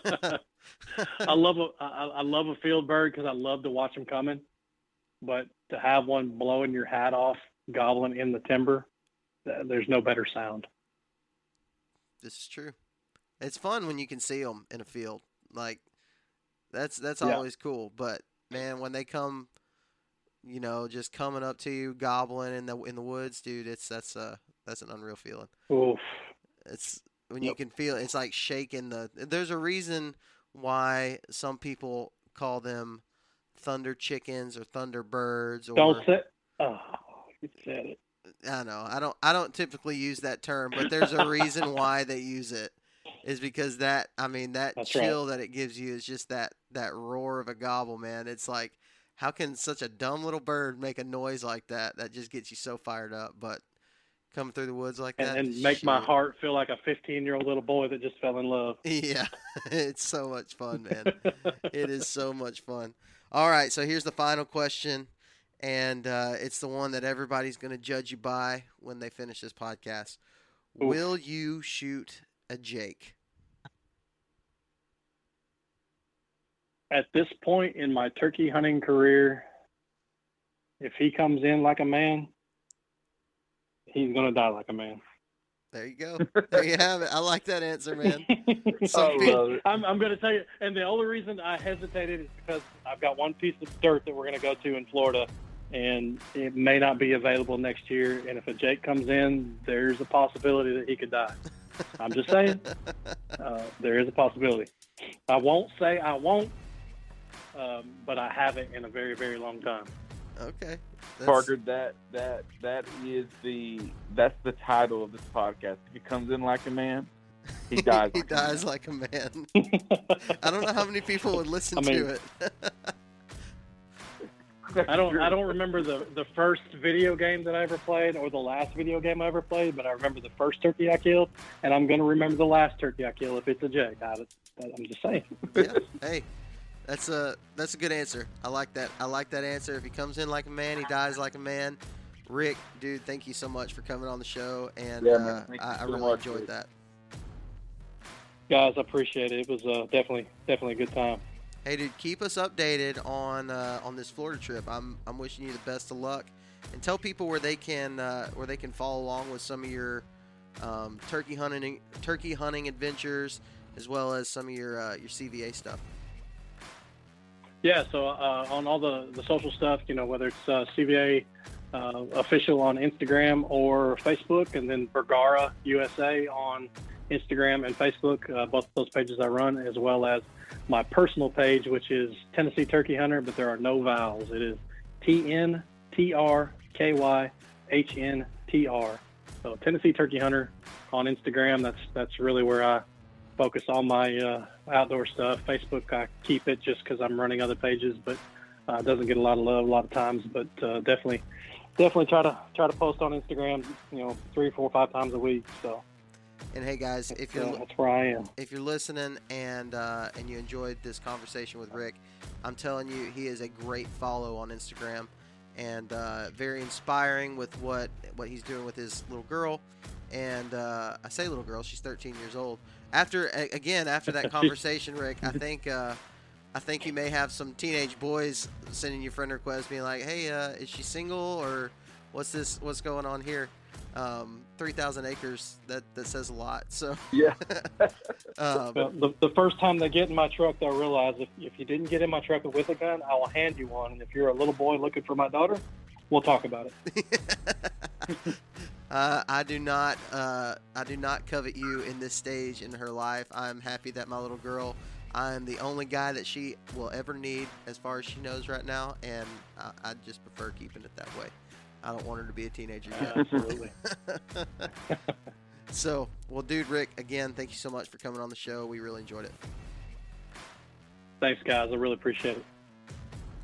[1.27, 4.05] I love a I, I love a field bird because I love to watch them
[4.05, 4.39] coming,
[5.21, 7.37] but to have one blowing your hat off,
[7.71, 8.85] gobbling in the timber,
[9.45, 10.67] there's no better sound.
[12.21, 12.71] This is true.
[13.39, 15.21] It's fun when you can see them in a field.
[15.53, 15.79] Like
[16.71, 17.33] that's that's yeah.
[17.33, 17.91] always cool.
[17.95, 18.21] But
[18.51, 19.47] man, when they come,
[20.43, 23.87] you know, just coming up to you, gobbling in the in the woods, dude, it's
[23.87, 25.47] that's a that's an unreal feeling.
[25.71, 25.99] Oof.
[26.65, 27.51] It's when yep.
[27.51, 29.09] you can feel it's like shaking the.
[29.15, 30.15] There's a reason
[30.53, 33.03] why some people call them
[33.57, 35.69] thunder chickens or thunder birds.
[35.69, 36.21] Or, Don't say.
[36.59, 36.79] Oh,
[37.41, 37.99] you said it.
[38.49, 38.85] I know.
[38.87, 39.15] I don't.
[39.23, 42.71] I don't typically use that term, but there's a reason why they use it.
[43.23, 44.09] Is because that.
[44.17, 45.37] I mean, that That's chill right.
[45.37, 48.27] that it gives you is just that that roar of a gobble, man.
[48.27, 48.73] It's like,
[49.15, 51.97] how can such a dumb little bird make a noise like that?
[51.97, 53.35] That just gets you so fired up.
[53.39, 53.61] But
[54.37, 55.35] coming through the woods like that.
[55.35, 55.83] And make shit.
[55.83, 58.77] my heart feel like a 15 year old little boy that just fell in love.
[58.85, 59.25] Yeah,
[59.71, 61.11] it's so much fun, man.
[61.73, 62.93] it is so much fun.
[63.31, 65.07] All right, so here's the final question,
[65.59, 69.41] and uh, it's the one that everybody's going to judge you by when they finish
[69.41, 70.17] this podcast.
[70.81, 70.89] Oof.
[70.89, 73.15] Will you shoot a Jake?
[76.89, 79.43] At this point in my turkey hunting career,
[80.79, 82.29] if he comes in like a man,
[83.87, 85.01] he's gonna die like a man.
[85.71, 86.17] There you go.
[86.49, 87.09] There you have it.
[87.11, 88.25] I like that answer, man.
[88.85, 92.61] so, I'm, I'm going to tell you, and the only reason I hesitated is because
[92.85, 95.27] I've got one piece of dirt that we're going to go to in Florida,
[95.73, 98.23] and it may not be available next year.
[98.27, 101.33] And if a Jake comes in, there's a possibility that he could die.
[101.99, 102.61] I'm just saying,
[103.39, 104.71] uh, there is a possibility.
[105.27, 106.49] I won't say I won't,
[107.57, 109.83] um, but I haven't in a very, very long time.
[110.41, 110.77] Okay.
[111.17, 111.25] That's...
[111.25, 113.79] Parker, that that that is the
[114.15, 115.77] that's the title of this podcast.
[115.87, 117.07] If he comes in like a man,
[117.69, 118.11] he dies.
[118.13, 119.47] he like dies a like a man.
[120.43, 122.53] I don't know how many people would listen I mean, to it.
[124.87, 128.29] I don't I don't remember the, the first video game that I ever played or
[128.29, 131.29] the last video game I ever played, but I remember the first turkey I killed,
[131.63, 133.93] and I'm going to remember the last turkey I kill if it's a jay.
[134.01, 134.13] I,
[134.59, 135.23] I'm just saying.
[135.55, 135.73] yeah.
[136.01, 136.23] Hey,
[136.87, 138.27] that's a that's a good answer.
[138.43, 138.89] I like that.
[138.99, 139.75] I like that answer.
[139.75, 141.77] If he comes in like a man, he dies like a man.
[142.29, 145.75] Rick, dude, thank you so much for coming on the show, and yeah, uh, I,
[145.75, 146.47] I so really much, enjoyed dude.
[146.47, 146.67] that.
[148.49, 149.41] Guys, I appreciate it.
[149.41, 151.19] It was uh, definitely definitely a good time.
[151.65, 154.63] Hey, dude, keep us updated on uh, on this Florida trip.
[154.67, 156.25] I'm I'm wishing you the best of luck,
[156.71, 159.69] and tell people where they can uh, where they can follow along with some of
[159.69, 160.03] your
[160.61, 163.41] um, turkey hunting turkey hunting adventures,
[163.75, 165.79] as well as some of your uh, your CVA stuff.
[167.67, 171.25] Yeah, so uh, on all the, the social stuff, you know, whether it's uh, CVA
[171.73, 176.69] uh, official on Instagram or Facebook, and then Bergara USA on
[177.11, 180.21] Instagram and Facebook, uh, both those pages I run, as well as
[180.69, 184.31] my personal page, which is Tennessee Turkey Hunter, but there are no vowels.
[184.31, 184.57] It is
[185.01, 185.61] T N
[185.93, 187.29] T R K Y
[187.69, 188.97] H N T R.
[189.43, 190.51] So Tennessee Turkey Hunter
[190.93, 191.63] on Instagram.
[191.63, 192.83] That's that's really where I
[193.35, 195.39] focus all my uh, outdoor stuff.
[195.45, 198.17] Facebook, I keep it just because I'm running other pages, but
[198.67, 200.23] uh, doesn't get a lot of love a lot of times.
[200.25, 201.21] But uh, definitely,
[201.77, 203.65] definitely try to try to post on Instagram.
[203.91, 205.45] You know, three, four, five times a week.
[205.61, 205.81] So.
[206.55, 208.25] And hey, guys, if you're that's where I am.
[208.37, 211.95] If you're listening and uh, and you enjoyed this conversation with Rick,
[212.43, 215.07] I'm telling you, he is a great follow on Instagram
[215.57, 219.59] and uh, very inspiring with what what he's doing with his little girl.
[220.11, 222.59] And uh, I say little girl, she's 13 years old
[222.93, 225.93] after again after that conversation, Rick, I think uh,
[226.55, 230.31] I think you may have some teenage boys sending you friend requests, being like, "Hey,
[230.31, 231.71] uh, is she single or
[232.11, 232.59] what's this?
[232.61, 233.49] What's going on here?"
[233.95, 236.65] Um, Three thousand acres that that says a lot.
[236.69, 237.33] So yeah.
[238.37, 241.53] um, well, the, the first time they get in my truck, they'll realize if if
[241.57, 243.91] you didn't get in my truck with a gun, I will hand you one.
[243.91, 245.57] And if you're a little boy looking for my daughter,
[246.09, 248.35] we'll talk about it.
[248.89, 249.97] Uh, I do not.
[250.11, 253.27] Uh, I do not covet you in this stage in her life.
[253.31, 254.75] I'm happy that my little girl.
[255.13, 258.47] I am the only guy that she will ever need, as far as she knows
[258.47, 259.25] right now, and
[259.57, 261.27] I, I just prefer keeping it that way.
[261.83, 263.17] I don't want her to be a teenager yet.
[263.17, 263.71] Absolutely.
[265.71, 268.65] so, well, dude, Rick, again, thank you so much for coming on the show.
[268.65, 269.31] We really enjoyed it.
[271.19, 271.69] Thanks, guys.
[271.71, 272.45] I really appreciate it.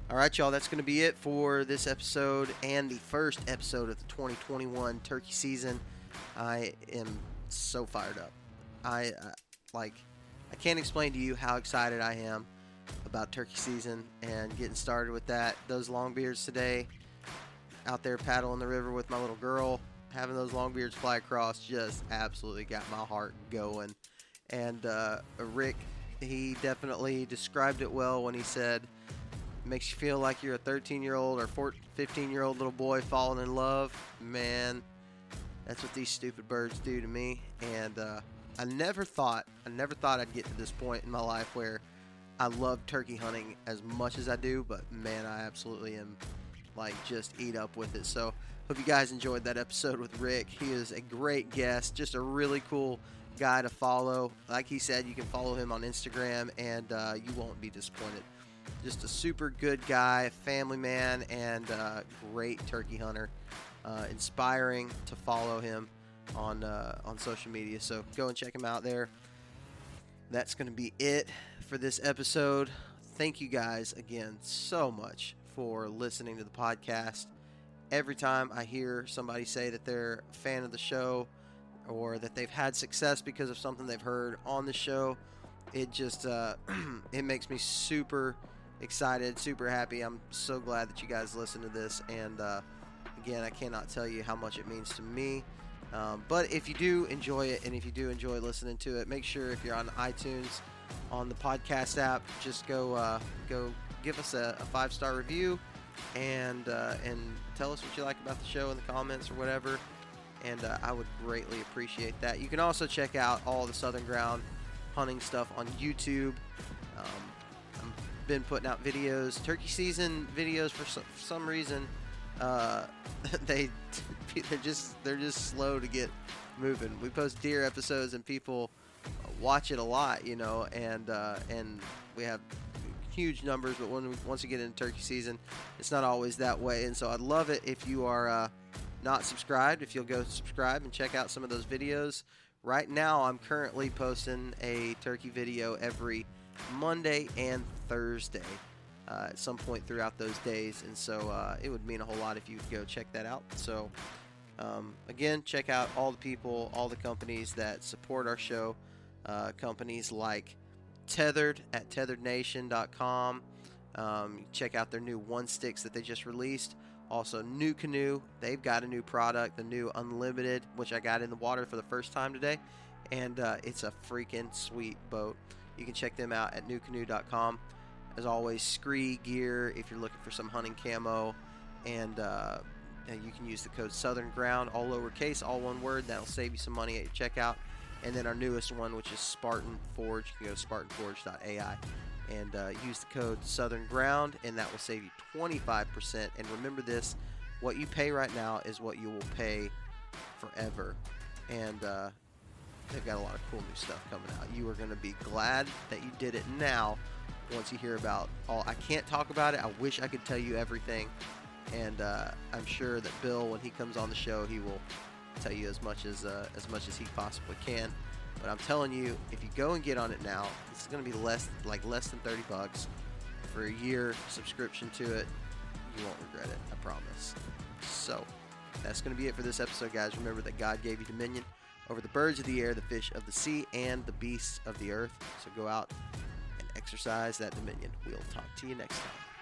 [0.09, 3.89] All right, y'all, that's going to be it for this episode and the first episode
[3.89, 5.79] of the 2021 turkey season.
[6.37, 7.07] I am
[7.47, 8.31] so fired up.
[8.83, 9.31] I uh,
[9.73, 9.95] like
[10.51, 12.45] I can't explain to you how excited I am
[13.05, 15.55] about turkey season and getting started with that.
[15.67, 16.87] Those long beards today
[17.87, 21.59] out there paddling the river with my little girl, having those long beards fly across
[21.59, 23.95] just absolutely got my heart going.
[24.49, 25.77] And uh, Rick
[26.23, 28.81] he definitely described it well when he said,
[29.65, 32.71] "Makes you feel like you're a 13 year old or 14, 15 year old little
[32.71, 34.81] boy falling in love." Man,
[35.65, 37.41] that's what these stupid birds do to me.
[37.75, 38.21] And uh,
[38.59, 41.81] I never thought, I never thought I'd get to this point in my life where
[42.39, 44.65] I love turkey hunting as much as I do.
[44.67, 46.17] But man, I absolutely am
[46.75, 48.05] like just eat up with it.
[48.05, 48.33] So
[48.67, 50.47] hope you guys enjoyed that episode with Rick.
[50.49, 52.99] He is a great guest, just a really cool
[53.39, 54.31] guy to follow.
[54.49, 58.23] Like he said, you can follow him on Instagram and uh, you won't be disappointed.
[58.83, 63.29] Just a super good guy, family man, and uh, great turkey hunter.
[63.85, 65.89] Uh, inspiring to follow him
[66.35, 67.79] on uh, on social media.
[67.79, 69.09] So go and check him out there.
[70.31, 71.27] That's going to be it
[71.67, 72.69] for this episode.
[73.17, 77.27] Thank you guys again so much for listening to the podcast.
[77.91, 81.27] Every time I hear somebody say that they're a fan of the show
[81.87, 85.17] or that they've had success because of something they've heard on the show,
[85.73, 86.55] it just uh,
[87.11, 88.35] it makes me super
[88.81, 90.01] excited, super happy.
[90.01, 92.61] I'm so glad that you guys listen to this, and uh,
[93.23, 95.43] again, I cannot tell you how much it means to me.
[95.93, 99.07] Um, but if you do enjoy it, and if you do enjoy listening to it,
[99.07, 100.61] make sure if you're on iTunes,
[101.11, 103.71] on the podcast app, just go uh, go
[104.03, 105.59] give us a, a five star review,
[106.15, 107.19] and uh, and
[107.55, 109.79] tell us what you like about the show in the comments or whatever.
[110.43, 112.41] And uh, I would greatly appreciate that.
[112.41, 114.43] You can also check out all the Southern Ground
[114.93, 116.33] hunting stuff on YouTube.
[116.97, 117.05] Um,
[118.27, 121.87] been putting out videos, turkey season videos for some, for some reason.
[122.41, 122.83] Uh,
[123.45, 123.69] they
[124.49, 126.09] they're just they're just slow to get
[126.57, 126.97] moving.
[127.01, 128.69] We post deer episodes and people
[129.39, 131.79] watch it a lot, you know, and uh, and
[132.15, 132.39] we have
[133.11, 133.75] huge numbers.
[133.79, 135.37] But when we, once you get into turkey season,
[135.79, 136.85] it's not always that way.
[136.85, 138.47] And so I'd love it if you are uh,
[139.03, 142.23] not subscribed, if you'll go subscribe and check out some of those videos.
[142.63, 146.25] Right now, I'm currently posting a turkey video every
[146.73, 148.41] Monday and Thursday.
[149.05, 152.15] Uh, at some point throughout those days, and so uh, it would mean a whole
[152.15, 153.43] lot if you would go check that out.
[153.57, 153.91] So,
[154.59, 158.77] um, again, check out all the people, all the companies that support our show.
[159.25, 160.55] Uh, companies like
[161.07, 163.41] Tethered at tetherednation.com.
[163.95, 166.75] Um, check out their new one sticks that they just released.
[167.11, 171.35] Also, NuCanoe, they've got a new product, the new Unlimited, which I got in the
[171.35, 172.57] water for the first time today,
[173.11, 175.35] and uh, it's a freaking sweet boat.
[175.77, 177.59] You can check them out at nucanoe.com.
[178.17, 181.33] As always, Skre gear if you're looking for some hunting camo,
[181.85, 182.59] and uh,
[183.09, 186.05] you can use the code Southern Ground, all lowercase, all one word.
[186.07, 187.55] That'll save you some money at your checkout.
[188.03, 191.77] And then our newest one, which is Spartan Forge, you can go to SpartanForge.ai
[192.29, 196.29] and uh, use the code Southern Ground, and that will save you 25%.
[196.37, 197.15] And remember this:
[197.61, 199.69] what you pay right now is what you will pay
[200.39, 200.95] forever.
[201.49, 202.09] And uh,
[202.91, 204.47] they've got a lot of cool new stuff coming out.
[204.55, 206.97] You are going to be glad that you did it now
[207.53, 208.63] once you hear about all.
[208.67, 209.63] I can't talk about it.
[209.63, 211.09] I wish I could tell you everything,
[211.73, 214.79] and uh, I'm sure that Bill, when he comes on the show, he will
[215.39, 217.93] tell you as much as uh, as much as he possibly can.
[218.41, 221.09] But I'm telling you, if you go and get on it now, it's going to
[221.09, 222.87] be less like less than 30 bucks
[223.53, 225.27] for a year subscription to it.
[225.97, 226.57] You won't regret it.
[226.71, 227.35] I promise.
[227.81, 228.23] So
[228.81, 230.17] that's going to be it for this episode, guys.
[230.17, 231.43] Remember that God gave you dominion
[231.93, 234.75] over the birds of the air, the fish of the sea, and the beasts of
[234.79, 235.11] the earth.
[235.43, 235.91] So go out
[236.57, 237.91] and exercise that dominion.
[238.03, 239.32] We'll talk to you next time.